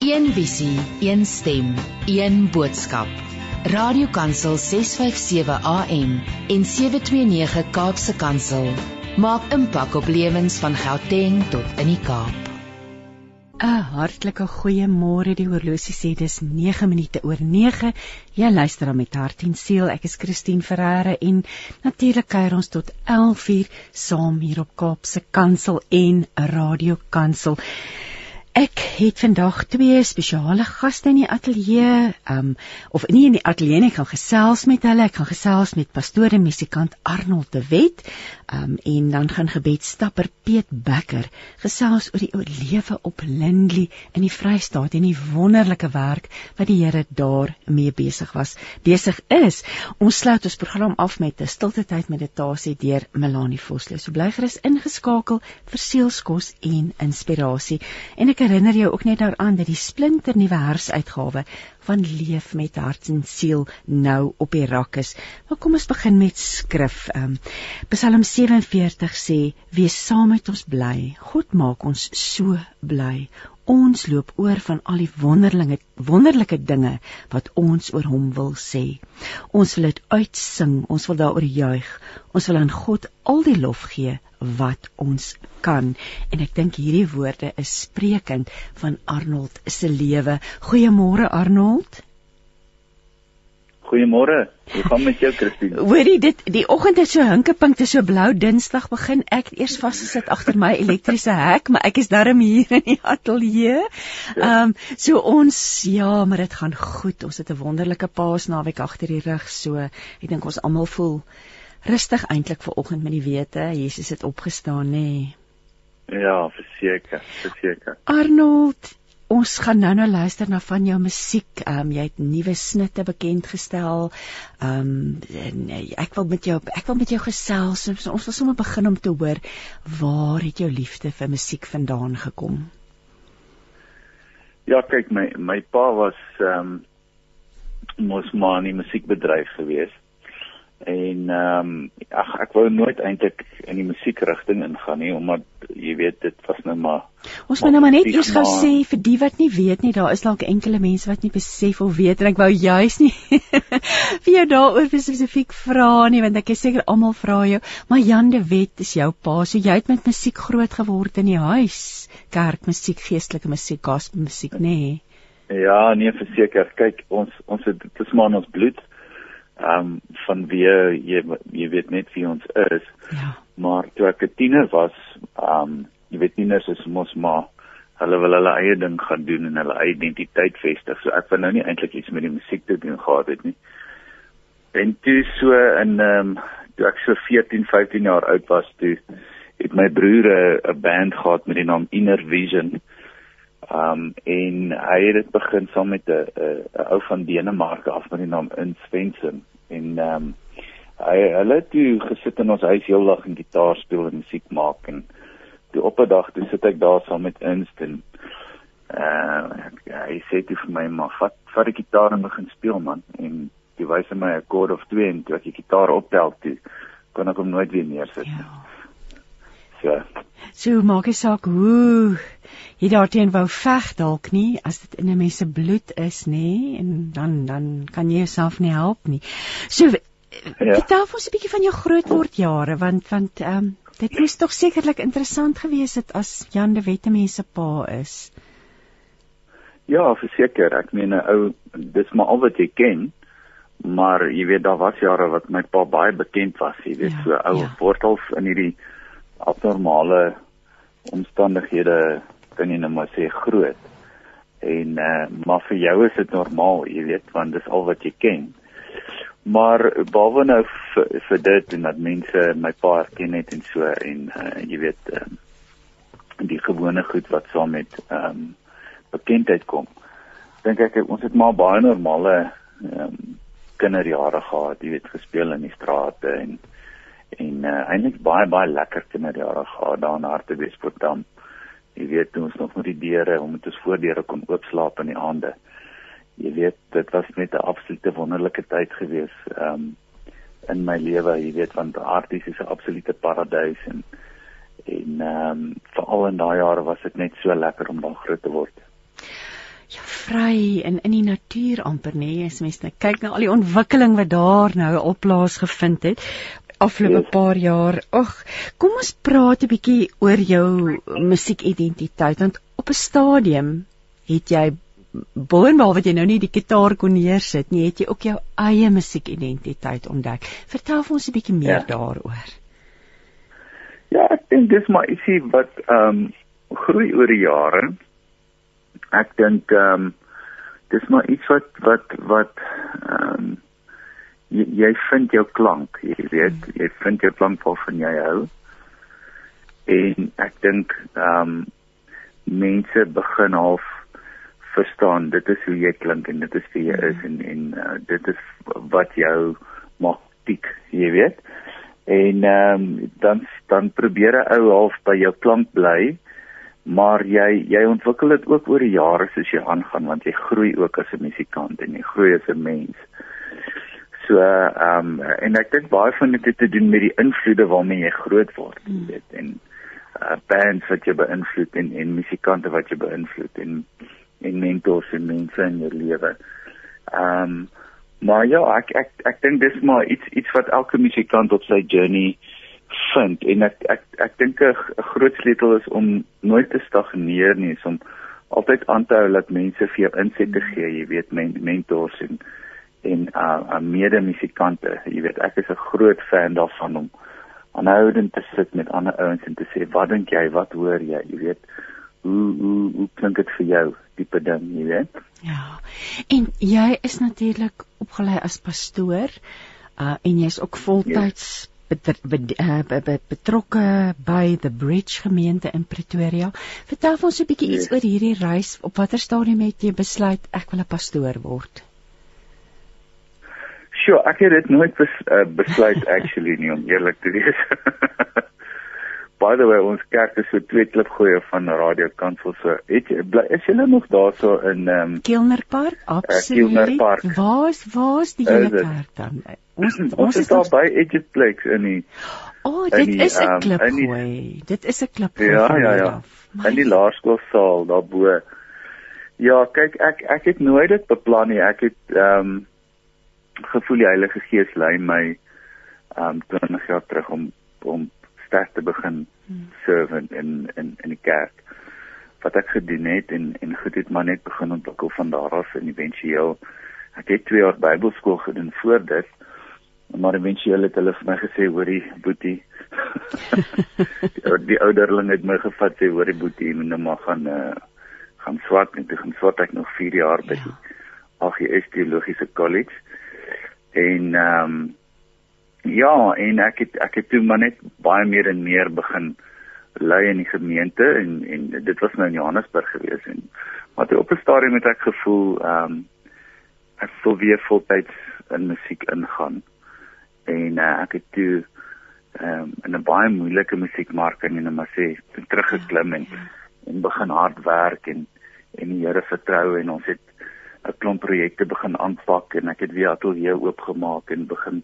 [0.00, 1.74] Een visie, een stem,
[2.06, 3.08] een boodskap.
[3.64, 8.70] Radiokansel 657 AM en 729 Kaapse Kansel
[9.16, 12.48] maak impak op lewens van Gauteng tot in die Kaap.
[13.60, 15.34] 'n Hartlike goeiemôre.
[15.36, 17.92] Die horlosie sê dis 9 minute oor 9.
[18.32, 19.88] Jy luister dan met hart en siel.
[19.88, 21.44] Ek is Christine Ferreira en
[21.82, 27.58] natuurlik kuier ons tot 11:00 saam hier op Kaapse Kansel en Radio Kansel.
[28.50, 32.56] Ek het vandag twee spesiale gaste in die ateljee, um
[32.90, 35.06] of nie in die ateljee nie, ek gaan gesels met hulle.
[35.06, 38.02] Ek gaan gesels met pastoor en musikant Arnold de Wet,
[38.50, 41.28] um en dan gaan gebedstapper Piet Becker
[41.62, 43.86] gesels oor die lewe op Lindley
[44.18, 46.26] in die Vrystaat en die wonderlike werk
[46.58, 49.62] wat die Here daar mee besig was, besig is.
[50.02, 53.98] Ons sluit ons program af met 'n stilte tyd meditasie deur Melanie Vosloo.
[53.98, 57.80] So bly gerus ingeskakel vir seelsorg en inspirasie.
[58.16, 61.42] En ek herinner jou ook net daaraan dat die splinter nuwe hersuitgawe
[61.86, 65.14] van Leef met hart en siel nou op die rak is.
[65.48, 67.08] Maar kom ons begin met skrif.
[67.16, 67.36] Um,
[67.92, 69.38] Psalm 47 sê:
[69.76, 71.16] "Wees saam met ons bly.
[71.32, 73.28] God maak ons so bly.
[73.64, 76.98] Ons loop oor van al die wonderlinge wonderlike dinge
[77.34, 78.98] wat ons oor hom wil sê.
[79.52, 81.92] Ons wil dit uitsing, ons wil daaroor juig.
[82.32, 85.94] Ons wil aan God al die lof gee wat ons kan
[86.32, 90.38] en ek dink hierdie woorde is sprekend van Arnold se lewe.
[90.64, 92.00] Goeiemôre Arnold.
[93.90, 94.46] Goeiemôre.
[94.70, 95.82] Hoe gaan met jou Christine?
[95.90, 99.74] Hoorie dit die oggend is so hinkepink, dit is so blou Dinsdag begin ek eers
[99.82, 103.82] vasgesit agter my elektriese hek, maar ek is darm hier in die ateljee.
[103.82, 104.62] Ehm ja.
[104.62, 105.58] um, so ons
[105.90, 107.26] ja, maar dit gaan goed.
[107.26, 111.18] Ons het 'n wonderlike paasnaweek agter die rug, so ek dink ons almal voel
[111.88, 115.04] rustig eintlik ver oggend met die wete Jesus het opgestaan nê.
[115.04, 115.36] Nee.
[116.10, 117.94] Ja, verseker, verseker.
[118.10, 118.88] Arnold,
[119.30, 121.62] ons gaan nou nou luister na van jou musiek.
[121.62, 124.10] Ehm um, jy het nuwe snitte bekend gestel.
[124.58, 127.86] Ehm um, nee, ek wil met jou ek wil met jou gesels.
[128.10, 129.38] Ons wil sommer begin om te hoor
[130.00, 132.58] waar het jou liefde vir musiek vandaan gekom?
[134.66, 136.78] Ja, kyk my my pa was ehm um,
[138.10, 139.94] mos maar in die musiekbedryf gewees
[140.86, 145.94] en ehm um, ag ek wou nooit eintlik in die musiekrigting ingaan nie omdat jy
[145.98, 147.02] weet dit was nou maar
[147.52, 150.12] Ons moet nou maar net eers gou sê vir die wat nie weet nie daar
[150.14, 153.12] is dalk enkele mense wat nie besef of weet en ek wou juis nie
[154.24, 157.60] vir jou daaroor spesifiek vra nie want ek is seker almal vra jou.
[157.88, 161.30] Maar Jan de Wet is jou pa so jy het met musiek groot geword in
[161.30, 162.08] die huis.
[162.34, 164.76] Kerkmusiek geestelike musiek gospel musiek nê?
[164.80, 165.60] Nee.
[165.64, 166.72] Ja nee verseker.
[166.78, 168.80] Kyk ons ons het dit is maar in ons bloed
[169.60, 171.22] ehm um, van wie jy
[171.52, 172.84] jy weet net wie ons is.
[173.10, 173.36] Ja.
[173.60, 174.96] Maar toe ek 'n tiener was,
[175.36, 177.44] ehm um, jy weet tieners is mos maar
[178.00, 181.00] hulle wil hulle eie ding gaan doen en hulle identiteit vestig.
[181.02, 183.56] So ek wou nou nie eintlik iets met die musiek te doen gehad het nie.
[184.72, 186.38] En toe so in ehm um,
[186.76, 188.96] toe ek so 14, 15 jaar oud was, toe
[189.60, 190.26] het my broer
[190.72, 192.80] 'n band gehad met die naam Inner Vision.
[193.68, 198.20] Um en hy het dit begin saam met 'n 'n ou van Denemarke af met
[198.20, 200.34] die naam In Svensson en ehm um,
[201.00, 204.88] hy hulle het toe gesit in ons huis heeldag en gitaar speel en musiek maak
[204.92, 205.04] en
[205.72, 208.02] toe op 'n dag toe sit ek daar saam met Instin.
[208.90, 209.48] Uh
[209.86, 213.50] hy sê toe vir my maar vat vat die gitaar en begin speel man en
[213.78, 216.56] hy wys my 'n akkoord of twee en toe ek die gitaar optel toe
[217.12, 218.44] kon ek hom nooit weer neersit nie.
[218.44, 218.46] Ja.
[219.82, 220.02] So.
[220.52, 222.18] So maak jy saak hoe
[222.80, 226.78] jy daarteen wou veg dalk nie as dit in 'n mens se bloed is nê
[226.80, 229.20] en dan dan kan jy jouself nie help nie.
[229.68, 230.74] So ja.
[230.74, 234.52] vertel ons 'n bietjie van jou grootword jare want want ehm um, dit moes tog
[234.52, 238.32] sekerlik interessant gewees het as Jan de Wette mense pa is.
[239.86, 243.12] Ja, verseker, ek meen 'n ou dis maar al wat jy ken.
[243.84, 247.22] Maar jy weet daar was jare wat my pa baie bekend was, jy weet ja,
[247.24, 247.68] so ou ja.
[247.78, 248.76] wortels in hierdie
[249.48, 250.34] abnormale
[251.12, 252.20] omstandighede
[252.58, 253.88] kan jy nou maar sê groot.
[254.60, 258.12] En uh, maar vir jou is dit normaal, jy weet, want dis al wat jy
[258.20, 258.48] ken.
[259.48, 260.60] Maar behalwe nou
[260.94, 264.80] vir, vir dit en dat mense my pa herken het en so en uh, jy
[264.82, 265.24] weet uh,
[266.50, 268.48] die gewone goed wat saam met ehm um,
[269.10, 269.88] bekendheid kom.
[270.62, 273.38] Dink ek ons het maar baie normale ehm um,
[273.80, 276.58] kinderjare gehad, jy weet, gespeel in die strate en
[277.38, 281.04] en uh, eintlik baie baie lekker kinderjare gehad daar in Hartbeespoort.
[281.94, 285.18] Jy weet ons nog met die deure, om met ons voordeure kon oopslaap in die
[285.18, 285.54] aande.
[286.40, 289.96] Jy weet dit was net 'n absolute wonderlike tyd gewees um
[290.68, 294.04] in my lewe, jy weet want Harties is 'n absolute paradys en
[294.86, 298.48] en um veral in daai jare was dit net so lekker om daar groot te
[298.48, 298.72] word.
[299.88, 303.44] Ja, vry en in die natuur amper nê nee, as mens net kyk na al
[303.44, 306.20] die ontwikkeling wat daar nou op plaas gevind het
[306.80, 307.34] afgelope yes.
[307.34, 308.00] paar jaar.
[308.10, 308.32] Ag,
[308.78, 313.86] kom ons praat 'n bietjie oor jou musiekidentiteit want op 'n stadium
[314.26, 314.70] het jy
[315.34, 318.90] boonbehalwe wat jy nou nie die gitaar kon neersit nie, het jy ook jou eie
[318.90, 320.46] musiekidentiteit ontdek.
[320.70, 321.86] Vertel vir ons 'n bietjie meer ja.
[321.86, 322.48] daaroor.
[324.10, 326.32] Ja, ek dink dis maar ietsie wat ehm um,
[326.70, 327.94] groei oor die jare.
[329.10, 330.14] Ek dink ehm um,
[330.90, 332.54] dis maar iets wat wat wat
[333.08, 333.49] ehm um,
[334.50, 336.76] jy, jy vind jou klank, jy weet, hmm.
[336.80, 338.40] jy vind jou klank waarvan jy hou.
[339.90, 341.60] En ek dink ehm um,
[342.50, 343.84] mense begin half
[344.74, 347.92] verstaan dit is hoe jy klink en dit is wie jy is en en uh,
[348.08, 348.40] dit is
[348.90, 349.54] wat jou
[350.02, 351.38] maak tik, jy weet.
[352.10, 356.16] En ehm um, dan dan probeer 'n ou half by jou klank bly.
[356.82, 360.74] Maar jy jy ontwikkel dit ook oor die jare soos jy aangaan want jy groei
[360.76, 362.96] ook as 'n musikant en jy groei as 'n mens.
[364.30, 367.64] So ehm um, en ek dink baie van dit het te doen met die invloede
[367.66, 369.08] waarmee jy groot word, jy mm.
[369.08, 369.48] weet, en
[370.20, 373.80] uh, bands wat jy beïnvloed en en musikante wat jy beïnvloed en
[374.46, 376.30] en mentors en mense in jou lewe.
[377.10, 377.58] Ehm um,
[378.30, 381.80] maar ja, ek ek ek dink dis maar iets iets wat elke musikant op sy
[381.88, 382.36] journey
[383.10, 384.74] vind en ek ek ek dink 'n
[385.10, 387.98] groot sleutel is om nooit te stagneer nie, om
[388.48, 392.38] altyd aan te hou dat mense vir jou insette gee, jy weet, men, mentors en
[393.02, 395.00] en uh, uh mede-musikante.
[395.04, 397.10] Jy weet, ek is 'n groot fan daarvan om
[397.72, 400.50] aanhoudend te sit met ander ouens en te sê, "Wat dink jy?
[400.50, 401.60] Wat hoor jy?" Jy weet,
[402.20, 403.94] hoe hoe hoe klink dit vir jou?
[404.14, 405.20] Tipe ding, jy weet.
[405.46, 405.80] Ja.
[406.28, 409.30] En jy is natuurlik opgelei as pastoor
[410.00, 412.06] uh en jy's ook voltyds yes.
[412.60, 416.50] uh, betrokke by the Bridge gemeente in Pretoria.
[416.86, 417.84] Vertel ons 'n bietjie yes.
[417.84, 418.78] iets oor hierdie reis.
[418.82, 421.82] Op watter stadium het jy besluit ek wil 'n pastoor word?
[424.10, 427.58] Sjoe, ek het dit nooit bes, uh, besluit actually nie om eerlik te wees.
[429.40, 432.74] By the way, ons kerk is so twee klip goeie van Radio Kansel so.
[432.90, 435.14] Het jy bly is jy nog daarso in ehm um?
[436.02, 436.90] Eh, Absoluut.
[436.98, 439.38] Uh, waar's waar's die hele kerk dan?
[439.78, 442.00] Ons ons, ons is daar by Edgeplex in die
[442.60, 444.60] O, oh, dit die, is 'n um, klip goeie.
[444.66, 445.54] Dit is 'n klip goeie.
[445.54, 446.10] Ja, ja, ja.
[446.66, 448.40] In die laerskoolsaal daarbo.
[449.38, 451.62] Ja, kyk ek ek het nooit dit beplan nie.
[451.62, 452.66] Ek het ehm um,
[453.62, 455.38] gevoel die Heilige Gees lei my
[456.18, 457.52] um 20 jaar terug om
[457.82, 458.10] om
[458.46, 459.68] sterk te begin hmm.
[459.84, 461.62] serve in in in die kerk
[462.42, 465.74] wat ek gedoen het en en goed het maar net begin ontwikkel van daar af
[465.74, 466.58] en éventueel
[467.20, 469.28] ek het 2 jaar Bybelskool gedoen voor dit
[470.16, 472.64] maar éventueel het hulle vir my gesê hoorie boetie die,
[474.70, 477.76] die ouderling het my gevat sê hoorie boetie moet nou maar gaan uh,
[478.44, 480.74] gaan swat en toe gaan swat ek nog 4 jaar by ja.
[481.40, 482.92] AGS Teologiese College
[483.90, 484.96] En ehm um,
[485.82, 489.36] ja, en ek het ek het toe maar net baie meer en meer begin
[489.92, 493.50] lei in die gemeente en en dit was nou in Johannesburg gewees en
[493.96, 496.06] maar toe op 'n stadium het ek gevoel ehm um,
[496.98, 498.14] ek wil weer voltyds
[498.50, 499.62] in musiek ingaan.
[500.44, 501.64] En uh, ek het toe
[502.32, 505.16] ehm um, in 'n baie moeilike musiekmark in en maar sê
[505.48, 506.26] teruggeklim en
[506.86, 508.26] en begin hard werk en
[508.78, 510.29] en die Here vertrou en ons het
[510.88, 514.82] 'n klomp projekte begin aanpak en ek het weer ateljee oopgemaak en begin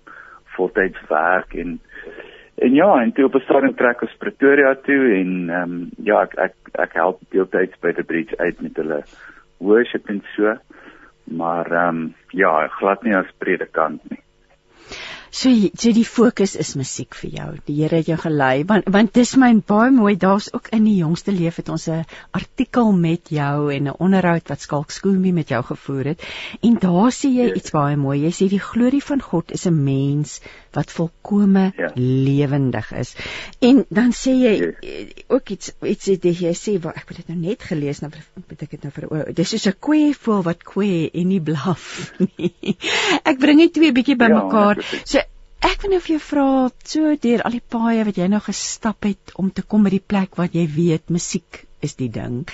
[0.56, 1.80] voltyds werk en
[2.56, 6.22] en ja, en toe op 'n stadium trek ons Pretoria toe en ehm um, ja,
[6.22, 9.02] ek ek ek help deeltyds by die bridge uit met hulle
[9.58, 10.56] worship en so.
[11.24, 14.25] Maar ehm um, ja, glad nie as predikant nie.
[15.30, 17.48] So so die fokus is musiek vir jou.
[17.66, 20.14] Die Here het jou gelei want want dis my baie mooi.
[20.16, 24.48] Daar's ook in die jongste lewe het ons 'n artikel met jou en 'n onderhoud
[24.48, 26.22] wat Skalk Skoombie met jou gevoer het.
[26.62, 28.20] En daar sê jy iets baie mooi.
[28.22, 30.40] Jy sê die glorie van God is 'n mens
[30.76, 31.90] wat volkome ja.
[31.96, 33.14] lewendig is.
[33.64, 34.72] En dan sê jy ja.
[35.32, 38.66] ook iets iets wat jy sê wat ek het dit nou net gelees nou moet
[38.66, 42.76] ek dit nou vir dis is 'n kweevoel wat kwee en nie blaf nie.
[43.24, 44.82] Ek bring dit twee bietjie bymekaar.
[44.82, 45.24] Ja, so
[45.66, 46.46] Ek wil nou vir jou vra,
[46.84, 50.04] so deur al die paaie wat jy nou gestap het om te kom by die
[50.12, 52.44] plek wat jy weet musiek is die ding.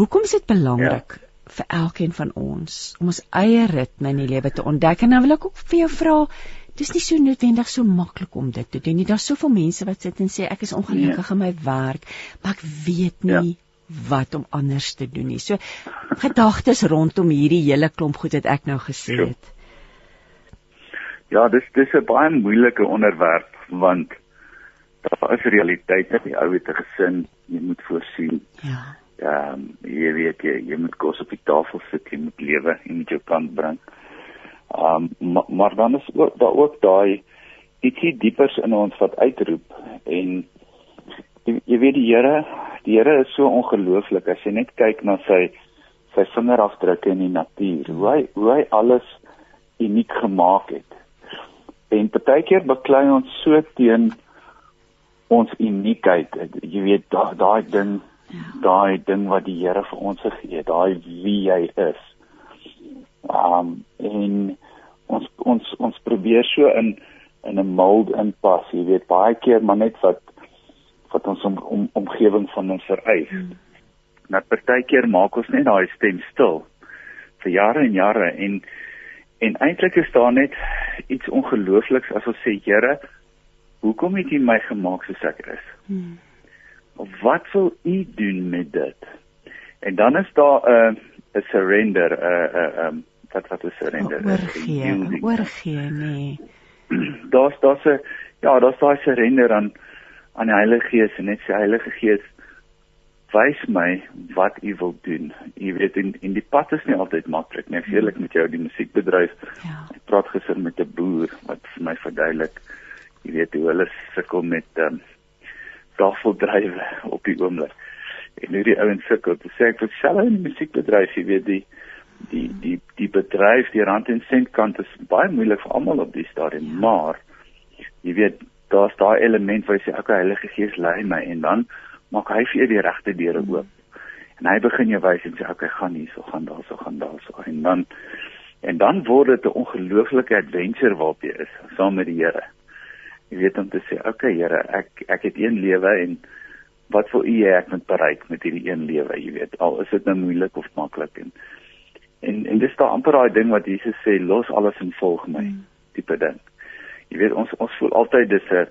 [0.00, 1.28] Hoekom is dit belangrik ja.
[1.58, 5.04] vir elkeen van ons om ons eie ritme in die lewe te ontdek?
[5.04, 6.16] En dan wil ek ook vir jou vra,
[6.78, 9.06] dis nie so noodwendig so maklik om dit te doen nie.
[9.06, 11.34] Daar's soveel mense wat sit en sê ek is ongelukkig ja.
[11.34, 12.06] in my werk,
[12.42, 13.56] maar ek weet nie ja
[13.88, 15.40] wat om anders te doen nie.
[15.40, 15.56] So
[16.20, 19.52] gedagtes rondom hierdie hele klomp goed wat ek nou gesê het.
[21.32, 24.12] Ja, dis dis 'n baie moeilike onderwerp want
[25.02, 28.46] daar is realiteite, die ou het 'n gesin, jy moet voorsien.
[28.62, 28.96] Ja.
[29.18, 32.78] Ehm um, jy weet jy, jy moet kos op die tafel sit, jy moet lewe,
[32.84, 33.78] jy moet jou kant bring.
[33.78, 33.97] Ehm
[34.74, 37.22] um, maar, maar dan is ook daar ook daai
[37.80, 40.44] ietsie diepers in ons wat uitroep en
[41.46, 42.44] jy, jy weet die Here,
[42.84, 45.48] die Here is so ongelooflik as jy net kyk na sy
[46.16, 49.06] sy vingerafdrukke in die natuur, hoe hy hoe hy alles
[49.78, 50.96] uniek gemaak het.
[51.94, 54.10] En partykeer beklei ons so teen
[55.32, 56.34] ons uniekheid.
[56.64, 57.98] Jy weet daai daai ding,
[58.32, 58.44] ja.
[58.64, 62.00] daai ding wat die Here vir ons gegee het, daai wie hy is.
[63.28, 64.56] Um en
[65.06, 66.98] ons ons ons probeer so in
[67.44, 70.20] in 'n mold inpas, jy weet baie keer maar net wat
[71.12, 73.28] wat ons om, om omgewing van ons vereis.
[73.28, 73.56] Hmm.
[74.28, 76.66] Maar partykeer maak ons net daai stem stil
[77.42, 78.62] vir jare en jare en
[79.38, 80.54] en eintlik is daar net
[81.06, 82.98] iets ongeloofliks as ons sê Here,
[83.80, 85.68] hoekom het U my gemaak soos ek is?
[85.86, 86.18] Hmm.
[87.22, 89.06] Wat wil U doen met dit?
[89.86, 93.64] En dan is daar 'n uh, 'n surrender, 'n uh, 'n uh, um, wat wat
[93.64, 94.24] is surrender?
[94.24, 96.38] Oorgee, oorgee, nee.
[97.30, 98.00] Daar's daar's 'n
[98.40, 99.72] ja, daar's daai surrender aan
[100.32, 102.24] aan die Heilige Gees en net sê Heilige Gees
[103.32, 104.02] wys my
[104.34, 105.32] wat u wil doen.
[105.56, 107.78] U weet in in die pad is nie altyd maklik nie.
[107.78, 109.34] Ek eerlik met jou die musiekbedryf.
[109.64, 109.84] Ja.
[109.94, 112.60] Ek praat gister met 'n boer wat vir my verduidelik
[113.22, 115.00] jy weet hoe hulle sukkel met ehm um,
[115.98, 117.72] tafeldrywe op die oomblik.
[118.34, 119.36] En hoe die ouens sukkel.
[119.42, 121.64] Dit sê ek vir selfe in die musiekbedryf, jy weet die
[122.30, 126.12] die die die bedryf, die rand en sent kant is baie moeilik vir almal op
[126.12, 126.78] die stadium, ja.
[126.84, 127.20] maar
[128.06, 128.40] jy weet
[128.74, 131.66] daar's daai element waar jy sê okay, Heilige Gees lei my en dan
[132.14, 133.68] maak hy vir jou die regte deure oop.
[134.38, 137.00] En hy begin jou wys en sê okay, gaan hier, so gaan daar, so gaan
[137.02, 137.86] daar, so en dan
[138.66, 142.44] en dan word dit 'n ongelooflike adventure waarop jy is saam met die Here.
[143.30, 146.18] Jy weet om te sê okay, Here, ek ek het een lewe en
[146.90, 149.90] wat wil U hê ek moet bereik met hierdie een lewe, jy weet, al is
[149.90, 151.32] dit nou moeilik of maklik en
[152.20, 155.44] en en dis daai amper daai ding wat Jesus sê, los alles en volg my,
[155.44, 155.64] mm.
[155.94, 156.38] tipe ding.
[157.08, 158.66] Jy weet ons ons voel altyd dis 'n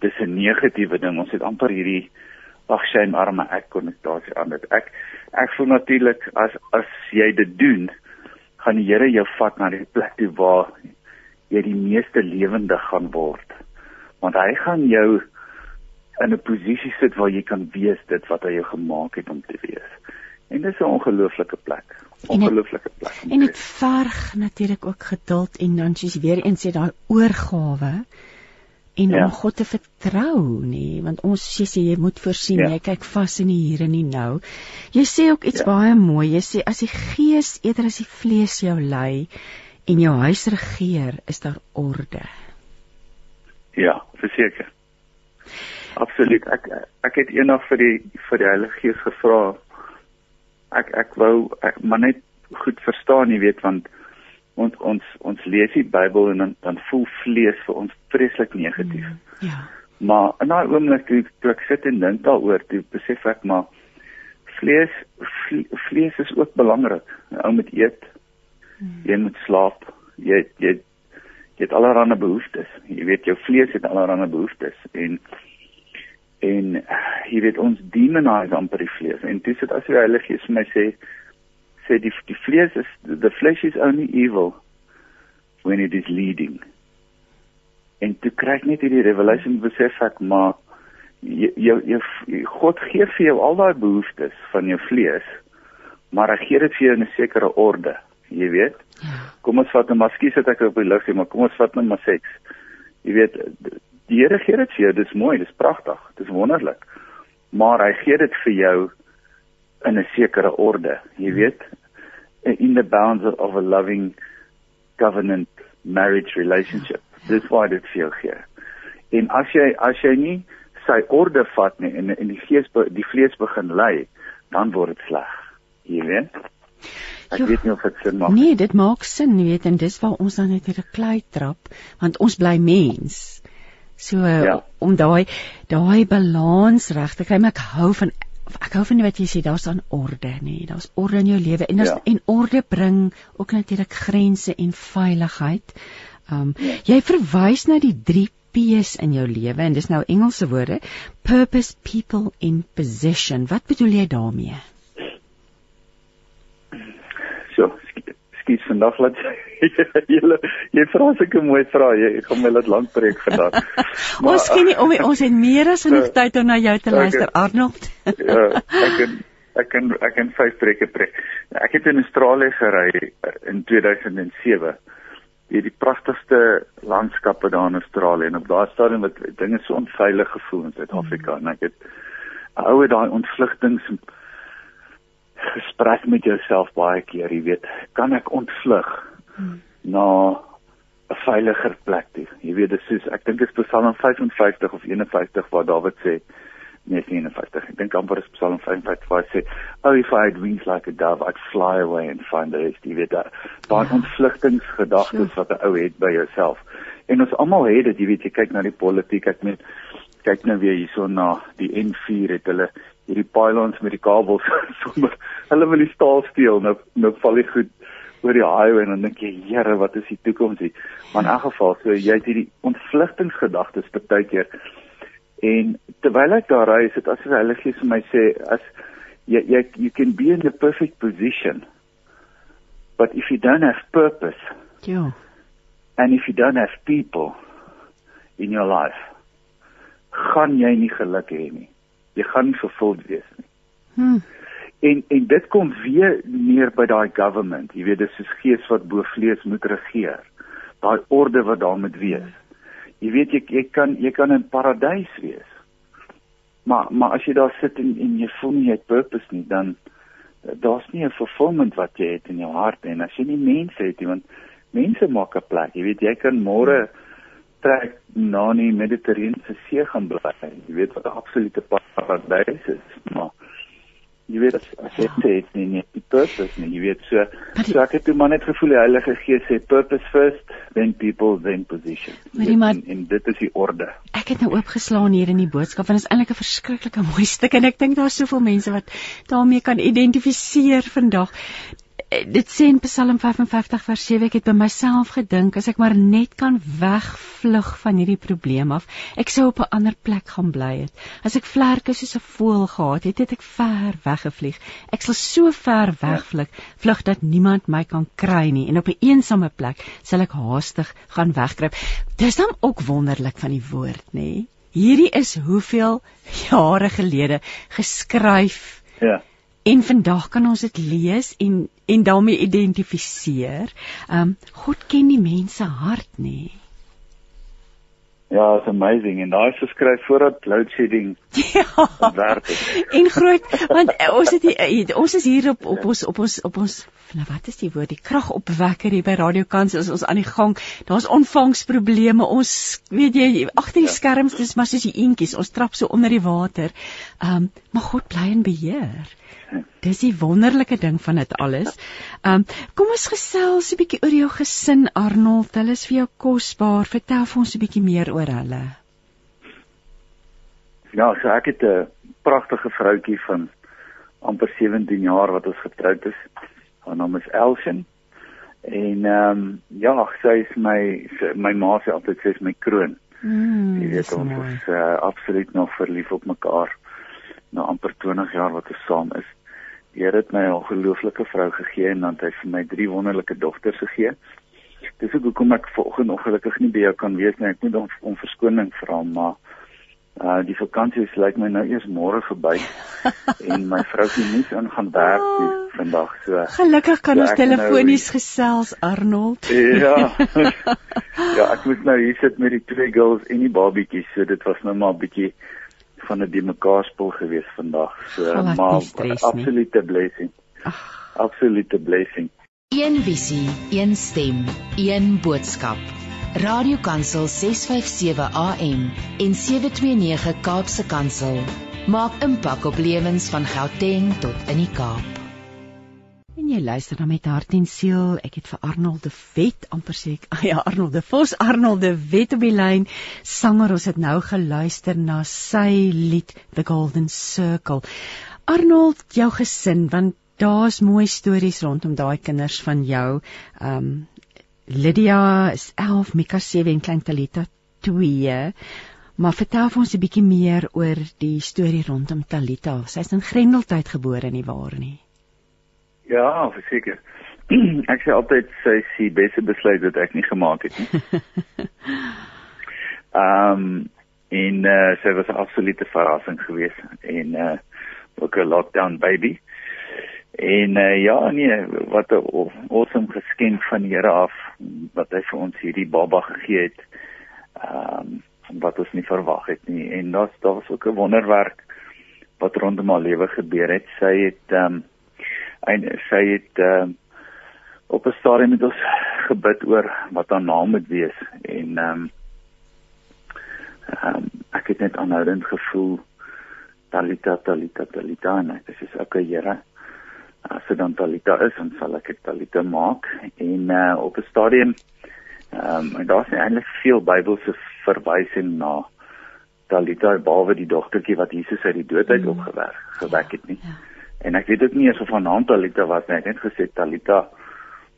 [0.00, 1.18] dis 'n negatiewe ding.
[1.18, 2.10] Ons het amper hierdie
[2.68, 4.64] ag shame arme ek konnektasie aan dit.
[4.72, 4.92] Ek
[5.32, 7.90] ek voel natuurlik as as jy dit doen,
[8.56, 10.72] gaan die Here jou vat na die plek toe waar
[11.50, 13.52] jy die meeste lewende gaan word.
[14.20, 15.22] Want hy gaan jou
[16.20, 19.42] in 'n posisie sit waar jy kan wees dit wat hy jou gemaak het om
[19.42, 19.90] te wees.
[20.50, 22.07] En dis 'n ongelooflike plek.
[22.26, 23.22] Ongelooflike plek.
[23.30, 27.92] En dit verg natuurlik ook geduld en dan sies weer eens sê daai oorgawe
[28.98, 29.24] en ja.
[29.24, 32.70] om God te vertrou nê want ons sê jy, jy moet voorsien ja.
[32.74, 34.40] jy kyk vas in die hier en die nou
[34.96, 35.68] jy sê ook iets ja.
[35.68, 39.28] baie mooi jy sê as die gees eerder as die vlees jou lei
[39.88, 42.24] en jou huis regeer is daar orde
[43.78, 44.66] ja verseker
[46.02, 46.68] absoluut ek
[47.06, 47.94] ek het eendag vir die
[48.28, 49.42] vir die Heilige Gees gevra
[50.76, 52.20] ek ek wou ek maar net
[52.64, 53.88] goed verstaan jy weet want
[54.58, 59.06] ons ons ons lees die Bybel en dan dan voel vlees vir ons vreeslik negatief.
[59.06, 59.58] Mm, ja.
[59.98, 63.66] Maar in daai oomblik toe, toe ek sit en dink daaroor, toe besef ek maar
[64.58, 64.94] vlees
[65.88, 67.06] vlees is ook belangrik.
[67.44, 68.04] Ou moet eet.
[68.78, 69.00] Mm.
[69.10, 69.86] Jy moet slaap.
[70.16, 70.78] Jy jy
[71.58, 72.70] jy het allerlei behoeftes.
[72.86, 75.18] Jy weet jou vlees het allerlei behoeftes en
[76.44, 76.78] en
[77.30, 79.22] jy weet ons demonize amper die vlees.
[79.26, 80.86] En dis dit as die Heilige Gees vir my sê
[81.88, 84.54] sê die die vlees is the flesh is only evil
[85.64, 86.58] when it is leading.
[88.04, 90.54] En toe kry ek net hierdie revelation besef ek maar
[91.22, 92.00] jou jou
[92.60, 95.26] God gee vir jou al daai behoeftes van jou vlees,
[96.14, 97.96] maar hy gee dit vir jou in 'n sekere orde,
[98.30, 98.76] jy weet.
[99.02, 99.18] Ja.
[99.42, 101.84] Kom ons vat 'n maskies wat ek op die sê, maar kom ons vat net
[101.84, 102.28] maar seks.
[103.02, 103.34] Jy weet,
[104.08, 106.84] die Here gee dit vir jou, dis mooi, dis pragtig, dis wonderlik.
[107.50, 108.90] Maar hy gee dit vir jou
[109.86, 111.62] in 'n sekere orde, jy weet,
[112.44, 114.14] in the bounds of a loving
[114.98, 115.48] covenant
[115.84, 117.02] marriage relationship.
[117.28, 118.36] Dis why dit veel gee.
[119.10, 120.38] En as jy as jy nie
[120.86, 124.08] sy orde vat nie en in die gees die vlees begin lei,
[124.50, 125.34] dan word dit sleg.
[125.88, 126.38] Jy weet?
[127.28, 128.32] Ek jo, weet nie of dit sin maak.
[128.32, 131.68] Nee, dit maak sin, jy weet, en dis waar ons dan net hierdie klei trap,
[132.00, 133.42] want ons bly mens.
[133.98, 134.62] So ja.
[134.78, 135.26] om daai
[135.66, 138.12] daai balans reg te kry, ek hou van
[138.48, 141.40] ek hou van wat jy sê daar's aan orde nê nee, daar's orde in jou
[141.42, 141.98] lewe en ja.
[142.12, 143.00] en orde bring
[143.36, 145.74] ook natuurlik grense en veiligheid.
[146.30, 146.78] Um ja.
[146.94, 150.80] jy verwys na die 3 P's in jou lewe en dis nou Engelse woorde
[151.22, 153.46] purpose people in position.
[153.50, 154.56] Wat bedoel jy daarmee?
[158.48, 159.18] Skiet vandag laat
[160.12, 160.20] jy
[160.72, 163.58] jy vra sulke mooi vrae jy gaan my laat lank preek vandag.
[164.22, 166.76] Maar, ons sien nie om ons het meer as genoeg uh, tyd om na jou
[166.82, 167.90] te luister Arnold.
[168.08, 169.16] ja, ek het
[169.58, 171.16] ek kan ek kan vyf brekke preek.
[171.58, 173.12] Ek het in Australië gery
[173.50, 174.76] in 2007.
[175.48, 176.40] Dit die pragtigste
[176.86, 181.34] landskappe daar in Australië en op daardie stadium wat dinge so onveilig gevoel in Suid-Afrika
[181.34, 181.40] mm.
[181.42, 183.86] en ek het oue daai ontvlugtings
[185.54, 188.88] gesprek met jouself baie keer, jy weet, kan ek ontvlug
[189.36, 189.60] mm.
[189.94, 190.04] na
[191.08, 192.26] 'n veiliger plek toe.
[192.44, 196.18] Jy weet dis soos ek dink dit is Psalm 55 of 51 waar Dawid sê
[196.88, 197.68] nee 51.
[197.68, 199.44] Ek dink amper is Psalm 55 waar hy sê,
[199.84, 202.84] "Oh if I had wings like a dove, I'd fly away and find the rest."
[202.84, 203.30] Jy weet daai
[203.68, 203.94] daai ja.
[203.94, 206.58] ontvlugtingsgedagtes wat 'n ou het by jouself.
[207.08, 209.60] En ons almal het dit, jy weet jy kyk na die politiek, ek met
[210.24, 212.68] kyk nou weer hierso na die N4 het hulle
[213.08, 214.44] hierdie pylons met die kabels
[214.84, 215.16] sommer
[215.48, 217.72] hulle wil die staal steel nou nou val dit goed
[218.22, 220.74] oor die highway en dan dink jy, Here, wat is die toekoms hier?
[221.12, 224.48] Maar in elk geval, so jy het hierdie ontvlugtingsgedagtes baie keer.
[225.46, 228.24] En terwyl ek daar ry, is dit asof hulle gee vir my sê
[228.54, 228.64] as
[229.30, 231.62] jy jy you can be in the perfect position.
[232.98, 234.40] But if you don't have purpose.
[234.82, 235.12] Ja.
[235.98, 237.34] And if you don't have people
[238.38, 238.98] in your life,
[240.34, 241.68] gaan jy nie geluk hê nie.
[242.18, 243.46] Jy gaan vervuld wees nie.
[243.98, 244.18] Hm.
[244.88, 247.72] En en dit kom weer neer by daai government.
[247.74, 250.22] Jy weet dis soos gees wat bo vlees moet regeer.
[250.82, 252.34] Daai orde wat daar moet wees.
[253.02, 255.54] Jy weet jy, jy kan jy kan in paradys wees.
[256.68, 259.46] Maar maar as jy daar sit en en jy voel nie jy het purpose nie,
[259.50, 259.76] dan
[260.62, 263.82] daar's nie 'n fulfillment wat jy het in jou hart en as jy nie mense
[263.82, 264.24] het nie, want
[264.70, 265.74] mense maak 'n plek.
[265.74, 266.88] Jy weet jy kan môre
[267.64, 270.34] trek na die Mediterrane See gaan bly.
[270.42, 272.86] Jy weet wat 'n absolute paradys is.
[273.12, 273.30] Maar
[274.28, 277.24] jy weet as as jy sê dit nie nie die purpose nie jy weet so
[277.64, 281.38] so ek het toe maar net gevoel die Heilige Gees sê purpose first then people
[281.46, 283.88] then position en, en dit is die orde
[284.20, 287.24] ek het nou oopgeslaan hier in die boodskap en dit is eintlik 'n verskriklike mooi
[287.24, 288.92] stuk en ek dink daar's soveel mense wat
[289.32, 291.32] daarmee kan identifiseer vandag
[292.08, 295.92] dit sê in Psalm 55 vers 7 ek het by myself gedink as ek maar
[295.96, 298.86] net kan wegvlug van hierdie probleem af
[299.20, 300.92] ek sou op 'n ander plek gaan bly het.
[301.22, 304.56] As ek vlerke soos 'n voël gehad het het ek ver weggevlieg.
[304.92, 308.68] Ek sal so ver wegvlug vlug dat niemand my kan kry nie.
[308.68, 311.74] En op 'n een eensame plek sal ek haastig gaan wegkruip.
[312.16, 314.46] Dis dan ook wonderlik van die woord nê?
[314.72, 316.00] Hierdie is hoeveel
[316.48, 319.22] jare gelede geskryf ja
[319.68, 323.72] En vandag kan ons dit lees en en daarmee identifiseer.
[324.20, 326.50] Um God ken die mens se hart, nê?
[328.28, 331.14] Ja, it's amazing en daai is geskryf voordat load shedding
[331.56, 331.88] ja.
[332.14, 332.84] werk het.
[332.92, 336.20] En groot want uh, ons het hier, uh, ons is hier op op ons op
[336.24, 336.74] ons op ons
[337.16, 340.28] nou wat is die woord die kragopwekker hier by Radio Kans is ons aan die
[340.28, 340.58] gang.
[340.84, 342.24] Daar's ontvangsprobleme.
[342.24, 342.52] Ons
[342.92, 343.96] weet jy agter die ja.
[343.96, 345.32] skerms dis maar soos die eentjies.
[345.32, 346.76] Ons trap so onder die water.
[347.24, 349.08] Um maar God bly in beheer.
[349.80, 351.76] Dis die wonderlike ding van dit alles.
[352.22, 355.54] Um kom ons gesels 'n bietjie oor jou gesin Arnold.
[355.54, 356.84] Hulle is vir jou kosbaar.
[356.84, 358.62] Vertel vir ons 'n bietjie meer oor hulle.
[360.92, 361.86] Ja, so ek het 'n
[362.22, 363.48] pragtige vroutjie van
[364.20, 366.18] amper 17 jaar wat ons getroud is.
[366.84, 367.84] Haar naam is Elsien.
[368.62, 372.54] En ehm um, ja, sy is my sy, my ma sê altyd sy is my
[372.58, 372.96] kroon.
[373.20, 374.52] Mm, Jy weet ons mooi.
[374.52, 376.76] is uh, absoluut nog verlief op mekaar.
[377.50, 379.24] Nou amper 20 jaar wat ons saam is.
[379.98, 383.34] Here het my 'n ongelooflike vrou gegee en dan het hy vir my drie wonderlike
[383.38, 384.12] dogters gegee.
[384.98, 387.48] Dis ook hoekom ek vanoggend ongelukkig nie by jou kan wees nie.
[387.48, 389.34] Ek moet om, om verskoning vra, maar
[390.22, 392.56] uh die vakansie lyk my nou eers môre verby
[393.54, 396.46] en my vrou sien nie aan gaan werk nie vandag so.
[396.56, 399.50] Gelukkig kan so ons telefonies nou, gesels Arnold.
[399.50, 400.10] Ja.
[401.38, 404.42] ja, ek moet nou hier sit met die twee girls en die babietjies, so dit
[404.42, 405.32] was nou maar 'n bietjie
[406.06, 407.92] van 'n dimekaarspel gewees vandag.
[408.08, 408.82] So Gal, maar
[409.20, 410.30] absolute blessing.
[410.62, 412.28] Ag, absolute blessing.
[412.68, 414.44] Een visie, een stem,
[414.76, 415.78] een boodskap.
[416.34, 421.38] Radiokansel 657 AM en 729 Kaapse Kansel
[421.86, 425.17] maak impak op lewens van Gauteng tot in die Kaap
[426.48, 428.18] jy luister na met hart en siel.
[428.24, 431.92] Ek het vir Arnold de Wet amper sê ek, ja, Arnold de Vos, Arnold de
[432.12, 432.86] Wet op die lyn.
[433.22, 437.82] Sanger, ons het nou geluister na sy lied The Golden Circle.
[438.48, 443.20] Arnold, jou gesin, want daar's mooi stories rondom daai kinders van jou.
[443.60, 444.06] Um
[444.68, 447.46] Lydia is 11, Mika 7 en klein Talita
[447.88, 448.52] 2.
[449.16, 452.82] Maar vertel ons 'n bietjie meer oor die storie rondom Talita.
[452.86, 454.98] Sy's in Grendeltyd gebore nie waar nie?
[456.08, 456.98] Ja, verseker.
[457.92, 461.68] ek sê altyd sy is die beste besluit wat ek nie gemaak het nie.
[463.18, 463.70] Ehm um,
[464.28, 467.56] en uh, sy was 'n absolute verrassing geweest en uh
[468.20, 469.38] ook 'n lockdown baby.
[470.36, 474.32] En uh, ja, nee, wat 'n awesome geskenk van die Here af
[474.92, 476.80] wat hy vir ons hierdie baba gegee het.
[477.64, 478.22] Ehm um,
[478.60, 479.92] wat ons nie verwag het nie.
[479.92, 481.64] En daar's daar was ook 'n wonderwerk
[482.38, 483.86] wat rondom haar lewe gebeur het.
[483.98, 484.84] Sy het ehm um,
[485.66, 486.96] en sy het ehm um,
[487.88, 488.80] op 'n stadium met ons
[489.26, 492.10] gebid oor wat haar naam moet wees en ehm um,
[494.04, 495.98] um, ek het net aanhoudend gevoel
[496.88, 499.58] Talita Talita Talita en ek sê okay Here
[500.42, 504.28] as dit dan Talita is dan sal ek dit Talita maak en uh, op 'n
[504.30, 504.74] stadium
[505.50, 508.84] ehm um, daar's eintlik veel Bybelse verwysing na
[509.68, 512.28] Talita behalwe die dogtertjie wat Jesus uit die dood uit mm.
[512.28, 513.60] opgewek gewek het nie.
[513.62, 513.87] Ja.
[514.18, 516.16] En ek weet ook nie eens of haar naam Talita was nie.
[516.16, 517.28] Ek het net gesê Talita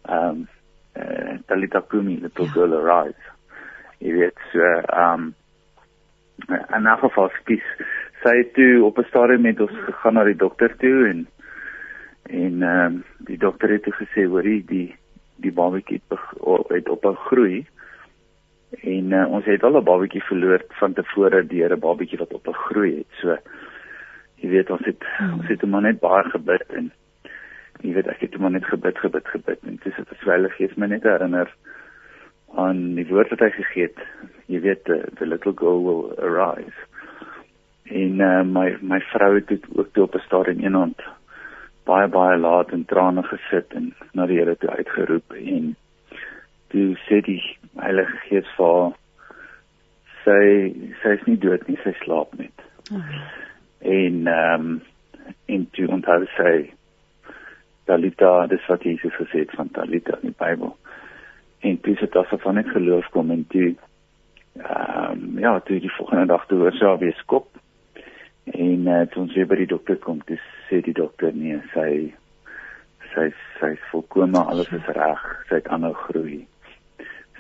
[0.09, 0.49] ehm um,
[0.97, 2.53] uh, Talita Kumi little ja.
[2.53, 3.35] girl arise.
[3.99, 5.35] Jy weet so ehm um,
[6.49, 7.67] en na geval skies
[8.23, 11.27] sy het toe op 'n stadium met ons gegaan na die dokter toe en
[12.31, 14.97] en ehm um, die dokter het toe gesê hoorie die
[15.37, 16.19] die babatjie het,
[16.69, 17.67] het op 'n groei
[18.71, 22.49] en uh, ons het al 'n babatjie verloor van tevore deur 'n babatjie wat op
[22.49, 23.11] 'n groei het.
[23.21, 23.37] So
[24.41, 25.41] jy weet ons het hmm.
[25.41, 26.93] ons het maar net baie gebid en
[27.81, 30.77] jy weet ek het maar net gebid gebid gebid en dis dit is wel gees
[30.77, 31.53] my net herinner
[32.59, 34.01] aan die woord wat hy gegee het.
[34.51, 36.87] Jy weet the, the little girl will arise.
[37.91, 41.07] En uh, my my vrou het ook toe op 'n stadium eendag
[41.85, 45.77] baie baie laat in trane gesit en na die Here toe uitgeroep en
[46.69, 47.43] toe sê die
[47.77, 48.93] Heilige Gees vir
[50.25, 50.43] sy
[51.03, 52.67] sy is nie dood nie, sy slaap net.
[52.91, 53.23] Okay.
[53.81, 54.83] En ehm um,
[55.47, 56.73] en toe onthou sy
[57.85, 60.77] Talita, dis wat Jesus gesê het van Talita in die Bybel.
[61.61, 63.75] En toe sit daar van net geloof kom en toe
[64.59, 67.49] ehm um, ja, toe die volgende dag toe hoor sy al weer skop.
[68.45, 72.15] En uh, toe ons weer by die dokter kom, dis sê die dokter nee, sy
[73.15, 76.47] sy sy is volkome alles is reg, sy het aanhou groei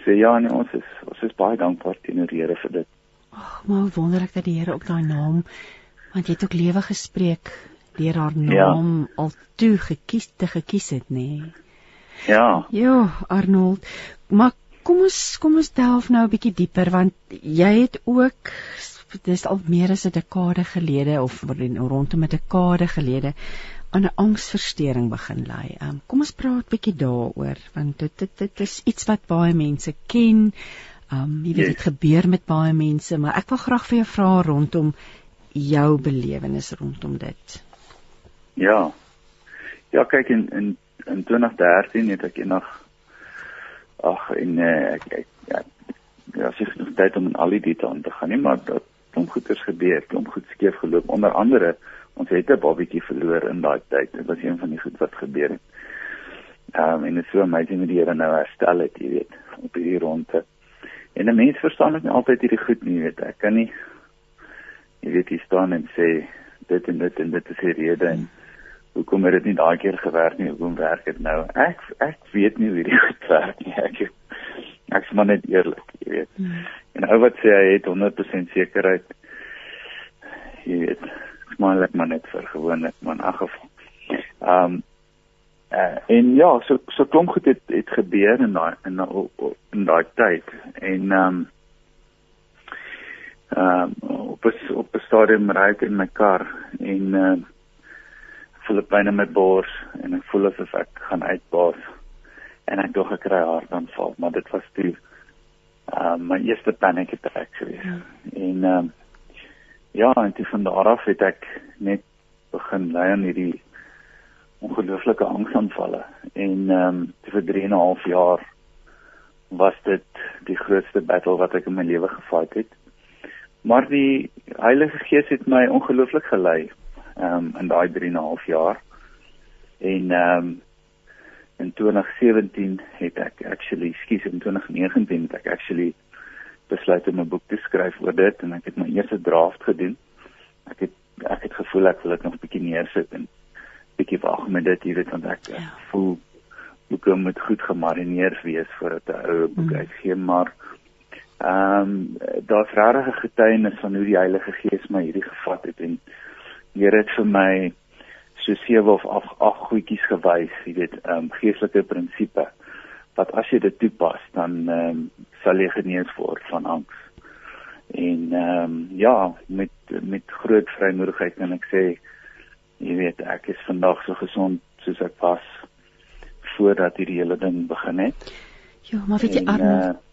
[0.04, 2.88] sê ja nee ons is ons is baie dankbaar teenoor die Here vir dit.
[3.30, 5.42] Ag, maar wonderlik dat die Here ook daai naam
[6.12, 7.52] want jy het ook lewe gespreek
[7.96, 8.54] deur haar ja.
[8.54, 9.14] naam ja.
[9.16, 11.28] al toe gekies te gekies het nê.
[11.40, 11.52] Nee.
[12.26, 12.66] Ja.
[12.70, 13.86] Ja, Arnold.
[14.28, 18.52] Maar kom ons kom ons delf nou 'n bietjie dieper want jy het ook
[19.26, 23.34] dis al meer as 'n dekade gelede of rondom 'n dekade gelede
[23.90, 25.76] aan 'n angsversteuring begin ly.
[25.82, 29.94] Um, kom ons praat bietjie daaroor want dit dit dit is iets wat baie mense
[30.06, 30.52] ken.
[31.12, 31.88] Um jy weet dit yes.
[31.88, 34.94] gebeur met baie mense, maar ek wil graag vir jou vra rondom
[35.52, 37.64] jou belewenis rondom dit.
[38.54, 38.90] Ja.
[39.90, 42.66] Ja, kyk in in in 2013 het ek eendag
[43.96, 45.62] ag en uh, ek, ek ja,
[46.34, 49.30] ja, het nog tyd om in al die detail te gaan nie, maar dat klomp
[49.30, 51.76] goeders gebeur, klomp goed skeef geloop onder andere
[52.14, 54.12] ons het 'n babatjie verloor in daai tyd.
[54.12, 55.60] Dit was een van die goed wat gebeur het.
[56.72, 59.32] Ehm um, en dit is so amazing hoe die Here nou herstel het, jy weet,
[59.60, 60.44] op hierdie ronde.
[61.12, 63.38] En 'n mens verstaan dit nie altyd hierdie goed nie, weet ek.
[63.38, 63.72] Kan nie
[65.00, 66.10] jy weet jy staan en sê
[66.68, 68.28] dit en dit en dit is die rede en
[68.98, 70.50] hoekom het dit nie daai keer gewerk nie?
[70.50, 71.38] Hoekom werk dit nou?
[71.54, 73.74] Ek ek weet nie hoe dit werk nie.
[73.76, 74.02] Ek
[74.90, 76.30] ek is maar net eerlik, jy weet.
[76.36, 76.66] Hmm.
[76.98, 79.16] En ou wat sê hy het 100% sekerheid
[80.66, 81.10] jy weet
[81.54, 83.68] smaak maar net vir gewoonlik maar in geval.
[84.40, 84.82] Ehm um,
[85.70, 90.44] uh, en ja, so so klomp goed het het gebeur in daai in daai tyd
[90.74, 91.48] en ehm um,
[93.56, 96.46] ehm um, op 'n op 'n stadium ry ek in my kar
[96.78, 97.36] en uh,
[98.66, 101.82] voel ek in my bors en ek voel asof ek gaan uitbars
[102.64, 104.94] en ek dog ek kry hartaanval, maar dit was toe
[105.94, 107.82] uh, my eerste panic attack gewees.
[107.82, 107.98] Ja.
[108.32, 108.92] En ehm um,
[109.92, 112.02] Ja, en toe van daar af het ek net
[112.50, 113.62] begin ly aan hierdie
[114.62, 117.00] ongelooflike angsaanvalle en ehm um,
[117.32, 118.44] vir 3 en 'n half jaar
[119.48, 122.70] was dit die grootste battle wat ek in my lewe gefight het.
[123.60, 126.70] Maar die Heilige Gees het my ongelooflik gelei
[127.16, 128.82] um, in daai 3 en 'n half jaar.
[129.78, 130.60] En ehm um,
[131.56, 135.92] in 2017 het ek actually, skus in 2019 het ek actually
[136.68, 139.96] besluit om 'n boek te skryf oor dit en ek het my eerste draft gedoen.
[140.70, 140.94] Ek het
[141.28, 143.28] ek het gevoel ek wil dit nog 'n bietjie neersit en
[143.96, 145.60] bietjie wag met dit, jy weet, want ek ja.
[145.90, 146.18] voel
[146.88, 149.76] boeke moet goed gemarineer wees voordat 'n ou boek mm.
[149.76, 150.52] uitgee, maar
[151.40, 155.80] ehm um, daar's regtig 'n getuienis van hoe die Heilige Gees my hierdie gevat het
[155.80, 156.00] en
[156.74, 157.72] Here het vir my
[158.44, 162.46] so sewe of ag ag goedjies gewys, jy weet, ehm um, geestelike prinsipe
[163.18, 165.00] wat as jy dit toepas dan ehm um,
[165.42, 167.00] sal jy genees word van angs.
[167.90, 171.84] En ehm um, ja, met met groot vrymoedigheid kan ek sê
[172.78, 175.44] jy weet ek is vandag so gesond soos ek was
[176.54, 178.30] voordat hierdie hele ding begin het.
[178.90, 180.09] Ja, maar weet jy Arnold, uh, wat is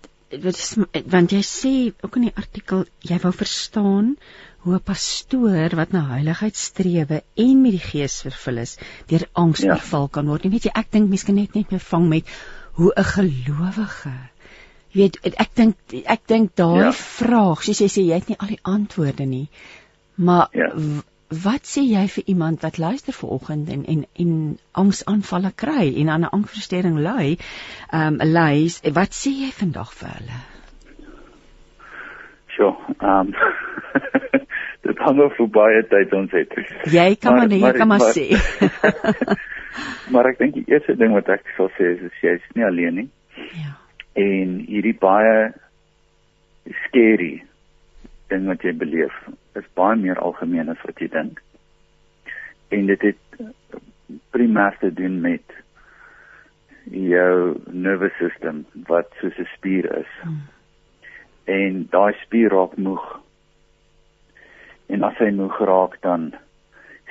[1.14, 4.16] want jy sê ook in die artikel jy wou verstaan
[4.66, 9.62] hoe 'n pastoor wat na heiligheid strewe en met die gees vervul is, deur angs
[9.64, 9.76] ja.
[9.78, 10.44] verval kan word.
[10.44, 12.26] Jy weet jy ek dink mense kan net net bevang met
[12.74, 14.18] hoe 'n gelowige
[14.98, 16.92] jy weet ek dink ek dink daai ja.
[16.92, 19.48] vraag, soos jy sê jy het nie al die antwoorde nie.
[20.16, 20.72] Maar ja.
[21.28, 26.22] Wat sê jy vir iemand wat luister vanoggend en en en angsaanvalle kry en aan
[26.22, 27.38] 'n angsversteuring ly?
[27.92, 30.40] Ehm um, ly, wat sê jy vandag vir hulle?
[32.48, 33.34] Sjoe, ehm
[34.88, 36.54] dit hang oor vir baie tyd ons het.
[36.92, 38.28] Jy kan maar, maar jy kan maar, maar sê.
[40.12, 42.66] maar ek dink die eerste ding wat ek sal sê is, is jy is nie
[42.66, 43.10] alleen nie.
[43.36, 43.76] Ja.
[44.16, 45.52] En hierdie baie
[46.86, 47.44] scary
[48.32, 49.14] ding wat jy beleef
[49.60, 51.42] is baie meer algemeen as wat jy dink.
[52.70, 53.42] En dit het
[54.36, 55.56] primêr te doen met
[56.92, 60.12] jou nervous system wat soos 'n spier is.
[60.22, 60.42] Hmm.
[61.46, 63.06] En daai spier raak moeg
[64.88, 66.34] en as hy moeg raak dan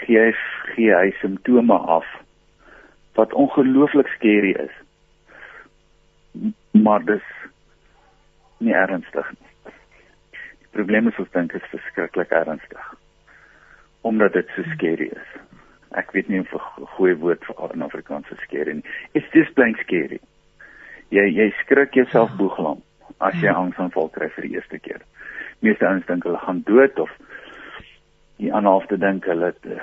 [0.05, 0.33] gee hy
[0.75, 2.07] gee hy simptome af
[3.17, 4.75] wat ongelooflik skerry is.
[6.73, 7.29] Maar dis
[8.59, 9.46] nie ernstig nie.
[10.77, 12.95] Probleem is ons dink dit is verskriklik ernstig
[14.07, 15.31] omdat dit so skerry is.
[15.99, 18.85] Ek weet nie of 'n goeie woord vir in Afrikaans vir skerry nie.
[19.15, 20.21] It's just plain scary.
[21.11, 22.83] Jy jy skrik jouself boeglam
[23.21, 23.57] as jy ja.
[23.57, 25.01] angsaanval kry vir die eerste keer.
[25.61, 27.11] Meeste ouens dink hulle gaan dood of
[28.37, 29.81] die ander halfte dink hulle het uh,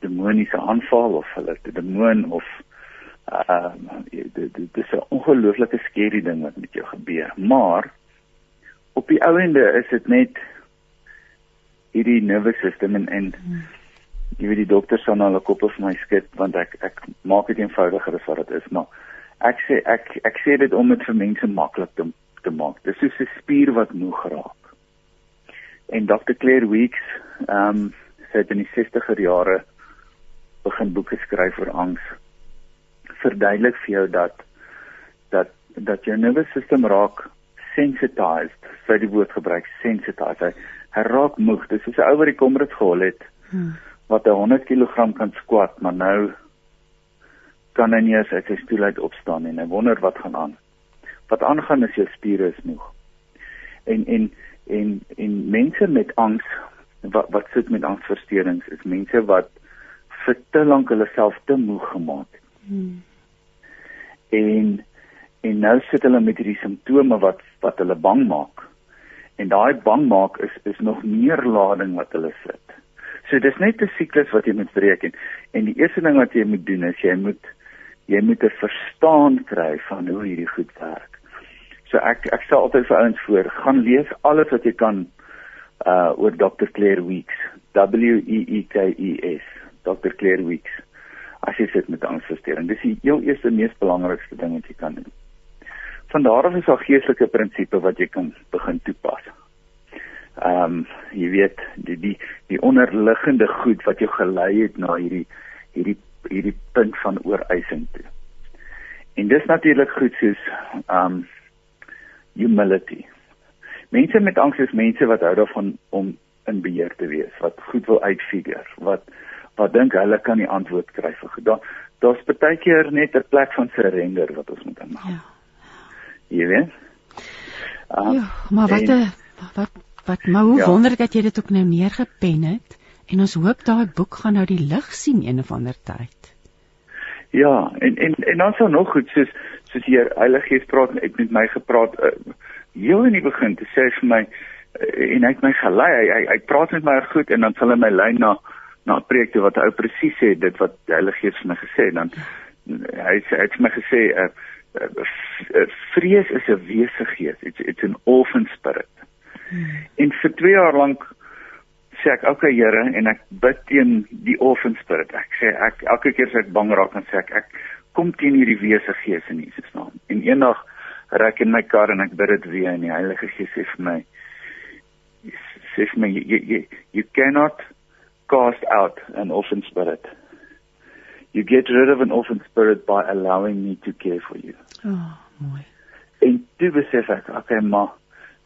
[0.00, 2.44] demoniese aanval of hulle het 'n demoon of
[3.28, 7.32] ehm uh, dit is 'n ongelooflike skerry ding wat met jou gebeur.
[7.36, 7.92] Maar
[8.94, 10.38] op die ou ende is dit net
[11.92, 13.32] hierdie nervous system en en
[14.38, 17.50] jy weet die dokters sal nou hulle koppe vir my skud want ek ek maak
[17.50, 18.86] dit eenvoudiger as wat dit is, maar
[19.50, 22.06] ek sê ek ek sê dit om dit vir mense maklik te
[22.40, 22.78] te maak.
[22.84, 24.60] Dis soos 'n spier wat moeg raak
[25.90, 27.02] en Dr Claire Weeks
[27.48, 27.92] ehm um,
[28.30, 29.56] sy het in die 60er jare
[30.62, 32.02] begin boeke skryf oor angs
[33.22, 34.44] verduidelik vir jou dat
[35.34, 37.24] dat dat jou nervous system raak
[37.74, 40.52] sensitized sy die woord gebruik sensitized hy,
[40.96, 43.74] hy raak moeg dis soos 'n ou wat die komrad gehol het hmm.
[44.08, 46.32] wat 100 kg kan squat maar nou
[47.78, 50.56] kan hy nie eens uit sy stoel uit opstaan en hy wonder wat gaan aan
[51.30, 52.82] wat aangaan is jou spiere is moeg
[53.84, 54.32] en en
[54.66, 56.44] en en mense met angs
[57.00, 59.48] wat wat sit met angsversteurings is mense wat
[60.24, 62.46] vir te lank hulle self te moeg gemaak het.
[62.68, 63.02] Hmm.
[64.36, 64.66] En
[65.40, 68.66] en nou sit hulle met hierdie simptome wat wat hulle bang maak.
[69.40, 72.76] En daai bang maak is is nog meer lading wat hulle sit.
[73.30, 75.14] So dis net 'n siklus wat jy moet breek en
[75.52, 77.52] en die eerste ding wat jy moet doen is jy moet
[78.06, 81.20] jy moet 'n verstaan kry van hoe hierdie goed werk.
[81.90, 85.06] So ek ek stel altyd vir ouens voor, gaan lees alles wat jy kan
[85.86, 87.38] uh oor Dr Claire Weeks.
[87.72, 89.46] W E E K E S.
[89.84, 90.70] Dr Claire Weeks.
[91.40, 94.94] As jy sit met angsversteuring, dis die heel eerste mees belangrikste ding wat jy kan
[94.94, 95.08] doen.
[96.10, 99.26] Van daar af is daar geestelike prinsipe wat jy kan begin toepas.
[100.40, 102.16] Ehm um, jy weet die die
[102.48, 105.26] die onderliggende goed wat jou gelei het na hierdie
[105.72, 105.96] hierdie
[106.28, 108.06] hierdie punt van ooreising toe.
[109.14, 110.42] En dis natuurlik goed soos
[110.86, 111.22] ehm um,
[112.34, 113.04] humility.
[113.88, 117.86] Mense met angs is mense wat hou daarvan om in beheer te wees, wat goed
[117.86, 119.02] wil uitfigure, wat
[119.54, 121.44] wat dink hulle kan die antwoord kry vir goed.
[121.44, 125.04] Daar daar's baie keer net 'n plek van surrender wat ons moet inmaak.
[125.04, 125.20] Ja.
[126.30, 126.74] Jy weet?
[127.90, 129.06] Um, ja, maar wat en,
[129.54, 129.70] wat
[130.06, 130.66] wat maar hoe ja.
[130.66, 132.76] wonderlik dat jy dit ook nou neergepen het
[133.10, 136.30] en ons hoop daai boek gaan nou die lig sien een of ander tyd.
[137.34, 139.30] Ja, en en en dan sou nog goed soos
[139.72, 142.14] soos hier Heilige Gees praat en ek met my gepraat uh,
[142.74, 146.06] heel in die begin te sê vir my uh, en hy het my gelei hy,
[146.14, 148.36] hy hy praat met my goed en dan sal hy my lei na
[148.86, 151.98] na 'n preek wat hy presies sê dit wat Heilige Gees vir my gesê het
[151.98, 152.14] dan
[153.10, 154.30] hy sê hy het my gesê uh,
[155.94, 158.90] vrees is 'n wese gees it's it's an orphan spirit
[159.48, 159.86] hmm.
[159.96, 161.04] en vir 2 jaar lank
[162.02, 166.12] sê ek okay Here en ek bid teen die orphan spirit ek sê ek elke
[166.12, 167.52] keer as ek bang raak dan sê ek ek
[167.92, 169.92] kom teen hierdie wese gees in Jesus naam.
[170.12, 170.60] En eendag
[171.20, 173.66] ry ek in my kar en ek bid dit weer en die Heilige Gees sê
[173.74, 173.98] vir my
[175.74, 176.60] sê vir my you, you,
[176.96, 177.62] you cannot
[178.30, 180.06] cast out an orphan spirit.
[181.32, 184.54] You get rid of an orphan spirit by allowing me to care for you.
[184.84, 185.64] Oh, mooi.
[186.18, 187.92] En toe besef ek, okay, maar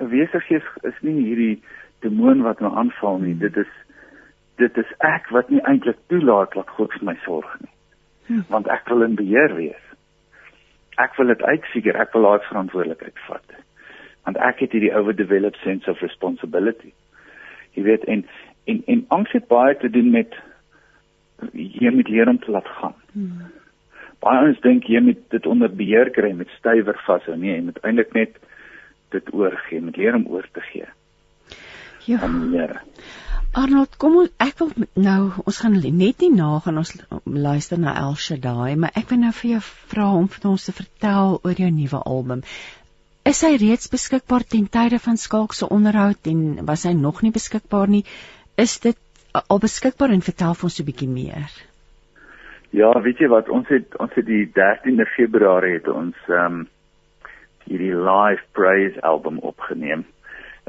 [0.00, 1.62] 'n wese gees is nie hierdie
[2.00, 3.34] demoon wat my aanval nie.
[3.38, 3.70] Dit is
[4.56, 7.72] dit is ek wat nie eintlik toelaat dat God vir my sorg nie.
[8.26, 8.42] Hm.
[8.48, 9.84] Want ek wil in beheer wees.
[11.02, 13.56] Ek wil dit uitfigure, ek wil daai verantwoordelikheid vat.
[14.24, 16.92] Want ek het hierdie overdeveloped sense of responsibility.
[17.74, 18.26] Jy weet en
[18.64, 20.36] en en angs het baie te doen met
[21.52, 22.96] jy moet leer om te laat gaan.
[23.12, 23.46] Hmm.
[24.24, 27.36] Baie ons dink jy moet dit onder beheer kry met stywer vashou.
[27.36, 28.38] Nee, jy moet eintlik net
[29.14, 30.86] dit oorgee, met leer om oor te gee.
[32.04, 32.20] Ja.
[33.54, 36.90] Arnold, kom ons ek wil nou ons gaan net nie na gaan ons
[37.24, 39.60] luister na El Shaddai, maar ek wil nou vir jou
[39.92, 42.42] vra om vir ons te vertel oor jou nuwe album.
[43.24, 47.32] Is hy reeds beskikbaar ten tye van Skalk se onderhoud en was hy nog nie
[47.32, 48.02] beskikbaar nie?
[48.58, 48.98] Is dit
[49.34, 51.50] al beskikbaar en vertel vir ons 'n bietjie meer?
[52.70, 56.68] Ja, weet jy wat, ons het ons het die 13de Februarie het ons ehm um,
[57.64, 60.04] hierdie live praise album opgeneem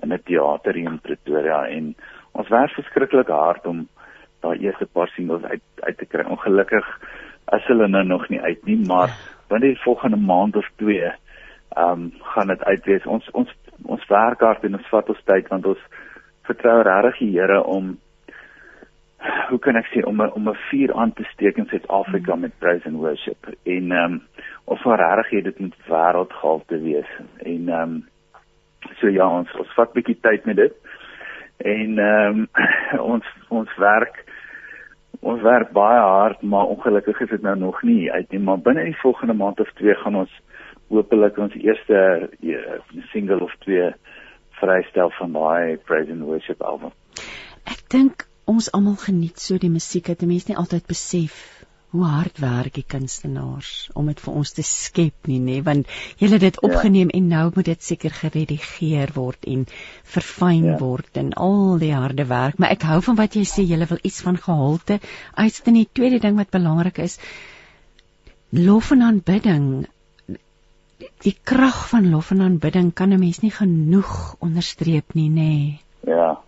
[0.03, 1.95] in 'n teater in Pretoria en
[2.31, 3.87] ons werk verskriklik hard om
[4.41, 6.23] daai eerste paar singles uit uit te kry.
[6.23, 6.85] Ongelukkig
[7.51, 9.09] is hulle nou nog nie uit nie, maar
[9.49, 11.11] binne die volgende maand of twee
[11.75, 13.05] ehm um, gaan dit uitwees.
[13.05, 13.49] Ons ons
[13.83, 15.79] ons werk hard en ons vat ons tyd want ons
[16.43, 17.97] vertrou regtig die Here om
[19.49, 22.41] hoe kan ek sê om om 'n vuur aan te steek in Suid-Afrika mm.
[22.41, 23.47] met praise and worship.
[23.63, 24.21] En ehm um,
[24.65, 27.09] of vir regtig dit moet wêreldgehalte wees.
[27.37, 28.05] En ehm um,
[28.99, 30.73] so ja ons ons vat bietjie tyd met dit.
[31.57, 32.47] En ehm um,
[33.13, 34.23] ons ons werk
[35.19, 38.39] ons werk baie hard maar ongelukkig is dit nou nog nie uit nie.
[38.39, 40.41] Maar binne die volgende maand of twee gaan ons
[40.87, 42.79] hopelik ons eerste uh,
[43.11, 43.89] single of twee
[44.59, 46.91] vrystel van daai praise and worship album.
[47.65, 51.37] Ek dink ons almal geniet so die musiek dat 'n mens nie altyd besef
[51.95, 55.87] hoe hard werk die kunstenaars om dit vir ons te skep nie nê want
[56.19, 56.67] jy het dit ja.
[56.67, 57.17] opgeneem ja.
[57.19, 59.65] en nou moet dit seker geredigeer word en
[60.15, 60.77] verfyn ja.
[60.81, 64.01] word en al die harde werk maar ek hou van wat jy sê jy wil
[64.03, 64.99] iets van gehalte
[65.33, 67.19] uitsit en die tweede ding wat belangrik is
[68.51, 69.69] lof en aanbidding
[71.23, 75.53] die krag van lof en aanbidding kan 'n mens nie genoeg onderstreep nie nê
[76.11, 76.44] ja ja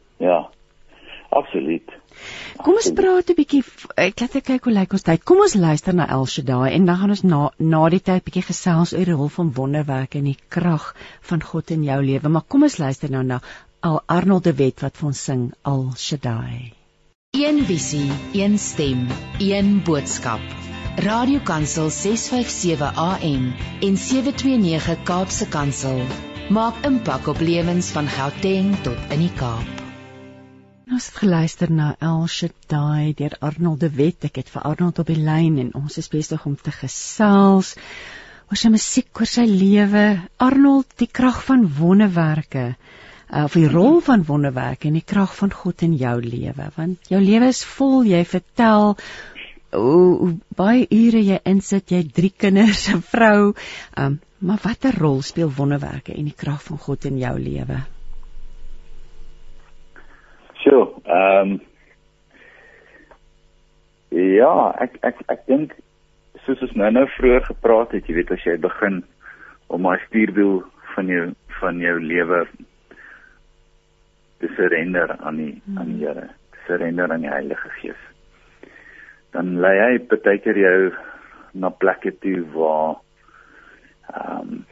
[1.38, 1.91] Absoluut.
[2.65, 3.63] Kom ons praat 'n bietjie
[4.04, 5.26] ek laat ek kyk hoe lyk ons tyd.
[5.32, 7.41] Kom ons luister na El Shaddai en dan gaan ons na
[7.73, 10.88] na die tyd bietjie gesels oor die rol van wonderwerke en die krag
[11.30, 12.30] van God in jou lewe.
[12.30, 13.39] Maar kom ons luister nou na
[13.89, 16.73] Al Arnold de Wet wat vir ons sing El Shaddai.
[17.38, 19.08] Een visie, een stem,
[19.39, 20.41] een boodskap.
[21.06, 26.02] Radiokansel 657 AM en 729 Kaapse Kansel
[26.50, 29.87] maak impak op lewens van Gauteng tot in die Kaap.
[30.88, 34.23] Ons het geluister na El Shaddai deur Arnold de Wet.
[34.23, 37.73] Ek het vir Arnold op die lyn en ons is besig om te gesels
[38.47, 40.04] oor sy musiek, oor sy lewe.
[40.39, 45.52] Arnold, die krag van wonderwerke uh, of die rol van wonderwerke en die krag van
[45.52, 48.08] God in jou lewe, want jou lewe is vol.
[48.08, 48.95] Jy vertel
[49.76, 53.52] hoe baie ure jy insit, jy het drie kinders, 'n vrou.
[54.00, 57.84] Um, maar watter rol speel wonderwerke en die krag van God in jou lewe?
[60.67, 61.60] So, ehm um,
[64.10, 65.73] Ja, ek ek ek dink
[66.45, 69.01] soos ons nou nou vroeër gepraat het, jy weet as jy begin
[69.67, 70.62] om my stuurwiel
[70.95, 71.25] van jou
[71.60, 72.39] van jou lewe
[74.39, 75.77] te surrender aan die hmm.
[75.77, 76.30] aan die Here,
[76.67, 78.03] surrender aan die Heilige Gees.
[79.36, 80.80] Dan lei hy baie keer jou
[81.53, 82.97] na plekke toe waar
[84.15, 84.65] ehm um,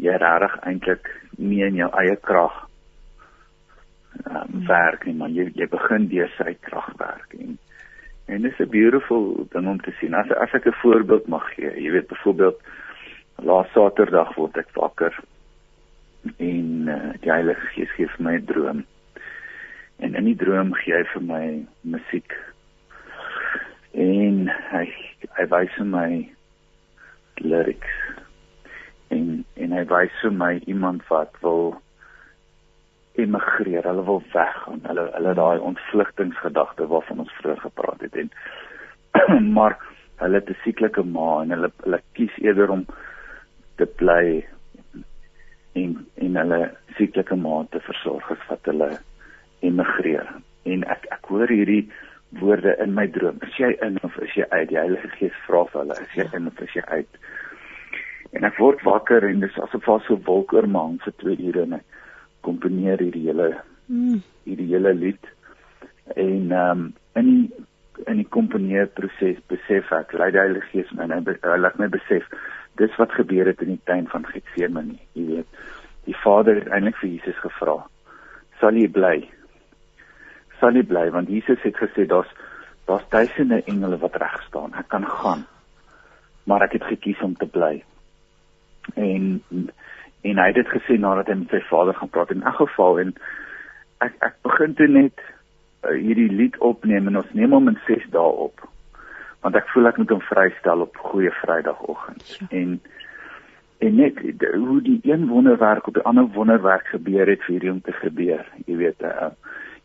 [0.00, 2.69] jy regtig eintlik nie in jou eie krag
[4.26, 7.58] um, werk nie, maar jy jy begin deur sy krag werk en
[8.30, 10.14] en dit is 'n beautiful ding om te sien.
[10.14, 12.58] As as ek 'n voorbeeld mag gee, jy weet byvoorbeeld
[13.42, 15.14] laas Saterdag word ek wakker
[16.36, 18.84] en uh, die Heilige Gees gee vir my 'n droom.
[19.96, 22.36] En in die droom gee hy vir my musiek.
[23.92, 24.84] En hy
[25.36, 26.08] hy wys vir my
[27.34, 27.94] lyrics.
[29.08, 31.80] En en hy wys vir my iemand wat wil
[33.20, 34.82] emigreer, hulle wil weggaan.
[34.88, 38.30] Hulle hulle daai ontvlugtingsgedagte waarvan ons vroeër gepraat het en
[39.56, 39.78] maar
[40.22, 42.86] hulle het 'n sieklike ma en hulle hulle kies eerder om
[43.76, 44.44] te bly
[45.72, 46.60] en en hulle
[46.98, 48.90] sieklike ma te versorg as wat hulle
[49.60, 50.28] emigreer.
[50.64, 51.84] En ek ek hoor hierdie
[52.40, 53.38] woorde in my droom.
[53.42, 54.68] Is jy in of is jy uit?
[54.68, 57.16] Die Heilige Gees vra vir hulle, is jy in of is jy uit?
[58.32, 61.38] En ek word wakker en dis asof daar so wolk oor my hang vir 2
[61.48, 61.99] ure en ek
[62.46, 63.50] komponeer hierdie hele
[63.86, 64.20] mm.
[64.48, 65.32] hierdie hele lied
[66.16, 66.86] en ehm um,
[67.18, 67.66] in die
[68.08, 72.28] in die komponeerproses besef ek lei die Heilige Gees my en hy laat my besef
[72.80, 75.58] dis wat gebeur het in die tuin van Getsemane jy weet
[76.06, 77.76] die Vader het eintlik vir Jesus gevra
[78.60, 79.18] sal jy bly
[80.60, 82.32] sal nie bly want Jesus het gesê daar's
[82.90, 84.74] daar's duisende engele wat reg staan.
[84.74, 85.46] Ek kan gaan.
[86.44, 87.84] Maar ek het gekies om te bly.
[88.94, 89.42] En
[90.22, 93.00] en hy het dit gesê nadat hy met sy vader gaan praat in 'n geval
[93.00, 93.14] en
[94.00, 95.20] ek ek begin toe net
[95.84, 98.60] uh, hierdie lied opneem en ons neem hom in 6 dae op.
[99.40, 102.24] Want ek voel ek moet hom vrystel op goeie Vrydagoggend.
[102.40, 102.46] Ja.
[102.50, 102.80] En
[103.80, 107.70] en net de, hoe die een wonderwerk op die ander wonderwerk gebeur het vir hierdie
[107.70, 108.44] om te gebeur.
[108.66, 109.32] Jy weet, uh,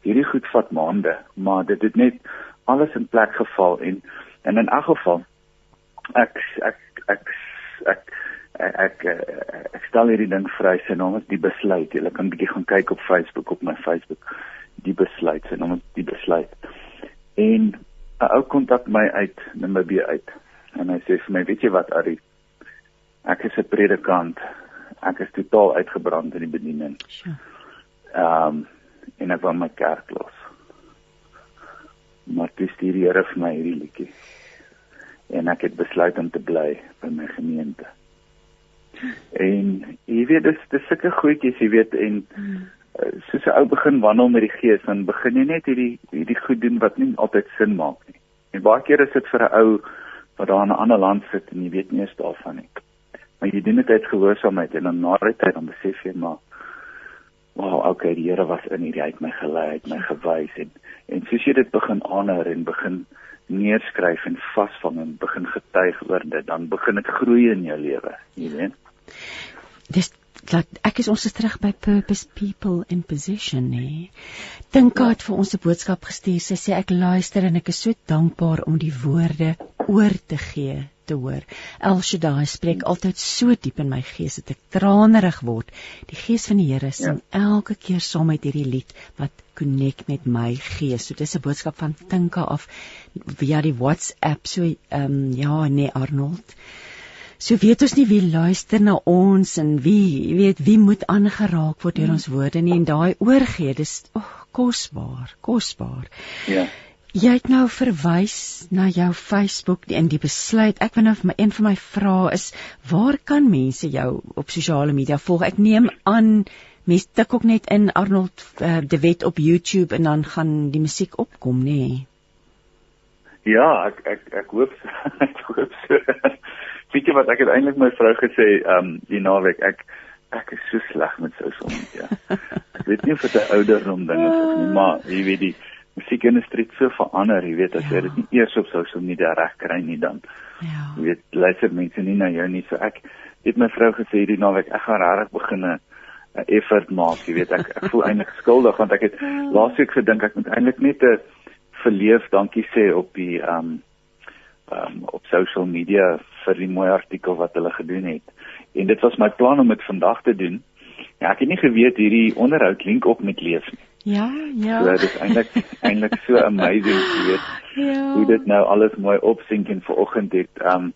[0.03, 2.19] hierdie goed vat maande, maar dit het net
[2.65, 4.03] alles in plek geval en
[4.41, 5.23] en in elk geval
[6.13, 7.31] ek ek ek
[7.85, 8.13] ek ek
[8.59, 9.05] ek,
[9.75, 11.93] ek stel hierdie ding vry sy naam is die besluit.
[11.93, 14.35] Jy kan bietjie gaan kyk op Facebook op my Facebook
[14.85, 16.51] die besluit sy naam is die besluit.
[17.35, 20.31] En 'n ou kontak my uit Namibië uit
[20.79, 22.19] en hy sê vir my weet jy wat Ari
[23.25, 24.39] ek is 'n predikant.
[25.01, 26.97] Ek is totaal uitgebrand in die bediening.
[28.13, 28.67] Ehm um,
[29.19, 30.45] en ek wou my kerk los
[32.25, 34.09] maar toe stuur die Here vir my hierdie liedjie.
[35.37, 37.85] En ek het besluit om te bly by my gemeente.
[39.31, 43.99] En jy weet dis dis sulke goedjies, jy weet en uh, soos 'n ou begin
[43.99, 47.47] wandel met die Gees, dan begin jy net hierdie hierdie goed doen wat nie altyd
[47.57, 48.19] sin maak nie.
[48.51, 49.81] En baie keer is dit vir 'n ou
[50.37, 52.69] wat daar in 'n ander land sit en jy weet nie eens daarvan nie.
[53.39, 56.37] Maar jy doen dit uit gehoorsaamheid en dan na 'n tyd dan besef jy maar
[57.55, 60.71] Wow, okay, die Here was in hierdie uit my gelei, het my gewys en
[61.07, 63.05] en soos jy dit begin aanhoor en begin
[63.47, 68.15] neerskryf en vasvang en begin getuig oor dit, dan begin dit groei in jou lewe,
[68.33, 68.73] jy weet.
[69.97, 70.11] Dis
[70.49, 74.09] dat ek is ons is terug by purpose people in position nê.
[74.75, 76.41] Dink God vir ons 'n boodskap gestuur.
[76.41, 79.55] Sy sê ek luister en ek is so dankbaar om die woorde
[79.87, 81.41] oor te gee te hoor.
[81.79, 85.69] El Shaddai spreek altyd so diep in my gees dat ek tranerig word.
[86.09, 87.41] Die gees van die Here sing ja.
[87.41, 91.05] elke keer saam met hierdie lied wat connect met my gees.
[91.07, 92.67] So dis 'n boodskap van Tinka af
[93.41, 94.47] via die WhatsApp.
[94.47, 96.55] So ehm um, ja, nee Arnold.
[97.37, 101.99] So weet ons nie wie luister na ons en wie weet wie moet aangeraak word
[101.99, 106.07] deur ons woorde nie en daai oorgee dis oh, kosbaar, kosbaar.
[106.47, 106.65] Ja.
[107.15, 108.37] Jy het nou verwys
[108.75, 110.79] na jou Facebook in die besluit.
[110.83, 112.49] Ek wil nou vir my een van my vrae is,
[112.91, 115.45] waar kan mense jou op sosiale media volg?
[115.47, 116.33] Ek neem aan
[116.87, 120.83] mense tik ook net in Arnold uh, de Wet op YouTube en dan gaan die
[120.83, 121.79] musiek opkom, nê?
[121.83, 122.03] Nee?
[123.45, 124.71] Ja, ek ek ek hoop
[125.27, 125.99] ek hoop so.
[126.95, 129.83] Weet jy wat ek het eintlik my vrou gesê, um, die naweek ek
[130.35, 132.07] ek is so sleg met sosiale media.
[132.79, 135.55] ek weet nie of dit 'n ouderdom ding is of nie, maar jy weet die
[135.99, 137.95] musiekindustrie so verander, jy weet as ja.
[137.95, 140.21] jy dit nie eers op sosiale media reg kry nie dan.
[140.63, 140.83] Ja.
[140.97, 142.63] Jy weet luister mense nie na jou nie.
[142.69, 143.01] So ek
[143.45, 145.79] het my vrou gesê hierdie naweek ek gaan regtig begin 'n
[146.47, 149.51] effort maak, jy weet ek ek voel eintlik skuldig want ek het ja.
[149.51, 151.19] laasweek gedink ek moet eintlik net 'n
[151.83, 153.81] verleef dankie sê op die um,
[154.71, 158.33] um, op sosiale media vir die mooi artikel wat hulle gedoen het.
[158.75, 160.61] En dit was my plan om dit vandag te doen.
[161.19, 163.83] Ja, ek het nie geweet hierdie onderhoud link op met leef nie.
[164.15, 164.83] Ja, ja.
[164.83, 165.51] So, dit is eintlik
[165.81, 167.45] eintlik so amazing te weet
[167.87, 168.13] ja.
[168.13, 170.93] hoe dit nou alles mooi opsink en vanoggend het um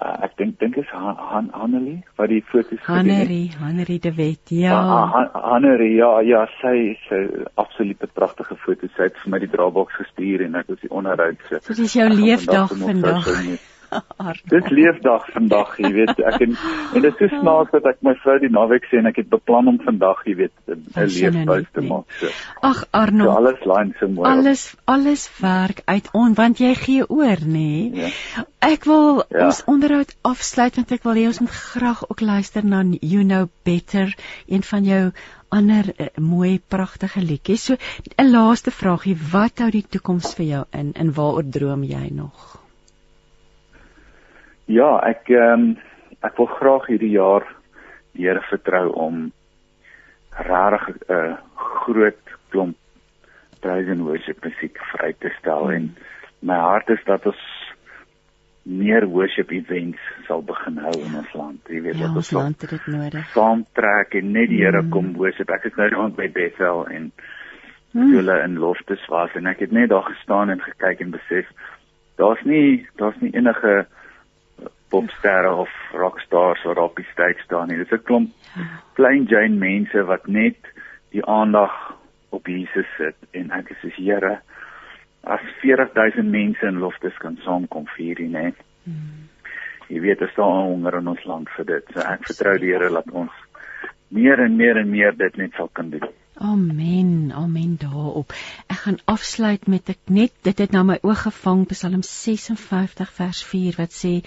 [0.00, 3.22] uh, ek dink dink is Han, Han Hanelie wat die foto's gedoen het.
[3.22, 4.52] Hanelie, Hanelie de Wet.
[4.54, 4.80] Ja.
[4.80, 7.22] Uh, Han, Hanelie, ja, ja, sy sy
[7.54, 8.92] absolute pragtige foto's.
[8.96, 11.62] Sy het vir my die draaiboks gestuur en ek was die onderhoud so.
[11.68, 13.24] Dit is jou leefdag vandag.
[13.24, 13.72] vandag.
[14.50, 16.56] Dit leefdag vandag, jy weet, ek en
[16.96, 19.70] en dit is snaaks dat ek my vrou die naweek sê en ek het beplan
[19.72, 22.10] om vandag, jy weet, 'n leefbuis te maak.
[22.20, 22.32] So.
[22.62, 23.24] Ag Arno.
[23.24, 24.28] So alles lyn so mooi.
[24.30, 24.80] Alles op.
[24.96, 27.54] alles werk uit on want jy gee oor, nê?
[27.54, 28.06] Nee?
[28.06, 28.44] Ja.
[28.66, 29.46] Ek wil ja.
[29.46, 33.48] ons onderhoud afsluit want ek wil hê ons moet graag ook luister na You Know
[33.62, 34.14] Better,
[34.46, 35.12] een van jou
[35.48, 37.64] ander uh, mooi pragtige liedjies.
[37.64, 37.76] So
[38.16, 42.65] 'n laaste vraagie, wat hou die toekoms vir jou in en waaroor droom jy nog?
[44.66, 45.76] Ja, ek ehm um,
[46.26, 47.44] ek wil graag hierdie jaar
[48.16, 49.28] die Here vertrou om
[50.36, 52.76] regtig 'n uh, groot klomp
[53.60, 55.94] praise and worship musiek vry te stel en
[56.40, 57.44] my hart is dat ons
[58.66, 61.60] meer worship events sal begin hou in ons land.
[61.70, 63.28] Jy weet ja, wat ons land het dit nodig.
[63.34, 64.90] Saamtrek en net die Here mm.
[64.90, 65.50] kom worship.
[65.54, 67.12] Ek is nou rond by Bethel en
[67.92, 68.10] mm.
[68.16, 71.46] hulle in Loftus was en ek het net daar gestaan en gekyk en besef
[72.18, 73.84] daar's nie daar's nie enige
[74.96, 77.76] popsterre of rockstars wat op die stage staan nie.
[77.84, 78.32] Dit is 'n klomp
[78.96, 80.72] klein Jane mense wat net
[81.12, 81.72] die aandag
[82.36, 84.38] op Jesus sit en ek is soos Here
[85.26, 88.60] as 40000 mense in loftes kan saamkom vir hierdie net.
[88.84, 89.26] Hmm.
[89.90, 91.90] Jy weet daar staan honger in ons land vir dit.
[91.94, 93.34] So ek vertrou die Here dat ons
[94.08, 96.06] meer en meer en meer dit net sal kan doen.
[96.36, 97.32] Amen.
[97.32, 98.34] Amen daarop.
[98.68, 103.40] Ek gaan afsluit met ek net dit het nou my oog gevang Psalm 56 vers
[103.50, 104.18] 4 wat sê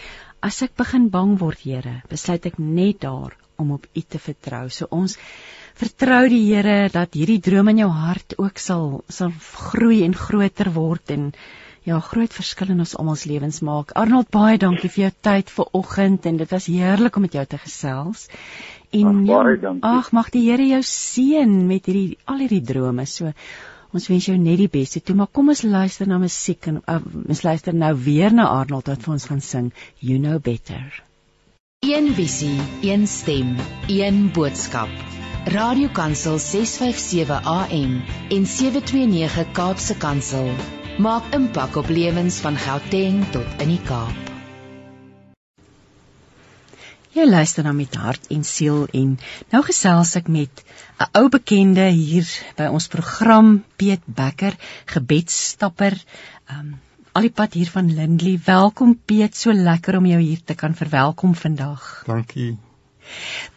[0.45, 4.67] as ek begin bang word Here, besluit ek net daar om op U te vertrou.
[4.71, 5.17] So ons
[5.79, 9.33] vertrou die Here dat hierdie droom in jou hart ook sal sal
[9.71, 11.31] groei en groter word en
[11.87, 13.93] ja, groot verskil in ons almal se lewens maak.
[13.97, 17.59] Arnold, baie dankie vir jou tyd vanoggend en dit was heerlik om met jou te
[17.61, 18.27] gesels.
[18.95, 23.05] En ag, ja, ag mag die Here jou seën met hierdie al hierdie drome.
[23.09, 23.33] So
[23.93, 26.99] ons wens jou net die beste toe, maar kom ons luister na musiek en uh,
[27.25, 31.01] ons luister nou weer na Arnold wat vir ons gaan sing You Know Better.
[31.85, 33.55] Een visie, een stem,
[33.87, 34.91] een boodskap.
[35.49, 40.51] Radiokansel 657 AM en 729 Kaapse Kansel
[40.99, 44.28] maak impak op lewens van Gauteng tot in die Kaap.
[47.09, 49.15] Jy luister na met hart en siel en
[49.49, 50.61] nou gesels ek met
[51.01, 54.53] 'n ou bekende hier by ons program Piet Becker,
[54.85, 55.97] gebedsstapper.
[56.53, 56.77] Um
[57.17, 58.37] al die pad hier van Lindley.
[58.45, 62.03] Welkom Piet, so lekker om jou hier te kan verwelkom vandag.
[62.05, 62.57] Dankie.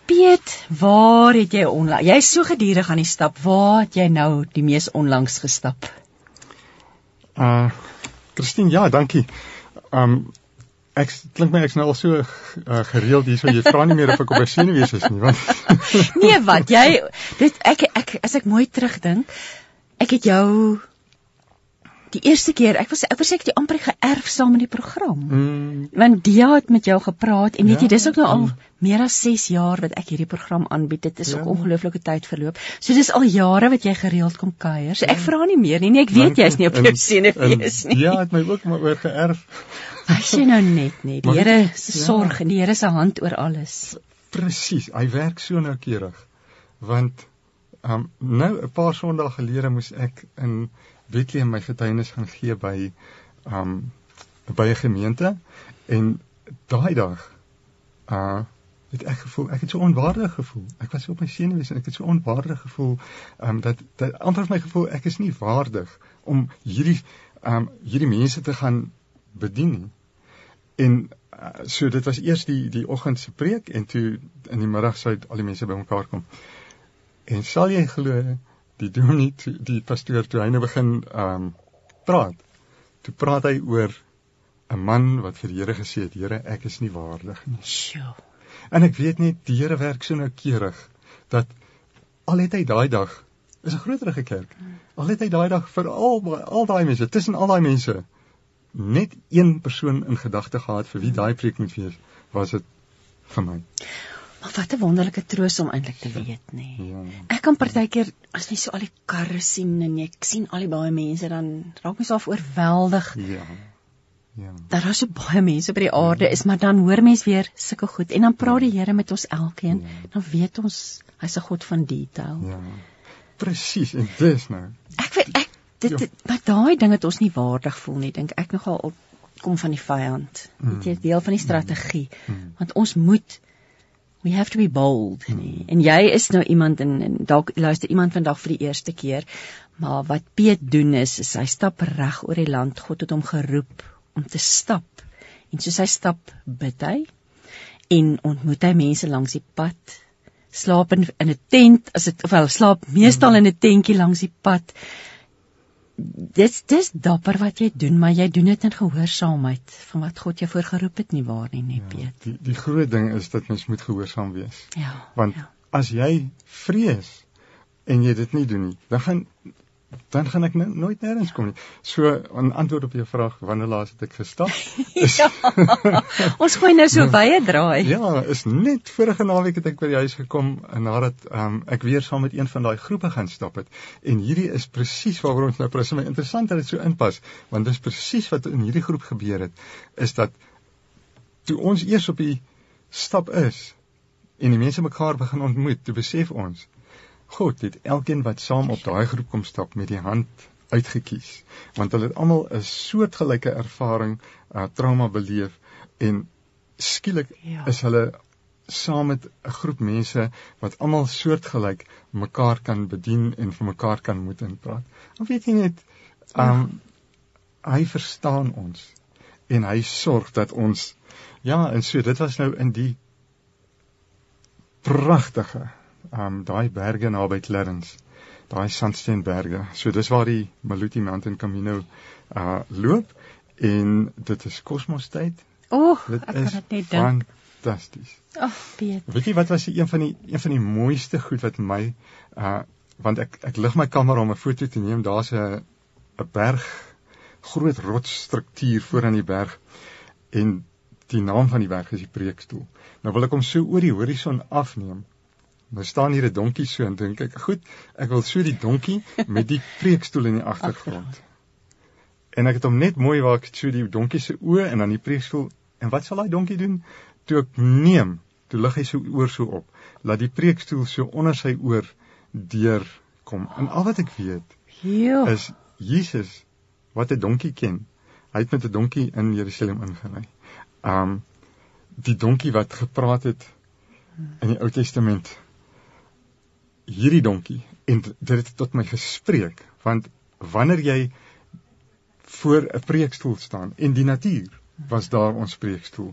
[0.06, 2.08] Piet, waar het jy onlangs?
[2.08, 3.36] Jy's so gedurig aan die stap.
[3.38, 5.92] Waar het jy nou die mees onlangs gestap?
[7.36, 7.68] Uh
[8.34, 9.26] Christine, ja, dankie.
[9.92, 10.32] Um
[10.92, 14.12] Ek klink my ek's nou al so uh, gereeld hier so jy vra nie meer
[14.12, 15.38] of ek op 'n senuwees is nie want
[16.22, 16.68] Nee wat?
[16.68, 17.00] Jy
[17.38, 19.30] dit ek ek as ek mooi terugdink
[20.04, 20.80] ek het jou
[22.16, 25.20] die eerste keer ek was ek was ek het amper geërf saam in die program
[25.28, 25.88] mm.
[26.02, 28.68] want Dia het met jou gepraat en weet ja, jy dis ook nou al mm.
[28.86, 31.40] meer as 6 jaar wat ek hierdie program aanbied dit is ja.
[31.40, 35.18] ook ongelooflike tyd verloop so dis al jare wat jy gereeld kom kuier so ek
[35.18, 35.24] ja.
[35.28, 38.32] vra nie meer nie nee ek weet jy's nie op jou senuwees nie Ja het
[38.34, 39.46] my ook maar oor geërf
[40.02, 42.04] Hy sê nou net net, die Here se ja.
[42.04, 43.74] sorg en die Here se hand oor alles.
[44.34, 46.16] Presies, hy werk so noukeurig.
[46.92, 47.26] Want
[47.82, 50.70] um nou 'n paar sondae gelede moes ek in
[51.12, 52.92] Bethlehem my getuienis gaan gee by
[53.44, 53.92] um
[54.58, 55.36] by 'n gemeente
[55.86, 56.20] en
[56.66, 57.28] daai dag
[58.08, 58.42] uh
[58.92, 60.64] het ek gevoel ek het so onwaardig gevoel.
[60.84, 62.98] Ek was so op my senuwees en ek het so onwaardig gevoel
[63.40, 67.00] um dat dat amper my gevoel ek is nie waardig om hierdie
[67.54, 68.92] um hierdie mense te gaan
[69.32, 69.90] bedien nie.
[70.74, 70.98] En
[71.42, 74.18] uh, so dit was eers die die oggend se preek en toe
[74.50, 76.24] in die middag sou al die mense bymekaar kom.
[77.24, 78.36] En sal jy glo
[78.82, 81.50] die dominee die, die pastoor toe hy nou begin ehm um,
[82.08, 82.38] praat.
[83.06, 83.94] Toe praat hy oor
[84.74, 88.14] 'n man wat vir die Here gesê het: "Here, ek is nie waardig nie." Sjoe.
[88.70, 90.78] En ek weet net die Here werk so noukeurig
[91.28, 91.46] dat
[92.24, 93.12] al het hy daai dag
[93.62, 94.56] is 'n groterige kerk.
[94.94, 98.04] Al het hy daai dag vir al al daai mense, tussen al daai mense
[98.72, 101.98] net een persoon in gedagte gehad vir wie daai preek moet wees,
[102.32, 102.64] was dit
[103.34, 103.62] vir my.
[104.42, 106.74] Maar wat 'n wonderlike troos om eintlik te weet, nê.
[106.78, 106.88] Nee.
[106.88, 107.02] Ja.
[107.26, 110.72] Ek kan partykeer as jy so al die karre sien en jy sien al die
[110.72, 113.14] baie mense dan raak mens af oorweldig.
[113.16, 113.46] Ja.
[114.34, 114.52] Ja.
[114.68, 116.30] Daar is so baie mense op die aarde ja.
[116.30, 119.26] is, maar dan hoor mens weer sulke goed en dan praat die Here met ons
[119.26, 119.80] elkeen.
[119.80, 120.08] Ja.
[120.10, 122.38] Dan weet ons hy's 'n God van detail.
[122.42, 122.60] Ja.
[123.36, 124.66] Presies, en dis nou.
[124.96, 128.34] Ek weet ek dit, dit maar daai ding het ons nie waardig voel nie dink
[128.42, 128.94] ek nogal op
[129.42, 130.74] kom van die vyand mm.
[130.74, 132.34] weet jy deel van die strategie mm.
[132.34, 132.52] mm.
[132.60, 133.38] want ons moet
[134.22, 135.24] we have to be bold.
[135.26, 135.36] Mm.
[135.36, 135.64] nee.
[135.66, 139.26] en jy is nou iemand en, en dalk luister iemand vandag vir die eerste keer
[139.82, 142.80] maar wat Piet doen is, is hy stap reg oor die land.
[142.80, 143.82] God het hom geroep
[144.18, 145.04] om te stap.
[145.52, 146.98] En soos hy stap bid hy
[147.92, 149.96] en ontmoet hy mense langs die pad.
[150.52, 154.32] Slaap in 'n tent as dit of wel slaap meestal in 'n tentjie langs die
[154.42, 154.72] pad
[155.96, 160.42] dis dis dapper wat jy doen, maar jy doen dit in gehoorsaamheid van wat God
[160.42, 162.00] jou voorgeroep het nie waar nie, nee, Piet.
[162.04, 164.64] Ja, die die groot ding is dat mens moet gehoorsaam wees.
[164.78, 164.94] Ja.
[165.18, 165.48] Want ja.
[165.70, 167.10] as jy vrees
[167.84, 169.26] en jy dit nie doen nie, dan gaan
[170.12, 171.54] dan gaan ek nooit nêrens kom nie.
[171.82, 172.08] So
[172.42, 174.52] 'n antwoord op jou vraag, wanneer laas het ek gestap?
[174.94, 175.28] Is, ja.
[176.38, 177.84] Ons gooi nou so baie draai.
[177.88, 181.82] Ja, is net vorige naweek het ek by die huis gekom en nadat um, ek
[181.88, 183.68] weer saam met een van daai groepe gaan stap het.
[184.02, 185.88] En hierdie is presies waaroor ons nou praat.
[185.88, 189.02] Dit is interessant dat dit so inpas, want dit is presies wat in hierdie groep
[189.02, 189.52] gebeur het,
[189.96, 190.32] is dat
[191.44, 192.40] toe ons eers op die
[192.90, 193.74] stap is
[194.38, 196.66] en die mense mekaar begin ontmoet, toe besef ons
[197.32, 201.30] God het elkeen wat saam op daai groep kom stap met die hand uitgekies
[201.78, 205.58] want hulle het almal 'n soortgelyke ervaring uh, trauma beleef
[205.98, 206.28] en
[206.76, 207.66] skielik ja.
[207.66, 208.04] is hulle
[208.66, 214.18] saam met 'n groep mense wat almal soortgelyk mekaar kan bedien en vir mekaar kan
[214.18, 214.84] moet inpraat.
[215.20, 215.84] Of weet jy net
[216.36, 216.80] um
[217.62, 217.74] ja.
[217.74, 218.92] hy verstaan ons
[219.46, 220.96] en hy sorg dat ons
[221.40, 222.96] ja en so dit was nou in die
[224.82, 225.68] pragtige
[226.12, 227.96] um daai berge naby Clarence.
[228.52, 229.64] daai Sandsteinberge.
[229.72, 231.78] So dis waar die Maluti Mountain Camino
[232.36, 233.12] uh loop
[233.56, 235.40] en dit is kosmostyd.
[235.72, 237.24] O, dit ek kan dit net dink.
[237.62, 238.12] Fantasties.
[238.34, 239.08] Ag, oh, Piet.
[239.14, 241.82] Weet jy wat was een van die een van die mooiste goed wat my
[242.36, 242.60] uh
[243.02, 245.02] want ek ek lig my kamera om 'n foto te neem.
[245.02, 245.62] Daar's 'n
[246.20, 246.66] 'n berg
[247.52, 249.58] groot rotsstruktuur voor aan die berg
[250.30, 250.64] en
[251.06, 252.66] die naam van die berg is die preekstoel.
[253.02, 255.04] Nou wil ek hom so oor die horison afneem.
[255.72, 257.62] Nou staan hier 'n donkie so en dink ek, goed,
[257.96, 261.20] ek wil so die donkie met die preekstoel in die agtergrond.
[262.36, 264.92] En ek het hom net mooi waar ek so die donkie se oë en dan
[264.92, 265.48] die preekstoel
[265.78, 266.82] en wat sal daai donkie doen?
[267.24, 269.66] Toe ek neem, toe lig hy so oor so op,
[270.02, 271.88] laat die preekstoel so onder sy oor
[272.32, 272.84] deur
[273.24, 273.48] kom.
[273.56, 275.24] En al wat ek weet, Jo.
[275.26, 276.44] is Jesus
[276.92, 277.86] wat 'n donkie ken.
[278.32, 280.28] Hy het met 'n donkie in Jerusalem ingery.
[280.84, 281.22] Um
[281.94, 283.48] die donkie wat gepraat het
[284.40, 285.38] in die Ou Testament.
[286.86, 290.08] Hierdie donkie en dit het tot my gespreek want
[290.54, 290.98] wanneer jy
[292.38, 296.12] voor 'n preekstoel staan en die natuur was daar ons preekstoel.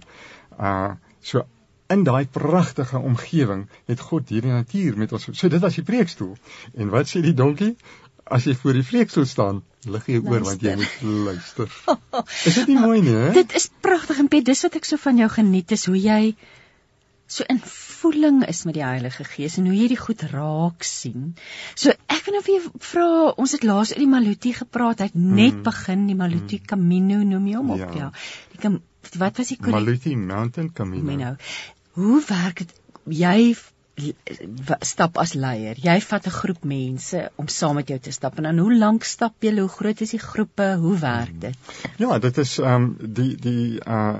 [0.59, 0.91] Uh
[1.22, 1.45] so
[1.88, 5.28] in daai pragtige omgewing het God hierdie natuur met ons.
[5.32, 6.36] So dit was die preekstoel.
[6.74, 7.76] En wat sê die donkie?
[8.24, 11.72] As jy voor die preekstoel staan, lig jy oor want jy moet luister.
[12.45, 13.32] Is dit nie mooi nie, hè?
[13.34, 16.36] Dit is pragtig en Piet, dis wat ek so van jou geniet is hoe jy
[17.26, 17.61] so in
[18.02, 21.36] voeling is met die Heilige Gees en hoe jy die goed raak sien.
[21.76, 25.10] So ek wil nou vir jou vra, ons het laas oor die Maluti gepraat, hy
[25.12, 25.64] het net Mm.
[25.64, 27.91] begin die Maluti Camino noem jy hom op, Ja.
[27.95, 28.12] ja.
[28.52, 28.82] Die kam,
[29.18, 31.06] wat was die Maluti Mountain Camino.
[31.06, 31.36] Camino.
[31.93, 32.74] Hoe werk dit?
[33.06, 33.56] Jy
[34.88, 35.76] stap as leier.
[35.84, 38.38] Jy vat 'n groep mense om saam met jou te stap.
[38.38, 39.60] En dan hoe lank stap julle?
[39.62, 40.76] Hoe groot is die groepe?
[40.80, 41.56] Hoe werk dit?
[41.97, 44.20] Ja, dit is ehm um, die die uh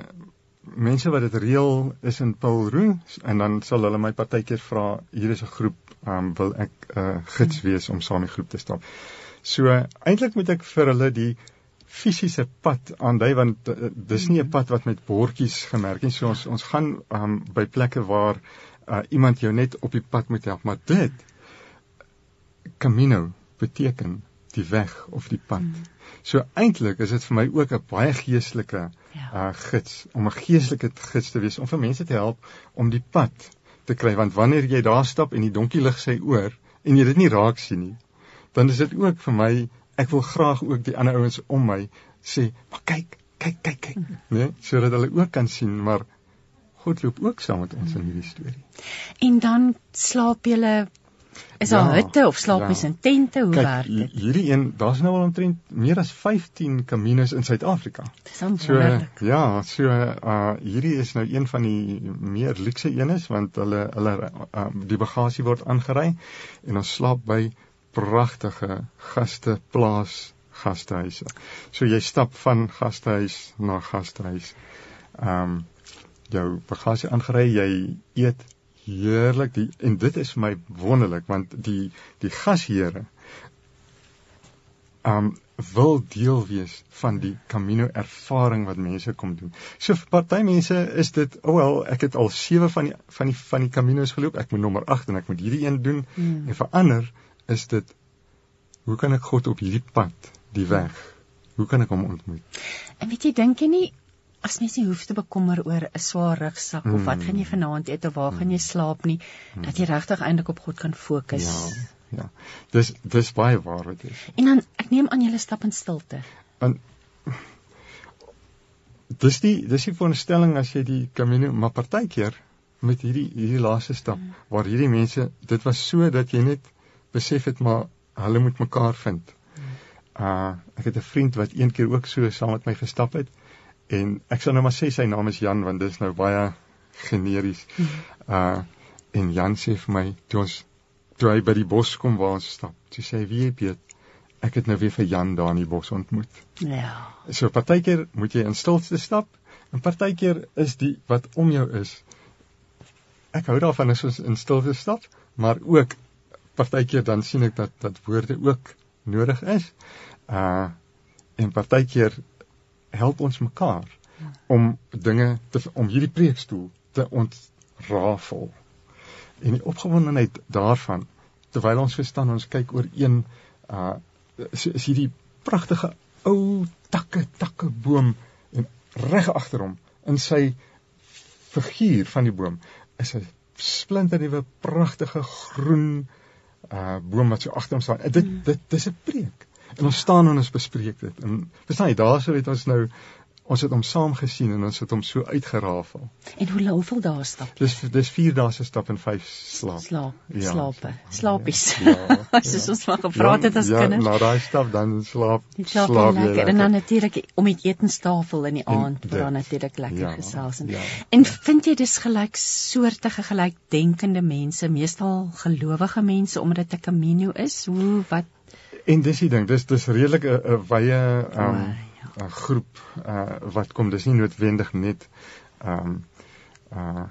[0.76, 5.32] mense wat dit reël is in Paulroo en dan sal hulle my partykeer vra hier
[5.36, 8.58] is 'n groep um, wil ek 'n uh, gids wees om saam die groep te
[8.58, 8.84] stap.
[9.42, 11.36] So uh, eintlik moet ek vir hulle die
[11.90, 16.16] fisiese pad aandui want uh, dis nie 'n pad wat met bordjies gemerk is.
[16.16, 18.42] So ons ons gaan um, by plekke waar
[18.88, 21.12] uh, iemand jou net op die pad moet help, maar dit
[22.78, 25.62] Camino beteken die weg of die pad.
[25.62, 25.99] Mm.
[26.24, 29.30] So eintlik is dit vir my ook 'n baie geestelike Ja.
[29.34, 33.04] uh gids om 'n geestelike gids te wees om vir mense te help om die
[33.12, 33.50] pad
[33.86, 34.16] te kry.
[34.16, 36.54] Want wanneer jy daar stap en die donkie lig sy oor
[36.84, 37.98] en jy dit nie raak sien nie
[38.52, 39.52] dan is dit ook vir my
[40.02, 41.82] ek wil graag ook die ander ouens om my
[42.34, 44.00] sê maar kyk kyk kyk kyk
[44.36, 46.06] nee sodat hulle ook kan sien maar
[46.84, 48.62] God loop ook saam met ons in hierdie storie.
[49.28, 50.88] En dan slaap julle
[51.58, 52.66] is daar Ja, hutte of slaap ja.
[52.72, 53.40] mens in tente?
[53.44, 54.12] Hoe werk dit?
[54.12, 58.74] hierdie een daar's nou al omtrent meer as 15 caminos in Suid-Afrika Dis dan So
[58.74, 59.20] wonderlik.
[59.20, 64.14] ja, so uh hierdie is nou een van die meer luukse eenes want hulle hulle
[64.54, 66.14] uh, die bagasie word aangery
[66.68, 67.50] en ons slaap by
[67.92, 68.84] pragtige
[69.14, 70.34] gasteplaas
[70.64, 71.26] gastehuise.
[71.72, 74.54] So jy stap van gastehuis na gastehuis.
[75.20, 75.66] Um
[76.30, 77.70] jou bagasie aangery, jy
[78.28, 78.44] eet
[78.86, 81.92] heerlik die en dit is vir my wonderlik want die
[82.24, 83.06] die gasheere
[85.10, 85.34] um
[85.76, 89.52] wil deel wees van die Camino ervaring wat mense kom doen.
[89.78, 93.32] So vir party mense is dit, oh wel, ek het al 7 van die van
[93.32, 96.06] die van die Caminos geloop, ek moet nommer 8 en ek moet hierdie een doen.
[96.16, 96.48] Hmm.
[96.48, 97.12] En vir ander
[97.48, 97.96] is dit
[98.88, 101.04] hoe kan ek God op hierdie pad, die weg,
[101.60, 102.62] hoe kan ek hom ontmoet?
[102.98, 103.88] En weet jy, dink jy nie
[104.42, 107.26] as mens nie hoef te bekommer oor 'n swaar rugsak of wat Mm.
[107.26, 109.20] gaan jy vanaand eet of waar gaan jy slaap nie,
[109.62, 111.44] dat jy regtig eintlik op God kan fokus.
[111.44, 112.30] Ja, ja.
[112.72, 114.28] Dis dis baie waar wat is.
[114.36, 116.22] En dan ek neem aan julle stap in stilte.
[116.60, 116.78] Want
[119.18, 122.36] dis die dis die veronderstelling as jy die Camino maar partykeer
[122.80, 124.34] met hierdie hierdie laaste stap mm.
[124.48, 126.60] waar hierdie mense dit was so dat jy net
[127.12, 129.34] besef het maar hulle moet mekaar vind.
[129.56, 129.76] Mm.
[130.26, 133.28] Uh ek het 'n vriend wat een keer ook so saam met my gestap het
[133.90, 136.50] en ek sal nou maar sê sy naam is Jan want dit is nou baie
[137.10, 137.66] generies.
[137.78, 138.02] Mm.
[138.28, 138.60] Uh
[139.18, 140.56] en Jan sê vir my toe ons
[141.18, 143.96] toe hy by die bos kom waar ons stap, toe sê hy wie jy weet
[144.46, 146.42] ek het nou weer vir Jan daar in die bos ontmoet.
[146.62, 146.94] Ja.
[147.32, 149.28] So partykeer moet jy in stilte stap
[149.74, 151.96] en partykeer is die wat om jou is.
[153.36, 155.04] Ek hou daarvan as ons in stilte stap,
[155.36, 155.98] maar ook
[156.60, 158.74] partykeer dan sien ek dat dat woorde ook
[159.04, 159.72] nodig is.
[160.30, 160.70] Uh
[161.40, 162.18] en partykeer
[162.90, 163.88] help ons mekaar
[164.48, 168.50] om dinge te om hierdie preekstoel te ontrafel.
[169.40, 171.08] En die opgewondenheid daarvan
[171.56, 173.24] terwyl ons verstaan ons kyk oor een
[173.70, 173.96] uh
[174.52, 175.10] is, is hierdie
[175.44, 175.92] pragtige
[176.30, 178.14] ou takke takke boom
[178.56, 178.68] en
[179.12, 179.74] reg agter hom
[180.08, 180.54] in sy
[181.52, 182.60] figuur van die boom
[183.04, 186.08] is 'n splinternuwe pragtige groen
[186.72, 188.12] uh boom wat so agter hom staan.
[188.12, 189.49] Dit dit dis 'n preek.
[189.78, 191.24] En ons staan en ons bespreek dit.
[191.24, 192.88] En verstaan jy, daarso het ons nou
[193.50, 196.04] ons het hom saam gesien en ons het hom so uitgerafel.
[196.38, 197.50] En hoe hoeveel dae stap?
[197.58, 199.82] Dis dis 4 dae se stap en 5 slaap.
[199.82, 200.20] Slaap.
[200.36, 200.52] Ja.
[200.52, 200.92] Slaape.
[201.20, 201.64] Slaapies.
[201.82, 202.20] Ja.
[202.52, 204.06] Soos ons maar gevra het as ja, kinders.
[204.06, 205.48] Ja, na daai stap dan slaap.
[205.58, 206.30] Slaap, slaap lekker.
[206.36, 206.54] lekker.
[206.54, 210.74] En dan natuurlik om die etenstafel in die aand waar natuurlik lekker ja, gesels en.
[210.78, 210.86] Ja.
[211.18, 217.34] En vind jy dis gelyk soortige gelykdenkende mense, meestal gelowige mense omdat dit 'n camino
[217.34, 217.66] is?
[217.66, 218.30] Hoe wat
[218.86, 221.76] En dis die ding, dis dis redelik 'n wye ehm um,
[222.24, 225.08] 'n groep uh wat kom dis nie noodwendig net
[225.58, 226.04] ehm um,
[226.74, 227.08] uh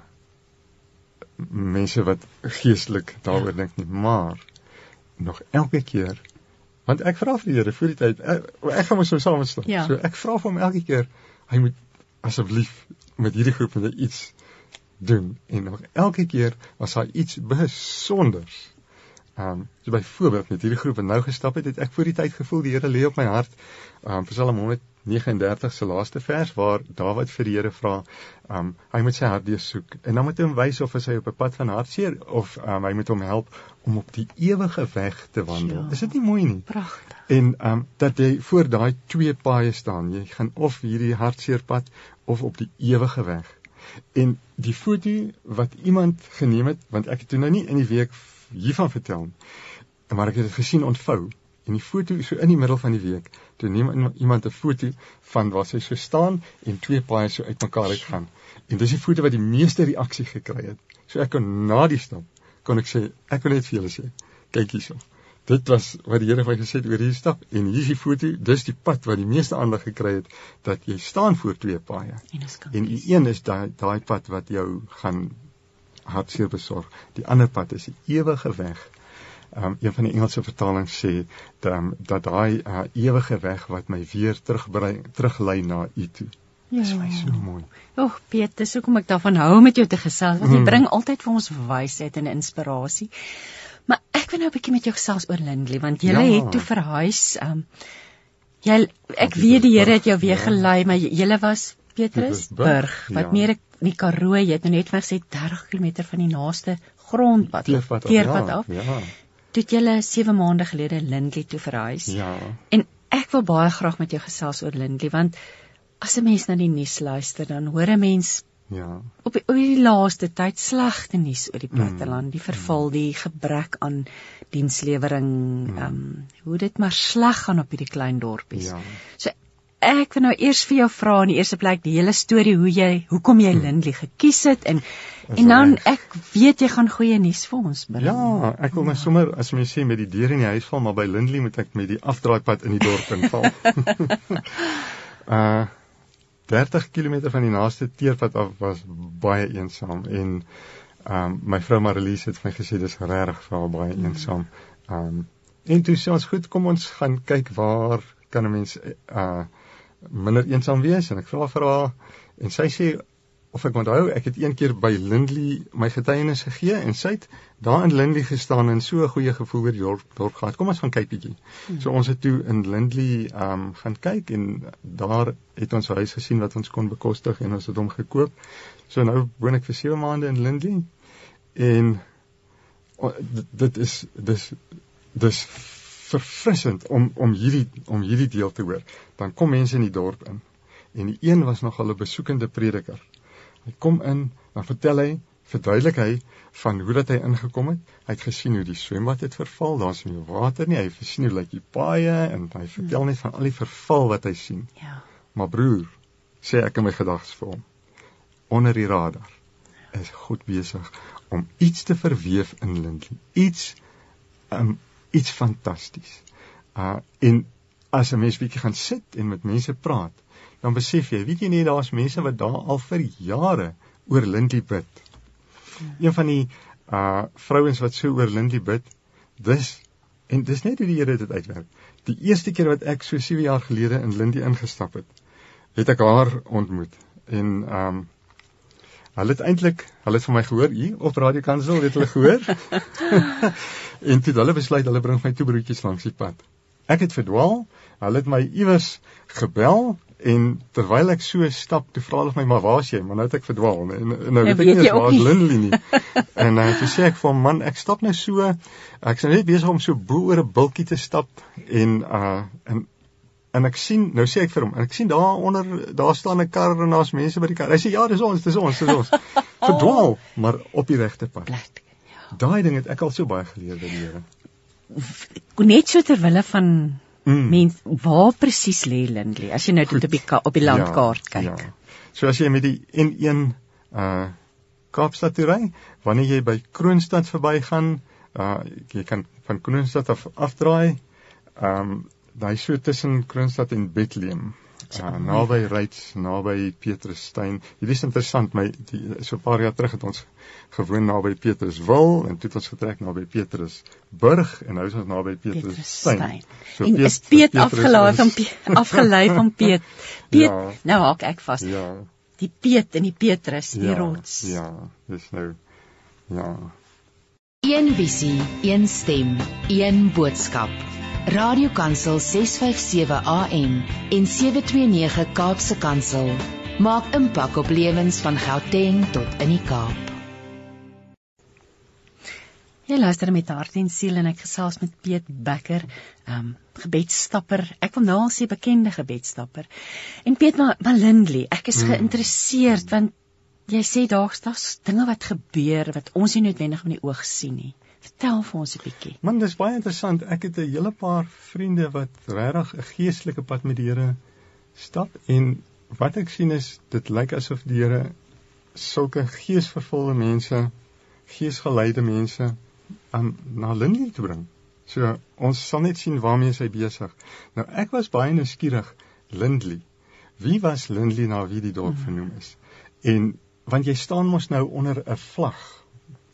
[1.49, 4.41] mense wat geestelik daaroor dink nie maar
[5.15, 6.21] nog elke keer
[6.89, 8.49] want ek vra vir die Here voor die tyd ek,
[8.81, 9.69] ek gaan mos so saam staan.
[9.69, 9.85] Ja.
[9.87, 11.07] so ek vra vir hom elke keer
[11.53, 11.77] hy moet
[12.27, 12.73] asseblief
[13.15, 14.33] met hierdie groep net iets
[14.97, 15.37] doen.
[15.47, 18.57] En nog elke keer was daar iets besonders
[19.39, 22.13] Ehm um, so byvoorbeeld met hierdie groep wat nou gestap het, het ek voor die
[22.13, 23.53] tyd gevoel die Here lê op my hart.
[24.03, 27.93] Ehm um, Psalm 139 se laaste vers waar Dawid vir die Here vra,
[28.49, 31.15] ehm um, hy moet sy hart deursoek en dan moet hy hom wys of hy
[31.21, 33.55] op 'n pad van hartseer of ehm um, hy moet hom help
[33.87, 35.85] om op die ewige weg te wandel.
[35.85, 36.59] Ja, Is dit nie mooi nie?
[36.73, 37.21] Pragtig.
[37.37, 40.09] En ehm um, dat jy voor daai twee paaie staan.
[40.17, 41.87] Jy gaan of hierdie hartseer pad
[42.25, 43.55] of op die ewige weg.
[44.13, 47.87] En die foto wat iemand geneem het, want ek het toe nou nie in die
[47.87, 48.11] week
[48.51, 49.27] hiervan vertel.
[50.15, 51.27] Maar ek het dit gesien ontvou
[51.69, 53.29] en die foto so in die middel van die week,
[53.61, 54.89] toe neem iemand 'n foto
[55.33, 58.29] van waar sy so staan en twee paaie so uitmekaar uitgaan.
[58.67, 60.79] En dis die foto wat die meeste reaksie gekry het.
[61.05, 62.23] So ek kon na die stap
[62.69, 64.09] kon ek sê, ek wil net vir julle sê,
[64.55, 64.97] kyk hierso.
[65.49, 67.89] Dit was wat die Here vir my gesê het oor hierdie stap en hier is
[67.89, 70.27] die foto, dis die pad wat die meeste aandag gekry het
[70.67, 72.19] dat jy staan voor twee paaie.
[72.37, 74.67] En, en die een is daai daai pad wat jou
[75.01, 75.29] gaan
[76.15, 76.87] hartseer besorg.
[77.17, 78.81] Die ander pad is die ewige weg.
[79.55, 81.13] Um een van die Engelse vertalings sê
[81.65, 86.27] um, dat daai uh, ewige weg wat my weer terugbring teruglei na U toe.
[86.69, 86.83] Ja.
[86.83, 87.63] Dis my so mooi.
[87.97, 90.67] Ag Piet, dis hoekom ek daarvan hou met jou te gesels want jy mm.
[90.69, 93.09] bring altyd vir ons wysheid en inspirasie.
[93.89, 96.27] Maar ek wil nou 'n bietjie met jou gesels oor Lindley want jy ja.
[96.35, 97.23] het toe verhuis.
[97.41, 97.65] Um
[98.61, 98.85] jy
[99.17, 100.43] ek weet die Here het jou weer ja.
[100.45, 103.31] gelei, maar jy was Petrusburg wat ja.
[103.31, 106.77] meer die Karoo, jy het nou net gesê 30 km van die naaste
[107.09, 108.67] grondpad, teerpad, teerpad af.
[108.67, 108.83] Ja.
[108.83, 108.99] ja.
[109.55, 112.11] Toe jy 7 maande gelede Lindley toe verhuis.
[112.13, 112.35] Ja.
[112.69, 115.39] En ek wil baie graag met jou gesels oor Lindley want
[115.99, 119.01] as 'n mens na die nuus luister, dan hoor 'n mens Ja.
[119.23, 122.33] Op die, op die laaste tyd slegte nuus oor die platteland, mm.
[122.35, 124.03] die verval, die gebrek aan
[124.53, 125.29] dienslewering,
[125.69, 125.77] mm.
[125.77, 126.09] ehm mm.
[126.09, 128.69] um, hoe dit maar sleg gaan op hierdie klein dorpies.
[128.69, 128.77] Ja.
[129.17, 129.33] So
[129.79, 132.71] ek wil nou eers vir jou vra in die eerste plek die hele storie hoe
[132.71, 133.63] jy hoekom jy hmm.
[133.63, 134.81] Lindley gekies het en
[135.29, 136.01] en dan ek
[136.33, 138.07] weet jy gaan goeie nuus vir ons bring.
[138.07, 139.01] Ja, ek wil my ja.
[139.03, 141.59] sommer as jy sê met die deur in die huis val, maar by Lindley moet
[141.61, 143.45] ek met die afdraaipad in die dorp inval.
[145.39, 145.67] uh
[146.49, 148.79] 30 km van die naaste teerpad af was
[149.21, 150.31] baie eensaam en
[151.05, 154.09] um my vrou Marlies het vir my gesê dis regtig vir haar baie hmm.
[154.09, 154.47] eensaam.
[154.89, 155.27] Um
[155.69, 158.01] en toe sê ons goed, kom ons gaan kyk waar
[158.33, 159.45] kan 'n mens uh
[160.07, 161.89] minder eensaam wees en ek vra vir haar
[162.39, 162.93] en sy sê
[163.51, 167.25] of ek onthou ek het een keer by Lindley my getuienis gegee en sy het
[167.65, 170.55] daar in Lindley gestaan en so 'n goeie gevoel oor die dorp, dorp gehad.
[170.55, 171.35] Kom ons gaan kyk bietjie.
[171.67, 171.79] Hmm.
[171.81, 176.13] So ons het toe in Lindley um gaan kyk en daar het ons 'n huis
[176.13, 178.31] gesien wat ons kon bekostig en ons het hom gekoop.
[178.87, 180.83] So nou woon ek vir 7 maande in Lindley
[181.53, 181.99] en
[183.51, 184.51] dit is dis
[185.13, 185.47] dis
[186.09, 188.83] verfrissend om om hierdie om hierdie deel te hoor.
[189.21, 190.41] Dan kom mense in die dorp in
[190.97, 193.01] en die een was nogal 'n besoekende prediker.
[193.65, 195.09] Hy kom in, dan vertel hy,
[195.43, 196.21] verduidelik hy
[196.61, 197.93] van hoe dat hy ingekom het.
[198.07, 200.77] Hy het gesien hoe die swembad het verval, daar's nie water nie.
[200.77, 204.07] Hy het gesien hoe lyk die paaie en hy vertel net van al die verval
[204.13, 204.67] wat hy sien.
[204.81, 205.01] Ja.
[205.33, 205.87] Maar broer,
[206.41, 207.63] sê ek in my gedagtes vir hom,
[208.49, 209.29] onder die radar
[209.97, 210.91] is God besig
[211.33, 213.17] om iets te verweef in Lindley.
[213.33, 213.73] Iets
[214.53, 214.77] um,
[215.11, 216.21] iets fantasties.
[216.77, 217.45] Uh en
[217.89, 220.13] as 'n mens bietjie gaan sit en met mense praat,
[220.61, 223.73] dan besef jy, weet jy nie daar's mense wat daar al vir jare
[224.07, 225.03] oor Lindley bid.
[225.99, 226.47] Een van die
[226.91, 228.85] uh vrouens wat so oor Lindley bid,
[229.35, 229.81] dis
[230.27, 231.65] en dis net hoe die Here dit uitwerk.
[232.03, 235.05] Die eerste keer wat ek so 7 jaar gelede in Lindley ingestap het,
[235.73, 236.95] het ek haar ontmoet
[237.25, 238.07] en um
[239.19, 242.39] Hulle het eintlik, hulle het van my gehoor hier op Radio Kansel, het hulle gehoor.
[244.01, 246.35] en toe hulle besluit hulle bring my toe broodjies langs die pad.
[246.87, 247.65] Ek het verdwaal.
[247.99, 252.61] Hulle het my iewers gebel En terwyl ek so stap, toe vra hulle my, "Maar
[252.61, 253.99] waar's jy?" Maar nou het ek verdwaal, nee.
[253.99, 255.79] En nou weet ek nie waar's Lindley nie.
[256.45, 258.53] en uh, toe sê ek vir hom, "Man, ek stap nou so,
[258.99, 261.29] ek's nou net besig om so bo oor 'n bultjie te stap
[261.67, 262.87] en uh en
[263.53, 266.49] en ek sien, nou sê ek vir hom, ek sien daar onder daar staan 'n
[266.49, 267.69] kar en daar's mense by die kar.
[267.69, 269.09] Hy sê, "Ja, dis ons, dis ons, dis ons."
[269.69, 271.45] Verdwaal, maar op die regte pad.
[271.45, 271.88] Plek.
[272.29, 272.39] Ja.
[272.45, 274.23] Daai ding het ek al so baie geleer by die Here.
[275.69, 276.99] Net so ter wille van
[277.29, 277.49] Mm.
[277.49, 281.31] Mens waar presies lê Lindley as jy nou dit op die op die landkaart ja,
[281.35, 281.63] kyk.
[281.65, 281.97] Ja.
[282.15, 283.49] So as jy met die N1
[283.93, 284.29] uh
[284.89, 285.67] Kaapstad toe ry,
[286.01, 287.99] wanneer jy by Kroonstad verbygaan,
[288.33, 288.63] uh
[288.95, 290.97] jy kan van Kroonstad af afdraai.
[291.61, 294.55] Um daai so tussen Kroonstad en Bethlehem.
[294.97, 297.59] Uh, naby Ryds, naby Petrusstein.
[297.77, 300.23] Hierdie is interessant, my die, so 'n paar jaar terug het ons
[300.73, 305.35] gewoon naby Petruswil en toe het ons getrek naby Petrusburg en nou is ons naby
[305.35, 306.41] Petrusstein.
[306.75, 308.33] So en Piet, is Piet afgelaai van
[308.81, 309.85] afgelei van Piet.
[310.29, 311.61] Piet, ja, nou haak ek vas.
[311.61, 311.85] Ja.
[312.41, 314.41] Die Piet en die Petrus, die ja, rots.
[314.49, 314.67] Ja,
[315.05, 315.53] dis nou
[316.33, 316.49] ja.
[317.61, 319.37] Een visie, een stem,
[319.67, 320.71] een boodskap.
[321.29, 323.73] Radiokansel 657 AM
[324.09, 326.31] en 729 Kaapse Kansel
[326.81, 330.07] maak impak op lewens van Gauteng tot in die Kaap.
[332.89, 335.85] Jy luister met hart en siel en ek gesels met Piet Becker,
[336.25, 337.61] um gebedsstapper.
[337.77, 339.69] Ek wil nou al sê bekende gebedsstapper.
[340.25, 341.93] En Piet Malindley, ek is hmm.
[341.93, 343.13] geïnteresseerd want
[343.69, 347.61] jy sê daar's daar's dinge wat gebeur wat ons nie noodwendig met die oog sien
[347.61, 347.75] nie.
[347.99, 349.17] Vertel vir ons 'n bietjie.
[349.21, 350.23] Man, dis baie interessant.
[350.23, 354.15] Ek het 'n hele paar vriende wat regtig 'n geestelike pad met die Here
[354.73, 355.63] stap en
[355.97, 358.11] wat ek sien is dit lyk asof die Here
[358.73, 360.71] sulke geesvervulde mense,
[361.25, 362.55] geesgeleide mense
[363.09, 364.47] aan na Lindley te bring.
[364.85, 367.15] So ons sal net sien waarmee hy besig.
[367.55, 368.95] Nou ek was baie nuuskierig
[369.29, 369.81] Lindley.
[370.37, 372.55] Wie was Lindley na wie die dorp vernoem is?
[373.01, 375.59] En want jy staan mos nou onder 'n vlag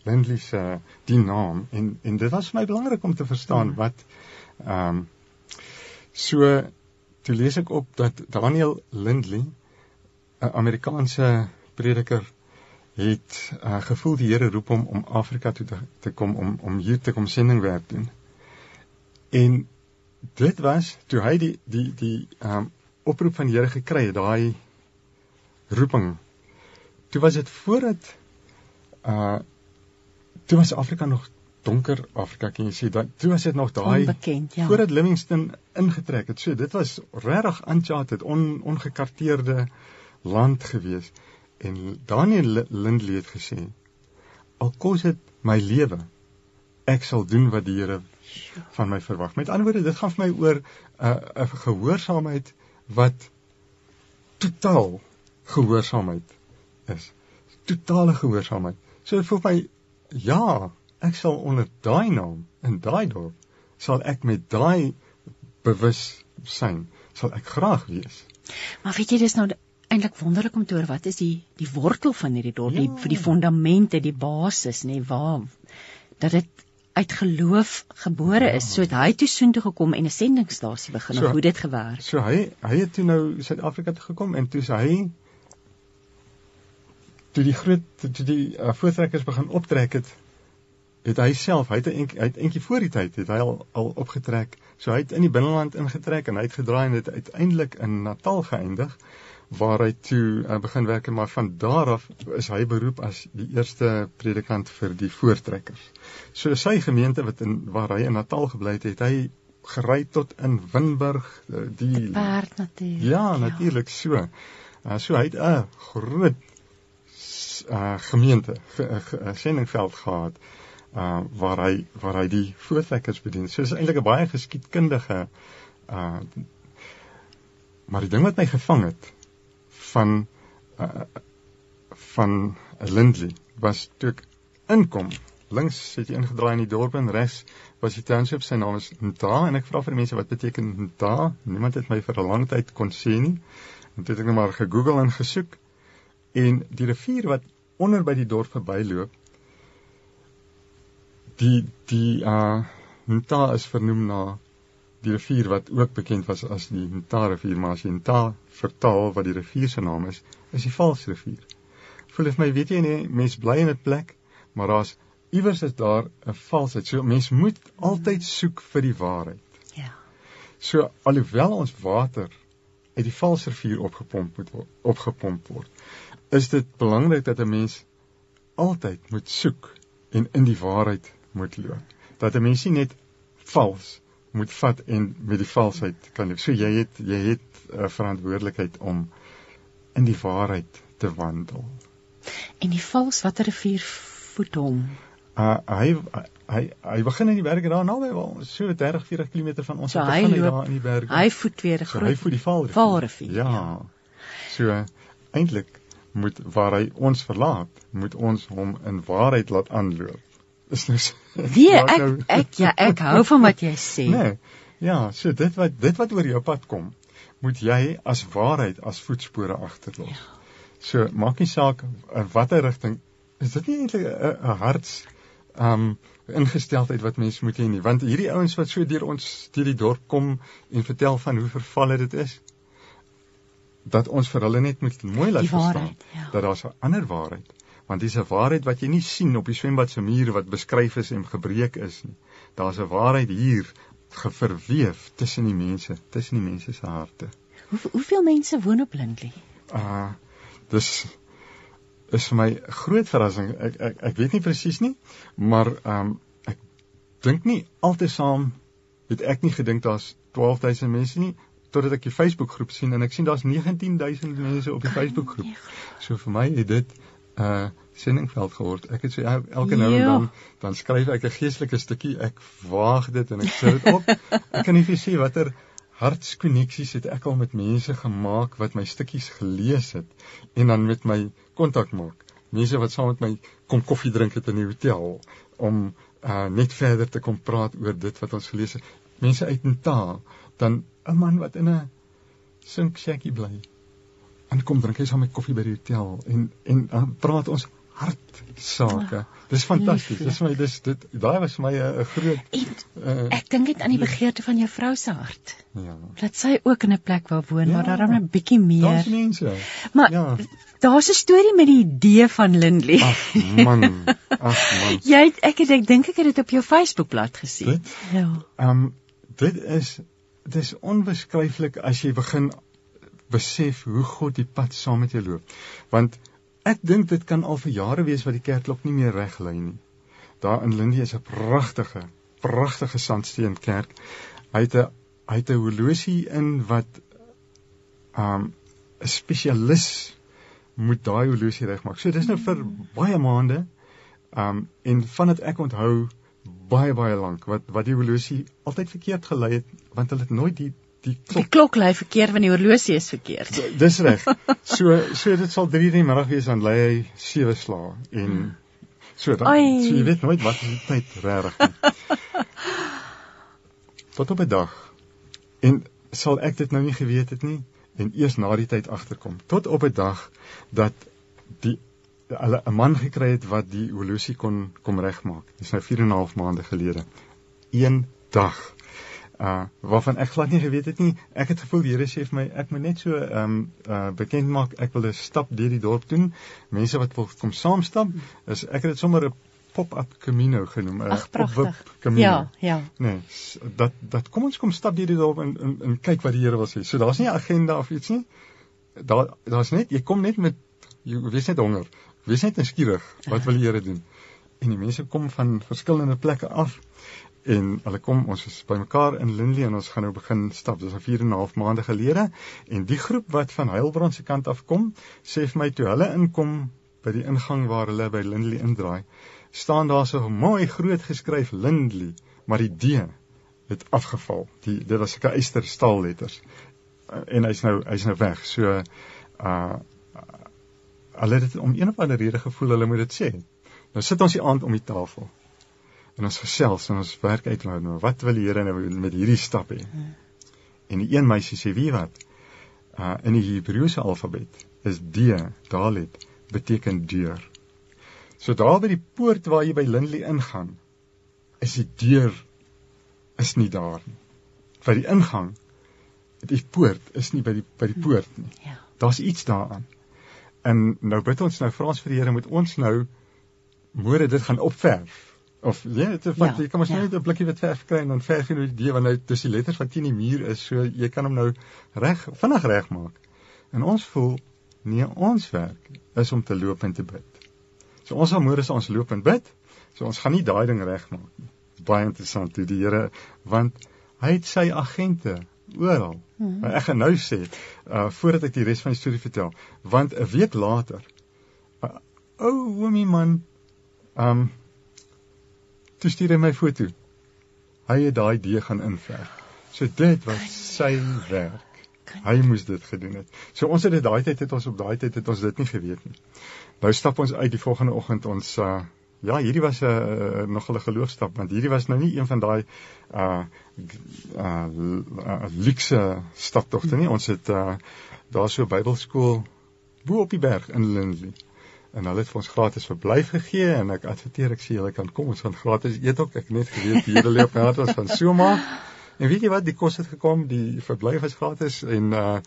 [0.06, 0.62] Lindley se
[1.10, 3.76] die naam en en dit was vir my belangrik om te verstaan mm.
[3.82, 4.06] wat
[4.64, 5.03] ehm um,
[6.12, 6.49] so
[7.28, 9.43] toe lees ek op dat Daniel Lindley
[10.39, 12.24] 'n Amerikaanse prediker
[12.95, 16.78] het uh, gevoel die Here roep hom om Afrika toe te, te kom om om
[16.78, 18.10] hier te kom sendingwerk doen.
[19.30, 19.68] En
[20.34, 22.72] dit was toe hy die die die ehm um,
[23.03, 24.56] oproep van die Here gekry het, daai
[25.68, 26.16] roeping.
[27.10, 28.16] Toe was dit voordat
[29.06, 29.39] uh
[30.46, 31.30] toe was Afrika nog
[31.66, 34.66] donker Afrika kan jy sê dat toe was dit nog daai ja.
[34.68, 36.40] voordat Livingstone ingetrek het.
[36.40, 39.68] So dit was regtig uncharted, on, ongekarteerde
[40.22, 41.12] land gewees.
[41.58, 43.68] En Daniel Lindley het gesê:
[44.58, 46.00] "Al kos dit my lewe,
[46.86, 48.02] ek sal doen wat die Here
[48.78, 50.64] van my verwag." Met ander woorde, dit gaan vir my oor 'n
[51.02, 52.54] uh, 'n gehoorsaamheid
[52.86, 53.30] wat
[54.38, 55.00] totaal
[55.44, 56.34] gehoorsaamheid
[56.86, 57.12] is.
[57.66, 58.76] Totale gehoorsaamheid.
[59.04, 59.68] So voel my
[60.16, 60.72] ja,
[61.03, 63.36] ek sal onder daai naam in daai dorp
[63.78, 64.95] sal ek met daai
[65.68, 68.24] bewussyn sal ek graag wees.
[68.84, 69.47] Maar weet jy dis nou
[69.91, 72.86] eintlik wonderlik om te hoor wat is die die wortel van hierdie dorp, ja.
[72.86, 75.43] die vir die fondamente, die basis, nê, nee, waar
[76.24, 77.72] dat dit uit geloof
[78.05, 78.70] gebore is.
[78.70, 78.72] Ja.
[78.72, 81.16] So het hy toe soontoe gekom en 'n sendingstasie begin.
[81.20, 82.01] So, hoe dit gewerk?
[82.01, 84.95] So hy hy het toe nou Suid-Afrika toe gekom en toe sy hy
[87.36, 90.14] toe die groot toe die uh, voortrekkers begin optrek het
[91.06, 93.54] het hy self hy het eenk, hy het eentjie voor die tyd het hy al
[93.78, 94.58] al opgetrek.
[94.82, 98.02] So hy het in die binneland ingetrek en hy het gedraai en dit uiteindelik in
[98.08, 98.96] Natal geëindig
[99.60, 101.12] waar hy toe uh, begin werk.
[101.14, 102.08] Maar van daar af
[102.40, 105.84] is hy beroep as die eerste predikant vir die voortrekkers.
[106.34, 109.28] So sy gemeente wat in waar hy in Natal gebly het het hy
[109.76, 113.96] gery tot in Winburg eh, die paard natuurlik ja natuurlik ja.
[113.96, 114.26] so.
[114.86, 116.55] Uh, so hy het 'n groot
[117.70, 120.38] uh gemeente uh, sendingveld gehad
[120.95, 123.49] uh waar hy waar hy die voortrekkers bedien.
[123.49, 125.28] So is eintlik 'n baie geskiedkundige
[125.89, 126.20] uh
[127.86, 129.13] maar die ding wat my gevang het
[129.91, 130.28] van
[130.80, 131.05] uh
[132.16, 134.24] van Lindley was toe ek
[134.68, 135.09] inkom.
[135.53, 137.43] Links het jy ingedraai in die dorp en regs
[137.80, 140.74] was die township sy naam is Nta en ek vra vir die mense wat beteken
[140.88, 141.34] Nta?
[141.43, 143.38] Niemand het my vir 'n lang tyd kon sê nie.
[143.95, 145.57] En toe het ek net maar gegoogel en gesoek
[146.34, 147.43] en die rivier wat
[147.78, 149.12] onder by die dorp verbyloop
[151.42, 152.64] die die uh
[153.06, 154.20] Nta is vernoem na
[155.06, 158.22] die rivier wat ook bekend was as die Nta rivier maar as jy Nta
[158.62, 160.22] vertaal wat die rivier se naam is
[160.52, 161.44] is die vals rivier.
[162.16, 164.16] Voel dit my weet jy nie mens bly in 'n plek
[164.56, 164.96] maar daar's
[165.36, 166.88] iewers is daar 'n valsheid.
[166.88, 169.62] So mens moet altyd soek vir die waarheid.
[169.74, 169.92] Ja.
[170.58, 172.30] So alhoewel ons water
[172.96, 174.52] uit die valse vuur opgepomp moet
[174.82, 175.70] opgepomp word.
[176.30, 177.86] Is dit belangrik dat 'n mens
[178.56, 179.74] altyd moet soek
[180.10, 181.94] en in die waarheid moet loop.
[182.18, 182.96] Dat 'n mens nie net
[183.36, 184.02] vals
[184.32, 186.40] moet vat en met die valsheid kan leef.
[186.40, 189.10] So jy het jy het 'n uh, verantwoordelikheid om
[189.94, 191.66] in die waarheid te wandel.
[192.58, 193.84] En die vals watter rivier
[194.36, 194.90] voed hom?
[195.36, 195.96] Uh hy
[196.48, 199.92] hy hy begin in die berge daar naby wel so 30 40 km van ons
[199.92, 201.14] so begin hy daar in die berge.
[201.14, 202.68] Hy voed weer 'n so groot hy voed die val.
[202.68, 203.32] Valrivier.
[203.32, 203.50] Ja.
[203.50, 203.82] ja.
[204.50, 204.84] So
[205.32, 205.80] eintlik
[206.16, 210.22] moet waar hy ons verlaat, moet ons hom in waarheid laat aanloop.
[210.74, 210.99] Is nou
[211.36, 212.11] Nee, ek nou...
[212.32, 214.07] ek ja, ek hou van wat jy sê.
[214.16, 214.38] Nee.
[214.84, 216.89] Ja, so dit wat dit wat oor jou pad kom,
[217.43, 220.11] moet jy as waarheid as voetspore agterlos.
[220.11, 220.32] Ja.
[220.86, 222.99] So maak nie saak in watter rigting
[223.43, 225.03] is dit nie eintlik 'n harts
[225.70, 225.97] um
[226.28, 229.80] ingesteldheid wat mense moet hê nie want hierdie ouens wat so deur ons deur die
[229.82, 230.30] dorp kom
[230.72, 232.39] en vertel van hoe vervalle dit is
[233.86, 236.28] dat ons vir hulle net moet mooi laat verstaan ja.
[236.32, 237.54] dat daar 'n ander waarheid
[237.88, 240.98] want dis 'n waarheid wat jy nie sien op die swembad se muur wat beskryf
[240.98, 242.18] is en gebreek is nie
[242.56, 243.72] daar's 'n waarheid hier
[244.10, 247.30] geverweef tussen die mense tussen die mense se harte
[247.70, 249.34] Hoe, hoeveel mense woon op Lindley
[249.74, 250.10] uh
[250.70, 251.06] dis
[252.14, 252.50] is vir my
[252.82, 253.50] groot verrassing.
[253.68, 254.94] Ek ek ek weet nie presies nie,
[255.36, 256.14] maar ehm um,
[256.52, 256.62] ek
[257.26, 258.52] dink nie altesaam
[259.10, 261.34] het ek nie gedink daar's 12000 mense nie
[261.76, 265.36] totdat ek die Facebook groep sien en ek sien daar's 19000 mense op die Facebook
[265.36, 265.60] groep.
[266.04, 266.96] So vir my het dit
[267.36, 268.90] 'n uh, sendingveld geword.
[268.92, 270.06] Ek het so elke nou en ja.
[270.06, 270.30] dan
[270.64, 272.18] dan skryf ek 'n geestelike stukkie.
[272.20, 274.08] Ek waag dit en ek sit dit op.
[274.56, 275.54] ek kan nie vir sê watter
[276.00, 280.28] hartskoneksies het ek al met mense gemaak wat my stukkies gelees het
[280.60, 281.20] en dan met my
[281.56, 282.26] kontak maak.
[282.56, 283.32] Mense wat saam met my
[283.68, 285.20] kom koffie drink het in die hotel
[285.58, 285.86] om
[286.24, 288.84] uh, net verder te kom praat oor dit wat ons gelees het.
[289.24, 290.22] Mense uit Natal,
[290.60, 291.89] dan 'n man wat in 'n
[292.66, 293.60] sinksjekkie bly.
[294.49, 297.68] En kom drink hy saam met koffie by die hotel en en dan praat ons
[297.95, 299.16] hartsake.
[299.16, 300.20] Ja, dis fantasties.
[300.20, 302.66] Dis my dis dit daai was vir my 'n groot en,
[303.03, 305.56] uh, Ek dink dit aan die begeerte van jou vrou se hart.
[305.72, 305.95] Ja.
[306.22, 308.82] Dat sy ook in 'n plek wil woon ja, waar daar 'n bietjie meer.
[308.82, 309.56] Daar's mense.
[309.93, 310.36] Maar ja.
[310.80, 312.99] daar's 'n storie met die idee van Lindley.
[313.01, 313.34] Ag
[313.64, 313.84] man.
[314.28, 314.99] Ag man.
[315.14, 317.68] Jy het, ek het ek dink ek het dit op jou Facebookblad gesien.
[317.68, 317.95] Dit?
[318.12, 318.30] Ja.
[318.56, 318.93] Ehm um,
[319.36, 319.99] dit is
[320.46, 322.52] dit is onbeskryflik as jy begin
[323.34, 325.54] besef hoe God die pad saam met jou loop.
[325.89, 326.20] Want
[326.66, 329.52] Ek dink dit kan al vir jare wees wat die kerkklok nie meer reg lê
[329.54, 329.76] nie.
[330.41, 332.02] Daar in Lindie is 'n pragtige,
[332.41, 333.93] pragtige sandsteen kerk.
[334.54, 334.89] Hy het 'n
[335.30, 336.89] hy het 'n horlosie in wat
[338.18, 338.54] um
[339.02, 339.86] 'n spesialis
[340.74, 342.00] moet daai horlosie regmaak.
[342.00, 342.66] So dis nou vir
[342.96, 343.66] baie maande
[344.34, 346.10] um en vandat ek onthou
[346.70, 350.57] baie baie lank wat wat die horlosie altyd verkeerd gelei het want hulle het nooit
[350.57, 350.72] die
[351.05, 353.59] die klok, die klok lui verkeerd want die horlosie is verkeerd.
[353.80, 354.26] Dis reg.
[354.76, 357.91] So so dit sal 3 in die middag wees dan lê hy 7 slae
[358.24, 358.39] en
[359.16, 359.84] so dan Ai.
[359.86, 361.93] so jy weet nooit wat is die tyd regtig.
[364.18, 364.74] Tot op 'n dag
[365.70, 367.59] en sal ek dit nou nie geweet het nie
[368.01, 369.38] en eers na die tyd agterkom.
[369.45, 370.30] Tot op 'n dag
[370.70, 371.07] dat
[371.61, 371.78] die
[372.28, 375.46] hulle 'n man gekry het wat die horlosie kon kom regmaak.
[375.58, 377.06] Dis nou 4 en 'n half maande gelede.
[377.72, 378.76] Een dag
[379.40, 381.16] uh waarvan ek glad nie geweet het nie.
[381.34, 384.12] Ek het gevoel die Here sê vir my ek moet net so ehm um, uh
[384.12, 386.34] bekend maak ek wil 'n stap deur die dorp doen.
[386.70, 388.08] Mense wat wil kom saam stap,
[388.48, 389.34] is ek het dit sommer 'n
[389.74, 392.22] pop-up Camino genoem, 'n pop-up Camino.
[392.22, 392.82] Ja, ja.
[392.98, 393.20] Nee,
[393.76, 396.42] dat dat kom ons kom stap deur die dorp en en, en kyk wat die
[396.42, 396.84] Here wil sê.
[396.84, 398.26] So daar's nie 'n agenda of iets nie.
[398.94, 400.56] Daar daar's net jy kom net met
[401.04, 401.86] jy wees net honger.
[402.26, 403.04] Wees net nuuskierig.
[403.30, 404.00] Wat wil die Here doen?
[404.60, 406.80] En die mense kom van verskillende plekke af
[407.46, 410.96] en hulle kom ons is bymekaar in Lindley en ons gaan nou begin stap dis
[410.98, 412.24] al 4 en 'n half maande gelede
[412.78, 414.88] en die groep wat van Heilbron se kant af kom
[415.34, 416.56] sê vir my toe hulle inkom
[417.06, 419.04] by die ingang waar hulle by Lindley indraai
[419.52, 422.14] staan daar so mooi groot geskryf Lindley
[422.46, 423.06] maar die D
[423.70, 426.42] het afgeval die dit was seker eyster staalletters
[427.28, 428.82] en hy's nou hy's nou weg so
[429.40, 429.76] uh
[431.22, 433.32] hulle het om een of ander rede gevoel hulle moet dit sê
[433.95, 435.30] nou sit ons die aand om die tafel
[436.16, 439.39] en ons gesels en ons werk uit nou wat wil die Here nou met hierdie
[439.39, 439.82] stap hê.
[439.84, 440.13] Hmm.
[440.88, 442.24] En die een meisie sê wie wat?
[442.99, 445.36] Uh in die Hebreëse alfabet is D,
[445.72, 447.41] Dalet, beteken deur.
[448.38, 450.76] So daar by die poort waar jy by Lindley ingaan,
[451.59, 452.34] is die deur
[453.41, 454.18] is nie daar nie.
[454.86, 455.55] Vir die ingang
[456.45, 458.51] die poort is nie by die by die poort nie.
[458.63, 458.78] Ja.
[459.01, 459.84] Daar's iets daaraan.
[460.66, 462.95] En nou bid ons nou vra ons vir die Here moet ons nou
[464.05, 465.36] môre dit gaan opverf
[465.66, 466.99] of ja, dit is wat ja, jy kan mos ja.
[467.01, 469.13] net 'n blikkie wit verf kry en dan verf jy nou die D want nou
[469.32, 471.47] dis die letters wat teen die muur is, so jy kan hom nou
[472.03, 473.18] reg vinnig regmaak.
[473.74, 474.36] En ons voel
[474.84, 475.89] nee, ons werk
[476.22, 477.41] is om te loop en te bid.
[478.05, 479.49] So ons almoere is ons loop en bid.
[479.97, 481.49] So ons gaan nie daai ding regmaak nie.
[481.86, 483.09] Baie interessant hoe die Here
[483.43, 483.89] want
[484.22, 485.39] hy het sy agente
[485.78, 486.20] oral.
[486.38, 486.64] Hmm.
[486.64, 487.42] Ek gaan nou sê,
[487.88, 491.02] uh voordat ek die res van die storie vertel, want 'n week later
[491.84, 491.98] 'n
[492.38, 493.44] ou oomie man
[494.16, 494.52] um
[496.00, 496.88] toe stuur hy my foto.
[497.88, 499.32] Hy het daai D gaan inverf.
[499.72, 500.96] So dit was sy
[501.30, 501.62] werk.
[502.24, 503.28] Hy moes dit gedoen het.
[503.54, 505.68] So ons het dit daai tyd het ons op daai tyd het ons dit nie
[505.68, 506.20] geweet nie.
[506.82, 508.84] Nou stap ons uit die volgende oggend ons uh
[509.20, 512.39] ja, hierdie was 'n uh, nog 'n geloofstap want hierdie was nou nie een van
[512.39, 512.66] daai
[513.13, 513.43] uh
[514.38, 514.66] uh,
[515.26, 517.09] uh luxe staptogte nie.
[517.09, 517.76] Ons het uh
[518.30, 519.43] daar so Bybelskool
[520.03, 521.34] bo op die berg in Lindley.
[521.93, 525.11] En hulle het vir ons gratis verblyf gegee en ek adverteer ek sê julle kan
[525.11, 526.36] kom ons gaan gratis eet ook.
[526.36, 528.59] Ek net geweet die hele loop gehad was van so maak
[529.18, 532.39] en weet jy wat die kos het gekom die verblyf is gratis en uh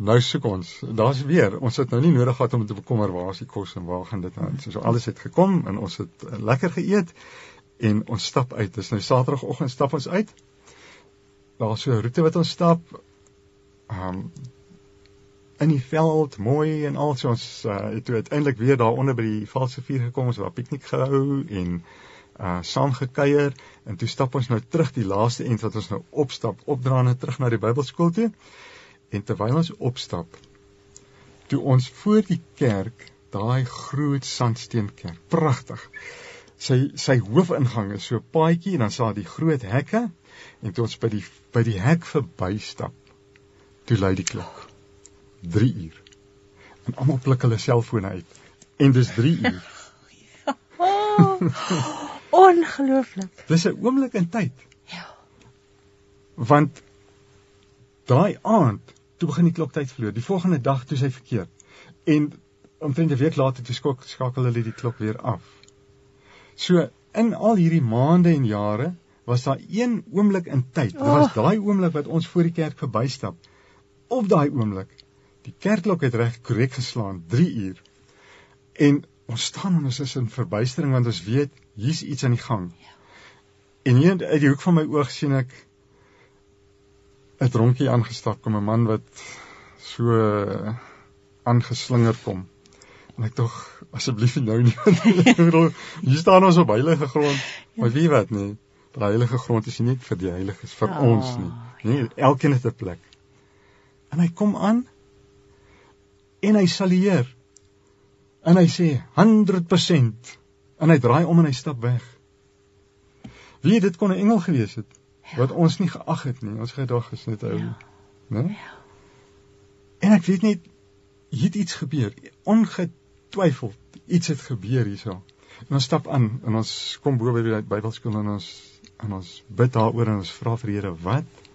[0.00, 3.34] nou soek ons daar's weer ons het nou nie nodig gehad om te bekommer waar
[3.34, 5.96] is die kos en waar gaan dit nou so, so alles het gekom en ons
[6.00, 7.12] het uh, lekker geëet
[7.80, 8.74] en ons stap uit.
[8.74, 10.32] Dis nou saterdagoggend stap ons uit.
[11.60, 12.80] Daar's so 'n roete wat ons stap
[13.88, 14.32] um
[15.60, 17.14] in die veld mooi en al.
[17.16, 20.36] So ons uh, het toe uiteindelik weer daar onder by die valse vuur gekom ons
[20.36, 21.84] het 'n piknik gehou en
[22.40, 23.52] uh saam gekuier.
[23.84, 27.38] En toe stap ons nou terug die laaste end wat ons nou opstap opdraande terug
[27.38, 28.30] na die Bybelskool toe
[29.10, 30.38] en terwyl ons opstap
[31.52, 35.84] toe ons voor die kerk daai groot sandsteenkerk pragtig
[36.68, 40.08] sy sy hoofingang is so 'n paadjie en dan sal die groot hekke
[40.62, 43.14] en toe ons by die by die hek verbystap
[43.86, 44.70] toe lui die klok
[45.40, 46.02] 3 uur.
[46.84, 48.38] En almal pluk hulle selfone uit.
[48.76, 49.62] En dis 3 uur.
[52.44, 53.44] ongelooflik.
[53.46, 54.52] Dis 'n oomblik in tyd.
[54.84, 55.06] Ja.
[56.34, 56.82] Want
[58.04, 60.14] daai aand, toe begin die klok tyd verloor.
[60.16, 61.66] Die volgende dag toe sy verkeerd.
[62.08, 62.30] En
[62.80, 65.42] omtrent 'n week later toe skok skakel hulle die klok weer af.
[66.54, 68.94] So in al hierdie maande en jare
[69.24, 70.92] was daar een oomblik in tyd.
[70.92, 73.36] Dit was daai oomblik wat ons voor die kerk verbystap.
[74.08, 74.96] Op daai oomblik
[75.46, 77.82] Die kerkklok het reg korrek geslaan 3 uur.
[78.86, 79.02] En
[79.32, 82.66] ons staan en ons is in verbuistering want ons weet hier's iets aan die gang.
[82.76, 82.96] Ja.
[83.88, 85.54] En hier uit die hoek van my oog sien ek
[87.40, 89.24] 'n dronkie aangestap kom 'n man wat
[89.80, 90.16] so
[91.42, 92.44] aangeslinger kom.
[93.16, 93.54] En ek tog
[93.96, 94.76] asseblief nou nie.
[96.08, 97.40] hier staan ons op heilige grond.
[97.40, 97.82] Ja.
[97.82, 98.56] Maar wie weet nie.
[98.92, 101.50] Die heilige grond is nie net vir die heiliges vir oh, ons nie.
[101.82, 103.02] Nee, elkeen het 'n plek.
[104.10, 104.84] En hy kom aan
[106.40, 107.28] en hy salueer.
[108.44, 110.36] En hy sê 100%
[110.80, 112.04] en hy draai om en hy stap weg.
[113.60, 114.99] Wie dit kon 'n engel gewees het
[115.30, 115.38] ja.
[115.38, 116.58] wat ons nie geag het nie.
[116.58, 117.76] Ons gedag is net ou, ja.
[118.28, 118.46] né?
[118.54, 118.76] Ja.
[120.00, 120.70] En ek weet net
[121.30, 122.14] hier het iets gebeur.
[122.42, 123.76] Ongetwyfeld
[124.06, 125.20] iets het gebeur hierso.
[125.68, 126.72] En ons stap aan en ons
[127.04, 128.48] kom bo by die Bybelskool en ons
[129.00, 129.28] en ons
[129.60, 131.46] bid daaroor en ons vra vir Here wat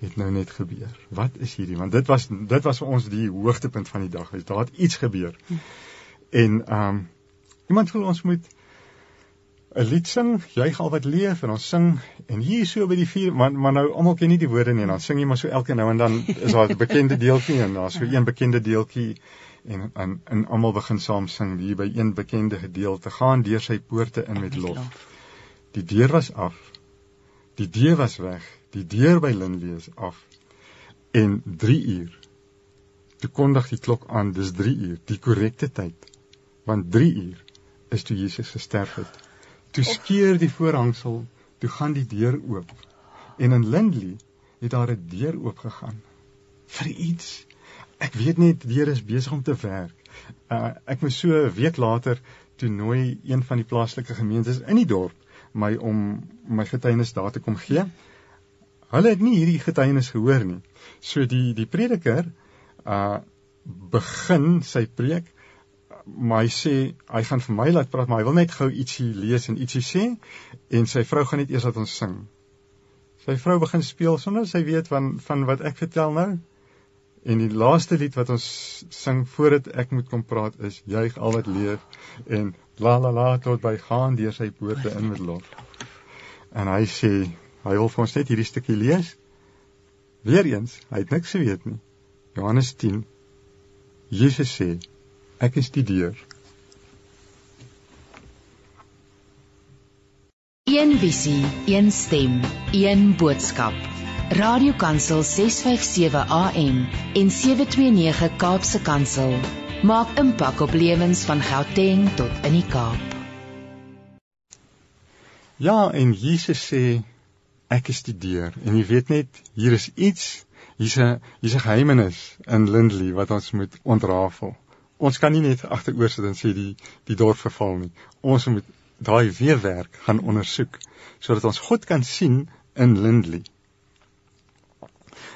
[0.00, 0.92] het nou net gebeur?
[1.14, 1.76] Wat is hierdie?
[1.78, 4.30] Want dit was dit was vir ons die hoogtepunt van die dag.
[4.48, 5.36] Daar het iets gebeur.
[6.30, 7.08] En ehm um,
[7.70, 8.46] iemand wil ons moet
[9.74, 13.08] 'n lied sing, jy gaan wat leef en ons sing en hier so by die
[13.08, 15.38] vuur, maar maar nou almal ken nie die woorde nie en dan sing jy maar
[15.38, 18.60] so elke nou en dan is daar 'n bekende deeltjie en daar's so een bekende
[18.60, 19.16] deeltjie
[19.64, 23.78] en en en almal begin saam sing hier by een bekende gedeelte gaan deur sy
[23.78, 25.06] poorte in met lof.
[25.70, 26.56] Die deur was af.
[27.54, 30.18] Die deur was weg die deur by Lindley is af
[31.10, 32.18] en 3 uur.
[33.20, 36.06] Toe kondig die klok aan, dis 3 uur, die korrekte tyd.
[36.68, 37.40] Want 3 uur
[37.96, 39.18] is toe Jesus gesterf het.
[39.70, 41.24] Toe skeur die voorhangsel,
[41.58, 42.72] toe gaan die deur oop.
[43.38, 44.16] En in Lindley
[44.60, 46.02] het daar 'n deur oop gegaan
[46.66, 47.46] vir iets.
[47.98, 49.96] Ek weet net die Here is besig om te werk.
[50.50, 52.20] Uh, ek moes so 'n week later
[52.56, 55.16] toe nooi een van die plaaslike gemeentes in die dorp
[55.52, 57.84] my om my getuienis daar te kom gee.
[58.90, 60.60] Hulle het nie hierdie getuienis gehoor nie.
[61.00, 62.26] So die die prediker
[62.86, 63.18] uh
[63.92, 65.26] begin sy preek
[66.06, 66.74] maar hy sê
[67.10, 69.82] hy gaan vir my laat praat maar hy wil net gou ietsie lees en ietsie
[69.86, 70.04] sê
[70.78, 72.14] en sy vrou gaan net eers laat ons sing.
[73.24, 76.30] Sy vrou begin speel sonder sy weet van van wat ek vertel nou.
[77.28, 78.46] En die laaste lied wat ons
[78.96, 81.84] sing voordat ek moet kom praat is juig al wat leef
[82.26, 85.44] en la la la tot by gaan deur sy poorte in met lof.
[86.56, 87.12] En hy sê
[87.60, 89.08] Hy wil vir ons net hierdie stukkie lees.
[90.24, 91.76] Weereens, hy het niks geweet nie.
[92.38, 93.02] Johannes 10.
[94.20, 94.70] Jesus sê:
[95.40, 96.16] Ek is die deur.
[100.68, 102.34] Een visie, een stem,
[102.76, 103.78] een boodskap.
[104.36, 106.84] Radiokansel 657 AM
[107.22, 109.32] en 729 Kaapse Kansel
[109.82, 113.18] maak impak op lewens van Gauteng tot in die Kaap.
[115.56, 116.84] Ja, en Jesus sê
[117.72, 120.44] ek is die deur en jy weet net hier is iets,
[120.76, 124.52] hier's 'n hier's 'n geheimenis in Lindley wat ons moet ontrafel.
[125.00, 126.74] Ons kan nie net agteroor sit en sê die
[127.08, 127.92] die dorp verval nie.
[128.20, 128.66] Ons moet
[129.00, 130.76] daai weerwerk gaan ondersoek
[131.18, 132.42] sodat ons God kan sien
[132.84, 133.42] in Lindley.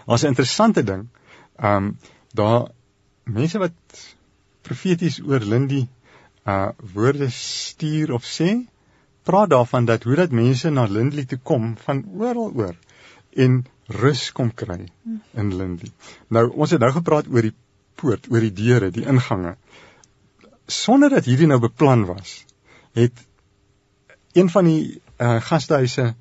[0.07, 1.09] Daar's 'n interessante ding.
[1.57, 1.99] Ehm um,
[2.35, 2.70] daar
[3.24, 4.05] mense wat
[4.62, 5.89] profeties oor Lindley
[6.47, 8.66] uh woorde stuur of sê,
[9.23, 12.77] praat daarvan dat hoe dat mense na Lindley toe kom van oral oor
[13.31, 14.85] en rus kom kry
[15.32, 15.93] in Lindley.
[16.28, 17.55] Nou ons het nou gepraat oor die
[18.01, 19.57] poort, oor die deure, die ingange.
[20.66, 22.45] Sonder dat hierdie nou beplan was,
[22.95, 23.25] het
[24.35, 24.83] een van die
[25.19, 26.15] uh, gastehuise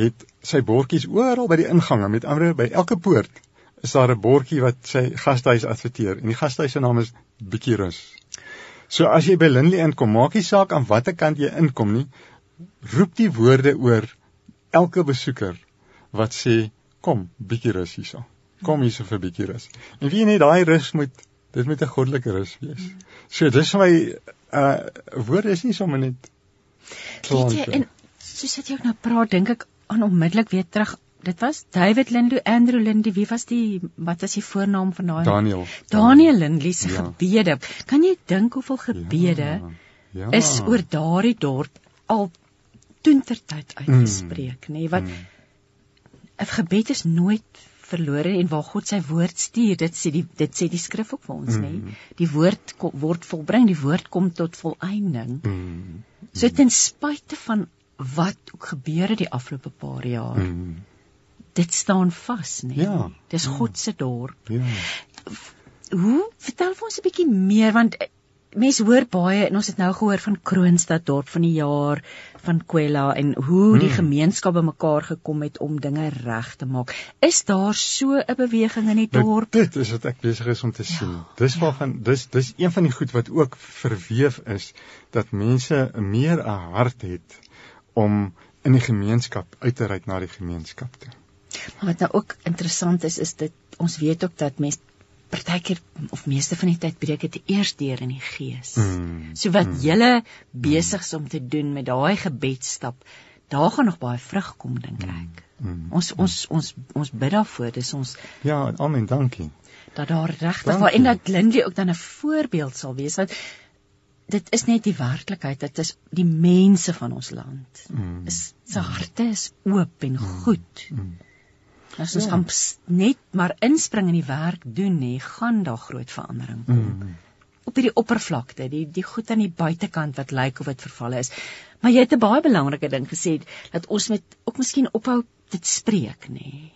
[0.00, 3.42] het sy bordjies oral by die ingange met ander by elke poort
[3.82, 7.76] is daar 'n bordjie wat sy gastehuis adverteer en die gastehuis se naam is bietjie
[7.76, 7.98] rus.
[8.88, 12.06] So as jy by Lindley inkom, maak nie saak aan watter kant jy inkom nie,
[12.94, 14.06] roep die woorde oor
[14.70, 15.58] elke besoeker
[16.10, 16.70] wat sê
[17.00, 18.24] kom bietjie rus hierso.
[18.62, 19.68] Kom hierso vir bietjie rus.
[20.00, 22.84] En wie net daai rus moet dit moet 'n goddelike rus wees.
[23.28, 23.90] So dis my
[24.52, 24.78] uh
[25.28, 26.30] woorde is nie sommer net
[27.30, 27.86] Weet jy en
[28.18, 30.96] soos jy ook nou praat, dink ek aan onmiddellik weer terug.
[31.22, 35.24] Dit was David Lindley, Andrew Lindley, wie was die wat was die voornaam van daai?
[35.24, 35.66] Daniel.
[35.92, 37.04] Daniel Lindley se ja.
[37.04, 37.58] gebede.
[37.86, 39.70] Kan jy dink hoeveel gebede ja,
[40.10, 40.30] ja.
[40.30, 42.30] is oor daardie dorp al
[43.02, 44.74] toentertyd uitgespreek, mm.
[44.74, 44.80] nê?
[44.80, 46.50] Nee, wat 'n mm.
[46.56, 47.62] gebed is nooit
[47.92, 51.24] verlore en waar God sy woord stuur, dit sê die dit sê die skrif ook
[51.26, 51.62] vir ons, mm.
[51.66, 51.98] nê?
[52.20, 55.38] Die woord kom, word volbring, die woord kom tot volëinding.
[55.42, 56.02] Mm.
[56.32, 57.66] So ten spyte van
[58.16, 60.40] wat ook gebeur het die afgelope paar jaar.
[60.40, 60.80] Mm.
[61.58, 62.62] Dit staan vas?
[62.66, 62.84] Nee?
[62.86, 63.10] Ja.
[63.28, 63.56] Dis ja.
[63.58, 64.48] God se dorp.
[64.48, 64.64] Ja.
[65.92, 67.98] Hoe vertel vir ons 'n bietjie meer want
[68.58, 72.02] mense hoor baie en ons het nou gehoor van Kroonstad dorp van die jaar
[72.42, 73.78] van Kwela en hoe mm.
[73.80, 76.92] die gemeenskap bymekaar gekom het om dinge reg te maak.
[77.22, 79.54] Is daar so 'n beweging in die nou, dorp?
[79.54, 81.16] Nou, dit is wat ek besig is om te ja, sien.
[81.36, 81.60] Dis ja.
[81.60, 84.72] waarvan dis dis een van die goed wat ook verweef is
[85.10, 87.38] dat mense meer 'n hart het
[87.92, 91.12] om in die gemeenskap uit te reik na die gemeenskap toe.
[91.76, 94.78] Maar wat nou ook interessant is is dit ons weet ook dat mense
[95.32, 95.80] partykeer
[96.14, 98.74] of meeste van die tyd breek dit eers deur in die gees.
[98.80, 100.10] Mm, so wat mm, julle
[100.50, 103.08] besig is om te doen met daai gebedsstap,
[103.52, 105.42] daar gaan nog baie vrug kom dink mm, ek.
[105.56, 108.14] Mm, mm, ons ons ons ons bid daarvoor, dis ons
[108.44, 109.50] Ja, amen, dankie.
[109.96, 113.34] Dat daar regtig waar en dat Lindley ook dan 'n voorbeeld sal wees want
[114.32, 118.22] dit is net die werklikheid dit is die mense van ons land mm.
[118.30, 120.32] is se harte is oop en mm.
[120.44, 121.12] goed mm.
[121.98, 122.30] As ons ja.
[122.30, 122.46] gaan
[123.02, 127.14] net maar inspring in die werk doen nê gaan daar groot verandering kom mm.
[127.70, 131.32] op hierdie oppervlakte die die goed aan die buitekant wat lyk of dit vervalle is
[131.80, 133.40] maar jy het 'n baie belangrike ding gesê
[133.72, 136.72] dat ons met ook miskien ophou dit spreek nê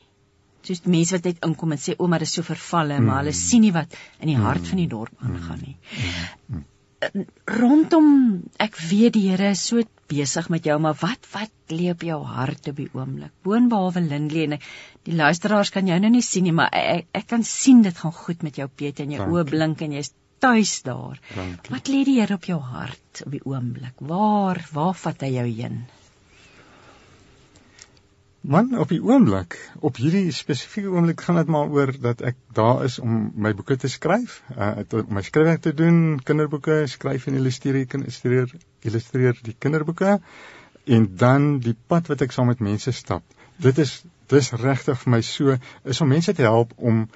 [0.62, 3.04] soos mense wat net inkom en sê o maar dit is so vervalle mm.
[3.06, 4.70] maar hulle sien nie wat in die hart mm.
[4.70, 6.56] van die dorp aangaan nie mm.
[6.56, 6.64] Mm
[7.44, 8.06] rondom
[8.62, 12.18] ek weet die Here is so besig met jou, maar wat wat lê op jou
[12.24, 13.32] hart op die oomblik?
[13.46, 14.58] Boonbehalwe Lindley en
[15.08, 18.14] die luisteraars kan jou nou nie sien nie, maar ek ek kan sien dit gaan
[18.14, 20.12] goed met jou Piet en jou oë blink en jy's
[20.42, 21.20] tuis daar.
[21.34, 21.72] Dankie.
[21.74, 23.94] Wat lê die Here op jou hart op die oomblik?
[24.00, 25.84] Waar waar vat hy jou heen?
[28.46, 32.84] Man, op die oomblik, op hierdie spesifieke oomblik gaan dit maar oor dat ek daar
[32.86, 35.96] is om my boeke te skryf, uh om my skryfwerk te doen,
[36.28, 38.54] kinderboeke skryf en illustreer, illustreer,
[38.86, 40.20] illustreer die kinderboeke
[40.98, 43.26] en dan die pad wat ek saam met mense stap.
[43.58, 43.98] Dit is
[44.30, 47.08] dis regtig vir my so is om mense te help om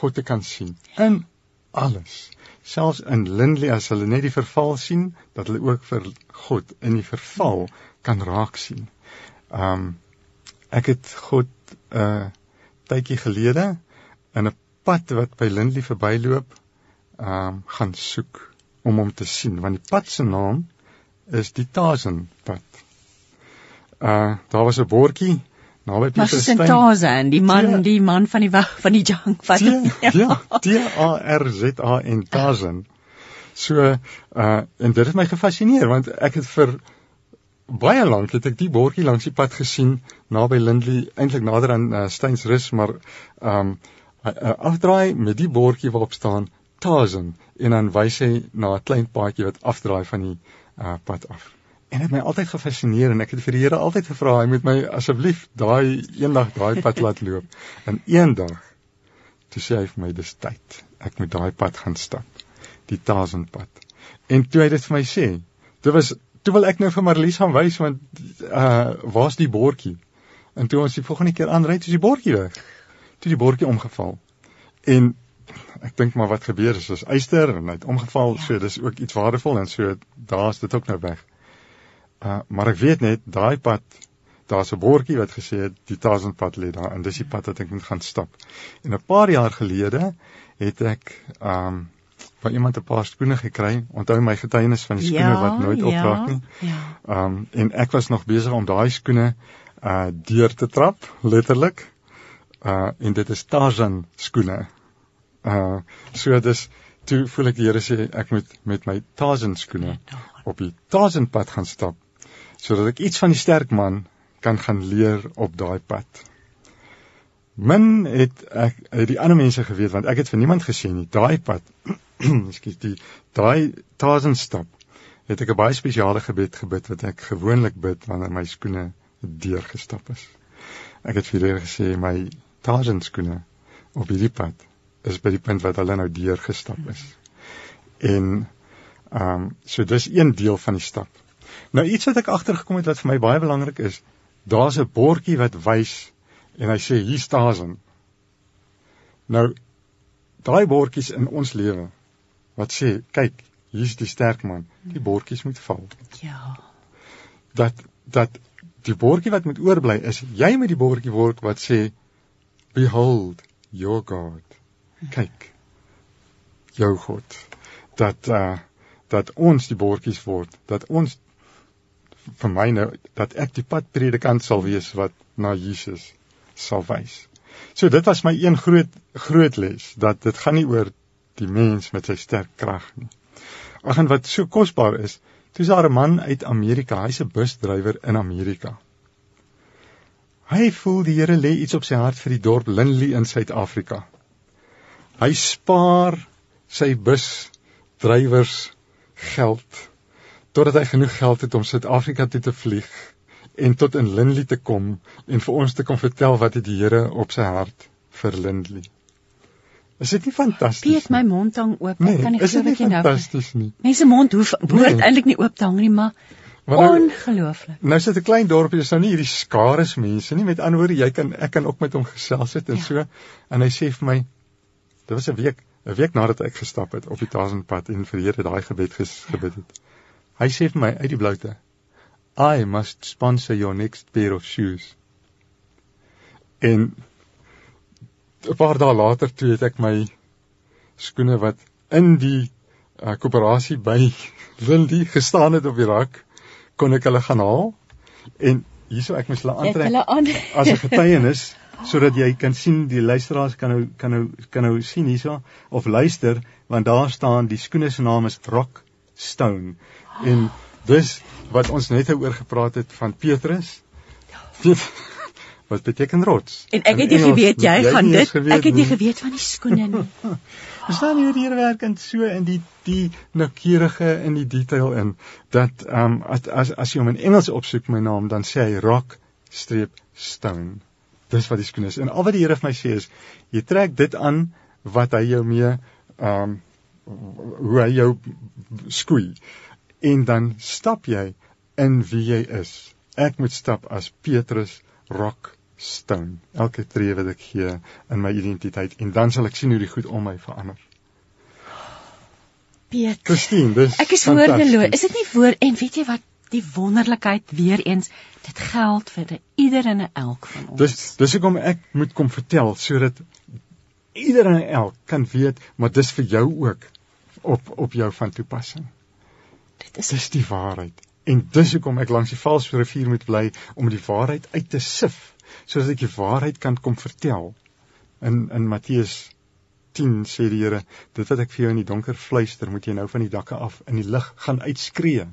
[0.00, 1.24] God te kan sien in
[1.76, 2.30] alles.
[2.64, 6.08] Selfs in Lindley as hulle net die verval sien, dat hulle ook vir
[6.48, 7.66] God in die verval
[8.00, 8.88] kan raak sien.
[9.52, 9.90] Um
[10.70, 11.50] Ek het God
[11.90, 12.26] 'n uh,
[12.86, 13.76] tydjie gelede
[14.34, 16.54] in 'n pad wat by Lindley verbyloop,
[17.18, 18.50] ehm um, gaan soek
[18.82, 20.64] om hom te sien want die pad se naam
[21.40, 22.82] is die Tarzan pad.
[24.00, 25.40] Uh daar was 'n bordjie
[25.82, 26.56] naby Pieterstein.
[26.56, 28.50] Maar Tarzan, die man, die, die man van die
[28.84, 29.60] van die junk pad.
[30.20, 30.66] Ja, T
[30.96, 32.86] A R Z A N Tarzan.
[33.54, 33.74] So
[34.36, 36.78] uh en dit het my gefassineer want ek het vir
[37.70, 41.92] baie lank het ek die bordjie langs die pad gesien naby Lindley eintlik nader aan
[41.92, 43.78] uh, Steynsrus maar ehm um,
[44.24, 46.48] uh, afdraai met die bordjie waarop staan
[46.78, 50.36] Tarzan en dan wys hy na 'n klein paadjie wat afdraai van die
[50.78, 51.52] uh, pad af.
[51.90, 54.64] en het my altyd gefassineer en ek het vir die Here altyd gevra hy moet
[54.64, 57.44] my asseblief daai eendag daai pad laat loop.
[57.84, 58.60] En eendag
[59.50, 60.82] toe sê hy vir my dis tyd.
[60.98, 62.44] Ek moet daai pad gaan stap.
[62.86, 63.68] Die Tazenpad.
[64.28, 65.26] En toe hy dit vir my sê,
[65.82, 68.00] dit was toe wil ek nou vir Marlies gaan wys want
[68.48, 69.96] uh waar's die bordjie?
[70.54, 72.56] En toe ons die volgende keer aanry, is die bordjie weg.
[73.18, 74.16] Toe die bordjie omgeval.
[74.88, 75.14] En
[75.86, 78.44] ek dink maar wat gebeur is is eyster en hy het omgeval, ja.
[78.46, 81.24] so dis ook iets waardevol en so daar's dit ook nou weg.
[82.20, 83.84] Uh maar ek weet net daai pad
[84.50, 87.60] daar's 'n bordjie wat gesê het die Tazenpad lê daar en dis die pad wat
[87.60, 88.28] ek moet gaan stap.
[88.82, 90.14] En 'n paar jaar gelede
[90.58, 91.88] het ek um
[92.40, 93.84] van iemand 'n paar skoene gekry.
[93.90, 96.40] Onthou my getuienis van die skoene ja, wat nooit ja, opraak nie.
[96.58, 96.78] Ja.
[97.24, 99.34] Um en ek was nog besig om daai skoene
[99.84, 101.92] uh deur te trap, letterlik.
[102.64, 104.66] Uh en dit is Tarzan skoene.
[105.44, 105.80] Uh
[106.12, 106.68] so dis
[107.04, 109.98] toe voel ek die Here sê ek moet met my Tarzan skoene
[110.44, 111.96] op die Tarzan pad gaan stap
[112.60, 114.04] sodat ek iets van die sterk man
[114.40, 116.24] kan gaan leer op daai pad.
[117.60, 121.06] Min het ek het die ander mense geweet want ek het vir niemand gesê nie.
[121.12, 121.62] Daai pad
[122.50, 122.94] ekskuus die
[123.36, 124.66] daai Tarzan stap
[125.28, 130.08] het ek 'n baie spesiale gebed gebid wat ek gewoonlik bid wanneer my skoene deurgestap
[130.14, 130.22] is.
[131.04, 132.14] Ek het vir hulle gesê my
[132.64, 133.42] Tarzan skoene
[133.94, 134.64] op hierdie pad
[135.04, 137.02] is by die punt wat hulle nou deurgestap is.
[137.98, 138.48] En
[139.10, 141.08] ehm um, so dis een deel van die stap.
[141.76, 144.00] Nou iets wat ek agtergekom het wat vir my baie belangrik is,
[144.44, 146.12] daar's 'n bordjie wat wys
[146.60, 147.78] en hy sê hier staan.
[149.32, 149.46] Nou
[150.44, 151.88] daai bordjies in ons lewe
[152.60, 154.66] wat sê kyk hier's die sterk man.
[154.82, 155.86] Die bordjies moet val.
[156.20, 156.56] Ja.
[157.56, 158.36] Dat dat
[158.88, 161.80] die bordjie wat moet oorbly is jy moet die bordjie word wat sê
[162.76, 164.58] behold your god.
[165.16, 165.50] Kyk
[166.76, 167.40] jou god.
[167.96, 168.58] Dat uh
[169.10, 171.16] dat ons die bordjies word dat ons
[172.42, 176.04] vir my nou dat ek die padpredikant sal wees wat na Jesus
[176.68, 177.16] sal wys.
[177.74, 180.90] So dit was my een groot groot les dat dit gaan nie oor
[181.40, 183.08] die mens met sy sterk krag nie.
[183.82, 185.18] Ag en wat so kosbaar is,
[185.56, 188.78] dis daar 'n man uit Amerika, hy's 'n busdrywer in Amerika.
[190.50, 194.06] Hy voel die Here lê iets op sy hart vir die dorp Lindley in Suid-Afrika.
[195.20, 196.18] Hy spaar
[196.68, 198.72] sy busdrywers
[199.14, 199.88] geld
[200.52, 202.88] totdat hy genoeg geld het om Suid-Afrika toe te vlieg
[203.54, 206.78] en tot in Lindley te kom en vir ons te kom vertel wat het die
[206.80, 207.88] Here op sy hart
[208.22, 208.82] vir Lindley.
[210.00, 211.04] Is dit nie fantasties?
[211.04, 211.98] Piet my mond hang oop.
[212.00, 213.02] Nee, kan ek sê wat jy nou?
[213.04, 213.72] Fantasties nie.
[213.84, 215.04] Mense mond hoef behoort nee.
[215.04, 216.14] eintlik nie oop te hang nie, maar
[216.70, 217.82] nou- ongelooflik.
[217.82, 220.44] Nou sit 'n klein dorpie, dis nou nie hierdie skare mense nie.
[220.44, 222.82] Met ander woorde, jy kan ek kan ook met hom gesels het en ja.
[222.82, 223.04] so
[223.50, 224.16] en hy sê vir my
[225.06, 228.20] dit was 'n week, 'n week nadat ek gestap het op die Tazenpad en vir
[228.20, 229.80] Here daai gebed gebid het.
[230.38, 231.56] Hy sê vir my uit die bloute,
[232.36, 234.96] "I must sponsor your next pair of shoes."
[236.58, 236.94] En
[238.48, 240.06] 'n paar dae later toe het ek my
[240.96, 241.58] skoene wat
[241.90, 242.50] in die
[243.02, 243.98] uh, koöperasie by
[244.68, 246.24] Lindy gestaan het op die rak
[246.80, 247.66] kon ek hulle gaan haal
[248.38, 251.42] en hierso ek moes hulle aantrek as 'n getuienis
[251.90, 255.40] sodat jy kan sien die luisteraars kan nou kan nou kan nou sien hierso
[255.70, 258.82] of luister want daar staan die skoene se naam is Rock
[259.14, 259.74] Stone
[260.24, 260.50] en
[260.90, 261.12] dis
[261.54, 263.78] wat ons net oor gepraat het van Petrus
[265.70, 266.64] wat beteken rots.
[266.74, 268.30] En ek het nie geweet jy, jy gaan dit.
[268.34, 270.06] Geweet, ek het nie geweet van die skoene nie.
[270.88, 272.58] Verstaan jy hoe die Here werk en so in die
[272.88, 275.12] die noukeurige in die detail in
[275.54, 278.64] dat ehm um, as as as jy hom in Engels opsoek my naam dan sê
[278.64, 279.18] hy rock
[279.62, 280.80] streep stone.
[281.30, 282.00] Dis wat die skoene is.
[282.02, 283.06] En al wat die Here vir my sê is
[283.54, 284.48] jy trek dit aan
[284.82, 286.58] wat hy jou mee ehm um,
[287.10, 288.10] hoe hy jou
[288.92, 289.32] skoei
[290.00, 291.32] en dan stap jy
[291.80, 292.74] in wie jy is.
[293.16, 297.72] Ek moet stap as Petrus rock stone elke tree wat ek gee
[298.12, 300.78] in my identiteit en dan sal ek sien hoe die goed om my verander.
[302.90, 303.20] Piet.
[303.24, 304.90] Christine, dis Ek is woordeloos.
[304.96, 308.10] Is dit nie woord en weet jy wat die wonderlikheid weer eens
[308.42, 310.78] dit geld vir ieder en elk van ons.
[310.80, 313.20] Dis dis hoekom ek moet kom vertel sodat
[314.18, 316.88] ieder en elk kan weet maar dis vir jou ook
[317.42, 318.88] op op jou van toepassing.
[319.84, 321.02] Dit is dis die waarheid.
[321.30, 323.44] En dis hoekom ek langs die valse rivier moet bly
[323.74, 325.18] om die waarheid uit te sif
[325.66, 327.52] sodat ek die waarheid kan kom vertel.
[328.22, 329.18] In in Matteus
[329.98, 330.82] 10 sê die Here,
[331.18, 333.58] dit wat ek vir jou in die donker fluister, moet jy nou van die dakke
[333.58, 335.26] af in die lig gaan uitskree.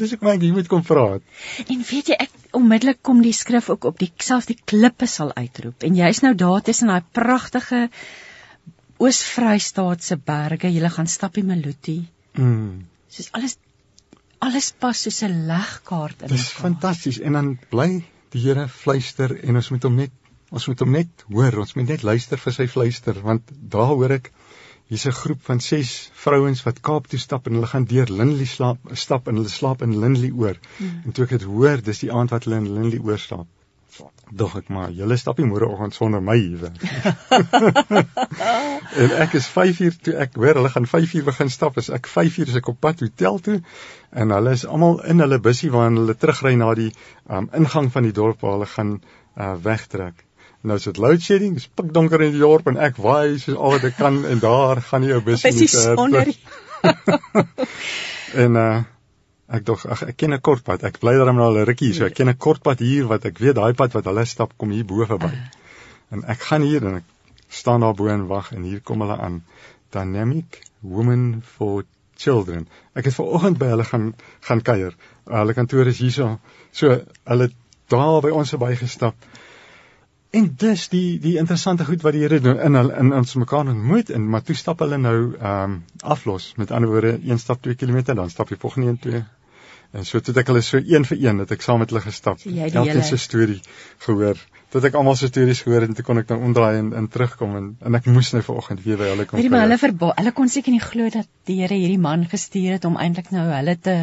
[0.00, 1.24] Dis ek maar jy moet kom praat.
[1.66, 5.32] En weet jy ek onmiddellik kom die skrif ook op die selfs die klippe sal
[5.34, 5.82] uitroep.
[5.86, 7.88] En jy's nou daar tussen daai pragtige
[9.00, 10.70] Oos-Vrystaatse berge.
[10.70, 11.98] Jy gaan stap die Maluti.
[12.36, 12.86] Mm.
[13.10, 13.56] Soos alles
[14.46, 16.32] alles pas soos 'n legkaart in.
[16.32, 20.12] Dis fantasties en dan bly die Here fluister en ons moet hom net
[20.50, 24.16] ons moet hom net hoor, ons moet net luister vir sy fluister want daar hoor
[24.16, 24.32] ek
[24.90, 28.46] hier's 'n groep van 6 vrouens wat Kaap toe stap en hulle gaan deur Lindley
[28.46, 30.56] slaap stap en hulle slaap in Lindley oor.
[30.78, 31.02] Hmm.
[31.04, 33.46] En toe ek dit hoor, dis die aand wat hulle in Lindley oor slaap.
[34.30, 36.76] Dog ek maar, julle stap nie môreoggend sonder my hier weg.
[39.02, 41.90] en ek is 5 uur toe ek hoor hulle gaan 5 uur begin stap, is
[41.94, 43.58] ek 5 uur as ek op pad hotel toe
[44.10, 46.90] en hulle is almal in hulle bussie waar hulle terugry na die
[47.26, 50.22] um, ingang van die dorp waar hulle gaan uh, wegtrek.
[50.62, 53.76] Nou is dit load shedding, dis pikdonker in die dorp en ek waai soos al
[53.78, 56.32] wat ek kan en daar gaan die ou bussie met sonder.
[58.44, 58.72] en uh
[59.50, 60.84] Ek dog ag ek ken 'n kort pad.
[60.86, 63.24] Ek bly daarom nou al 'n rukkie, so ek ken 'n kort pad hier wat
[63.24, 65.32] ek weet daai pad wat hulle stap kom hier bo verby.
[66.10, 67.08] En ek gaan hier en ek
[67.48, 69.42] staan daar bo en wag en hier kom hulle aan.
[69.90, 71.84] Dynamic Women for
[72.16, 72.68] Children.
[72.94, 74.94] Ek het vanoggend by hulle gaan gaan kuier.
[75.26, 76.38] Hulle kantoor is hierso.
[76.70, 77.50] So hulle
[77.88, 79.14] daar by ons verby gestap.
[80.30, 83.66] En dis die die interessante goed wat die Here doen in hulle in ons mekaar
[83.66, 86.52] ontmoet en maar toe stap hulle nou ehm um, aflos.
[86.56, 89.24] Met ander woorde, een stap 2 km dan stap jy volgende een 2
[89.90, 92.38] En so het ek hulle so een vir een dat ek saam met hulle gestap.
[92.38, 93.58] So Elke se storie
[94.06, 94.38] gehoor.
[94.70, 97.08] Tot ek almal se stories gehoor het en toe kon ek nou omdraai en, en
[97.10, 99.40] terugkom en en ek moes nou vanoggend weer by hulle kom.
[99.40, 102.22] Weet jy maar hulle verba hulle kon seker nie glo dat die Here hierdie man
[102.30, 103.96] gestuur het om eintlik nou hulle te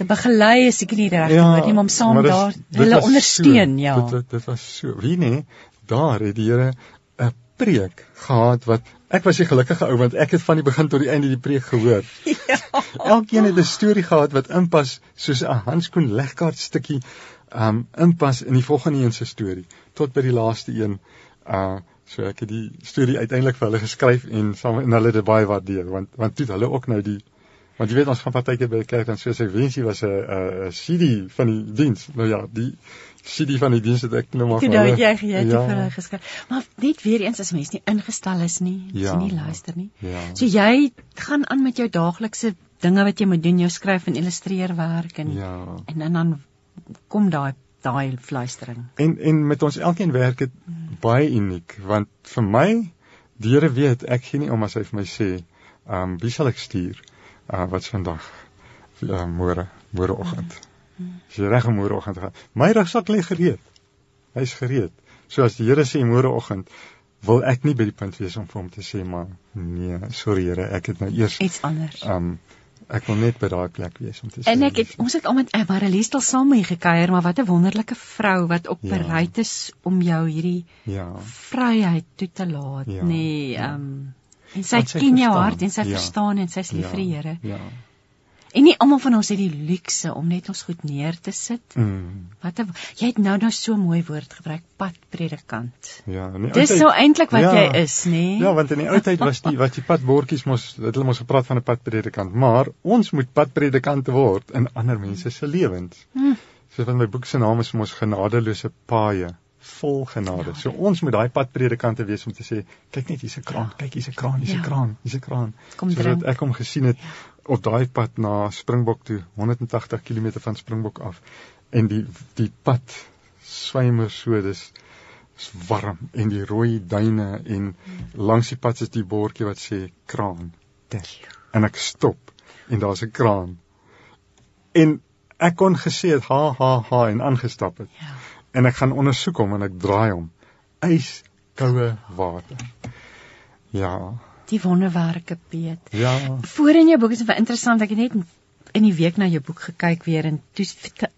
[0.00, 3.76] te begelei is seker nie regtig ja, nie, maar om saam dis, daar hulle ondersteun,
[3.76, 3.96] so, ja.
[4.12, 4.96] Dit dit was so.
[5.04, 5.44] Wie nee,
[5.92, 6.72] daar het die Here
[7.20, 10.88] 'n preek gehad wat Ek was 'n gelukkige ou want ek het van die begin
[10.88, 12.02] tot die einde die preek gehoor.
[12.46, 12.58] Ja.
[12.98, 17.00] Elkeen het 'n storie gehad wat inpas soos 'n handskoen legkaart stukkie
[17.54, 20.98] um inpas in die volgende een se storie tot by die laaste een.
[21.46, 25.14] Uh so ek het die storie uiteindelik vir hulle geskryf en saam en hulle het
[25.14, 27.18] dit baie waardeer want want toe hulle ook nou die
[27.78, 30.12] want jy weet ons gaan partykeer by die kerk dan soos ek wensie was 'n
[30.68, 32.08] 'n CD van die diens.
[32.14, 32.76] Nou ja, die
[33.26, 34.94] CD van die diens het ek nou maar vir hulle.
[34.94, 35.62] Jy jy het ja.
[35.66, 36.30] vir hulle geskryf.
[36.50, 39.14] Maar net weer eens as mens nie ingestel is nie, as ja.
[39.14, 39.90] jy nie luister nie.
[40.04, 40.22] Ja.
[40.38, 40.92] So jy
[41.26, 42.54] gaan aan met jou daaglikse
[42.84, 45.54] dinge wat jy moet doen, jou skryf en illustreer werk en ja.
[45.86, 46.34] en dan dan
[47.12, 47.54] kom daai
[47.86, 48.86] daai fluistering.
[49.02, 50.98] En en met ons elkeen werk dit hmm.
[51.00, 52.68] baie uniek want vir my
[53.36, 55.28] die Here weet ek gee nie om as hy vir my sê,
[55.86, 57.02] ehm um, wie sal ek stuur?
[57.52, 58.24] Uh wat vandag?
[59.04, 60.54] Uh, môre, môreoggend.
[60.56, 60.75] Hmm.
[60.98, 62.36] As jy reg om môreoggend gaan.
[62.54, 63.72] My rugsak lê gereed.
[64.36, 64.92] Hy's gereed.
[65.28, 66.70] So as die Here sê môreoggend
[67.26, 70.46] wil ek nie by die punt wees om vir hom te sê maar nee, sorry
[70.46, 72.04] Here, ek het nou eers iets anders.
[72.04, 72.38] Um
[72.86, 74.52] ek wil net by daai plek wees om te sê.
[74.52, 77.48] En ek het ons het al met Marilee stil saam mee gekuier, maar wat 'n
[77.48, 78.92] wonderlike vrou wat op ja.
[78.94, 81.08] bereid is om jou hierdie ja.
[81.50, 83.02] vryheid toe te laat, ja.
[83.02, 83.08] nê.
[83.08, 83.74] Nee, ja.
[83.74, 84.14] um
[84.54, 85.96] en sy, sy ken jou hart en sy ja.
[85.96, 86.90] verstaan en sy's lief ja.
[86.94, 87.36] vir die Here.
[87.42, 87.58] Ja.
[88.56, 91.74] En nie almal van ons het die luukse om net ons goed neer te sit.
[91.76, 92.28] Mm.
[92.40, 95.90] Wat 'n jy het nou nou so mooi woord gebruik, padpredikant.
[96.06, 96.52] Ja, nee.
[96.56, 98.10] Dis so eintlik wat ja, jy is, nê?
[98.10, 98.38] Nee?
[98.40, 101.20] Ja, want in die ou tyd was die wat die padbordjies mos, het hulle mos
[101.24, 106.06] gepraat van 'n padpredikant, maar ons moet padpredikante word in ander mense se lewens.
[106.12, 106.36] Mm.
[106.76, 110.54] So van my boek se naam is mos genadeloose paaie vol genade.
[110.54, 113.76] So ons moet daai padpredikante wees om te sê, kyk net hier's 'n kraan, ja.
[113.84, 114.62] kyk hier's 'n kraan, hier's 'n ja.
[114.68, 115.54] kraan, hier's 'n kraan.
[115.76, 117.35] Kom so dat ek hom gesien het ja.
[117.46, 121.20] Op daai pad na Springbok toe, 180 km van Springbok af.
[121.70, 122.04] En die
[122.34, 122.96] die pad
[123.42, 124.72] swymer so, dis
[125.36, 127.74] is warm en die rooi duine en
[128.12, 130.52] langs die pad is die bordjie wat sê kraan.
[130.88, 131.18] Dis.
[131.52, 132.32] En ek stop
[132.68, 133.58] en daar's 'n kraan.
[134.72, 135.00] En
[135.36, 137.88] ek kon gesê het ha ha ha en aangestap het.
[138.00, 138.16] Ja
[138.56, 140.30] en ek gaan ondersoek hom en ek draai hom.
[140.86, 142.62] Yskoue water.
[143.76, 143.92] Ja.
[144.50, 145.78] Die wonderwerke Piet.
[145.90, 146.14] Ja.
[146.54, 148.12] Voor in jou boek is dit interessant ek het net
[148.76, 150.66] in die week na jou boek gekyk weer en toe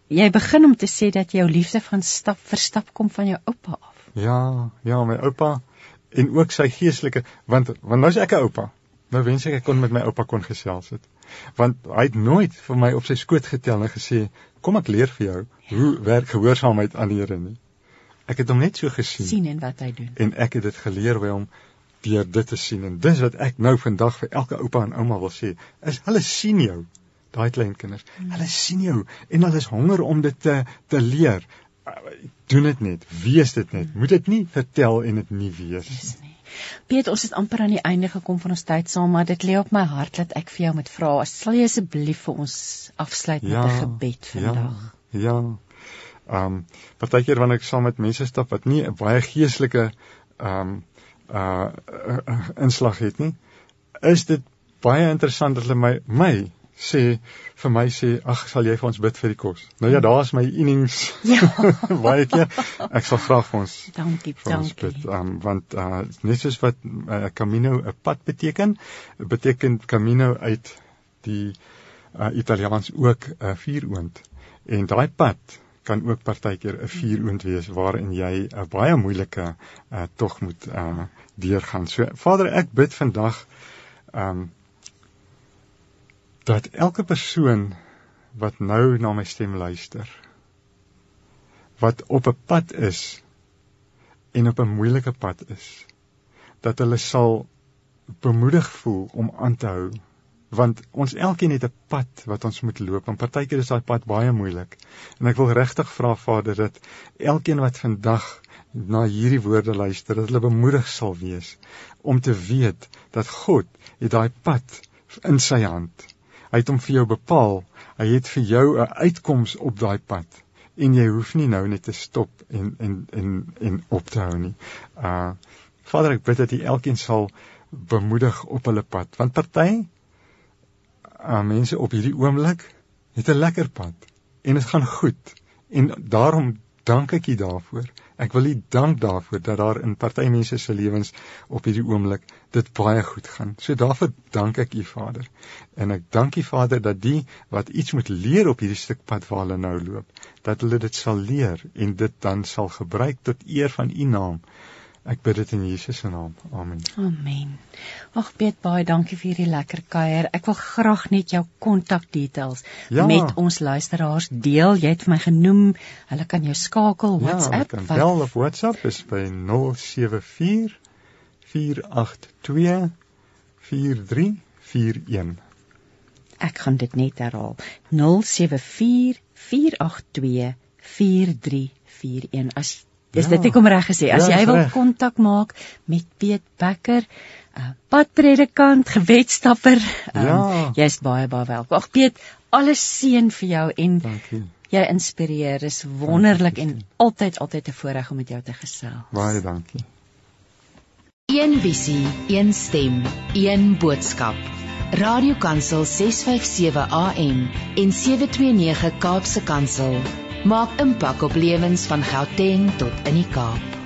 [0.09, 3.39] jy begin om te sê dat jou liefde van stap vir stap kom van jou
[3.45, 3.95] oupa af.
[4.15, 5.59] Ja, ja, my oupa
[6.17, 8.71] en ook sy geestelike want want nou is ek 'n oupa.
[9.13, 11.05] Nou wens ek ek kon met my oupa kon gesels het.
[11.57, 14.29] Want hy het nooit vir my op sy skoot getel en gesê,
[14.61, 17.57] "Kom ek leer vir jou hoe werk gehoorsaamheid aan die Here nie."
[18.27, 19.27] Ek het hom net so gesien.
[19.27, 20.11] sien en wat hy doen.
[20.15, 21.49] En ek het dit geleer by hom
[22.07, 25.19] deur dit te sien en dis wat ek nou vandag vir elke oupa en ouma
[25.23, 25.55] wil sê,
[25.93, 26.79] is hulle sien jou,
[27.37, 28.05] daai kleinkinders.
[28.17, 28.31] Hmm.
[28.35, 28.99] Hulle sien jou
[29.29, 31.47] en hulle is honger om dit te te leer.
[32.53, 33.95] Doen dit net, wees dit net.
[33.95, 36.35] Moet dit nie vertel en dit nie wees nie.
[36.89, 39.59] Piet, ons het amper aan die einde gekom van ons tyd saam, maar dit lê
[39.61, 42.55] op my hart dat ek vir jou moet vra, sal jy asseblief vir ons
[43.05, 44.79] afsluit ja, met 'n gebed vandag?
[45.13, 45.21] Ja.
[45.25, 45.37] Ja.
[46.29, 46.65] Ehm, um,
[47.01, 50.85] partykeer wanneer ek saam met mense stap wat nie 'n baie geestelike ehm um,
[51.33, 51.69] uh,
[52.57, 53.35] inslag het nie,
[54.01, 54.43] is dit
[54.85, 56.33] baie interessant dat hulle my my
[56.79, 57.03] sê
[57.59, 59.65] vir my sê ag sal jy vir ons bid vir die kos.
[59.83, 60.99] Nou ja, daar's my innings.
[61.27, 61.49] Ja.
[62.07, 62.47] baie keer.
[62.87, 63.75] Ek sal vra vir ons.
[63.97, 64.93] Dankie, vir ons dankie.
[64.93, 68.77] Bid, um, want uh, net soos wat 'n uh, camino 'n pad beteken,
[69.19, 70.75] beteken camino uit
[71.27, 74.23] die uh, Italiaans ook 'n uh, vuuroond.
[74.67, 80.03] En daai pad kan ook partykeer 'n vuuroond wees waarin jy 'n baie moeilike uh,
[80.15, 81.05] tog moet uh,
[81.35, 81.87] deurgaan.
[81.87, 83.47] So Vader, ek bid vandag
[84.13, 84.51] um,
[86.49, 87.75] dat elke persoon
[88.33, 90.09] wat nou na my stem luister
[91.79, 93.23] wat op 'n pad is
[94.33, 95.87] en op 'n moeilike pad is
[96.61, 97.47] dat hulle sal
[98.21, 99.91] bemoedig voel om aan te hou
[100.49, 104.05] want ons elkeen het 'n pad wat ons moet loop en partykeer is daai pad
[104.05, 104.77] baie moeilik
[105.21, 106.79] en ek wil regtig vra Vader dat
[107.19, 108.29] elkeen wat vandag
[108.73, 111.57] na hierdie woorde luister dat hulle bemoedig sal wees
[112.03, 113.67] om te weet dat God
[113.99, 114.81] het daai pad
[115.25, 116.09] in sy hand
[116.49, 117.59] Hy het hom vir jou bepaal.
[117.99, 120.45] Hy het vir jou 'n uitkoms op daai pad
[120.87, 123.31] en jy hoef nie nou net te stop en en en
[123.61, 124.55] en op te hou nie.
[124.97, 125.33] Uh
[125.89, 127.31] Vader, ek bid dat U elkeen sal
[127.71, 129.87] bemoedig op hulle pad, want party
[131.19, 132.65] uh mense op hierdie oomblik
[133.19, 134.09] het 'n lekker pad
[134.43, 135.35] en dit gaan goed
[135.69, 136.57] en daarom
[136.89, 137.89] dank ek U daarvoor.
[138.17, 141.13] Ek wil U dank daarvoor dat daar in party mense se lewens
[141.49, 142.25] op hierdie oomblik
[142.57, 143.55] dit baie goed gaan.
[143.59, 145.29] So daarvoor dank ek U Vader.
[145.77, 149.29] En ek dank U Vader dat die wat iets moet leer op hierdie stuk pad
[149.29, 153.47] waar hulle nou loop, dat hulle dit sal leer en dit dan sal gebruik tot
[153.47, 154.41] eer van U naam.
[155.09, 156.35] Ek bid dit in Jesus se naam.
[156.53, 156.81] Amen.
[157.01, 157.55] Amen.
[158.21, 160.29] Ag Piet, baie dankie vir hierdie lekker kuier.
[160.37, 162.61] Ek wil graag net jou kontakdetails
[162.93, 163.07] ja.
[163.09, 164.77] met ons luisteraars deel.
[164.77, 165.63] Jy het vir my genoem,
[166.13, 167.73] hulle kan jou skakel WhatsApp.
[167.73, 170.77] Ja, kan bel of WhatsApp is by 074
[171.55, 172.91] 482
[173.71, 175.39] 4341.
[176.45, 177.57] Ek gaan dit net herhaal.
[177.89, 180.53] 074 482
[180.99, 182.53] 4341.
[182.61, 182.77] As
[183.17, 183.37] Dis ja.
[183.37, 184.11] dit ek om reg gesê.
[184.13, 185.55] As ja, jy wil kontak maak
[185.89, 187.07] met Piet Becker,
[187.57, 189.81] uh, padpredikant, gewetstapper,
[190.13, 190.39] um, ja.
[190.77, 191.77] jy's baie baie welkom.
[191.81, 192.21] Ag Piet,
[192.51, 194.45] alles seën vir jou en Dankie.
[194.69, 195.63] Jy inspireer.
[195.65, 196.77] Dis wonderlik dankie.
[196.77, 199.09] en altyd altyd 'n voorreg om met jou te gesels.
[199.11, 199.85] Baie dankie.
[201.33, 203.03] Een visie, een stem,
[203.35, 204.37] een boodskap.
[204.91, 210.01] Radiokansel 657 AM en 729 Kaapse Kansel
[210.45, 213.78] maak impak op lewens van Gauteng tot in die Kaap.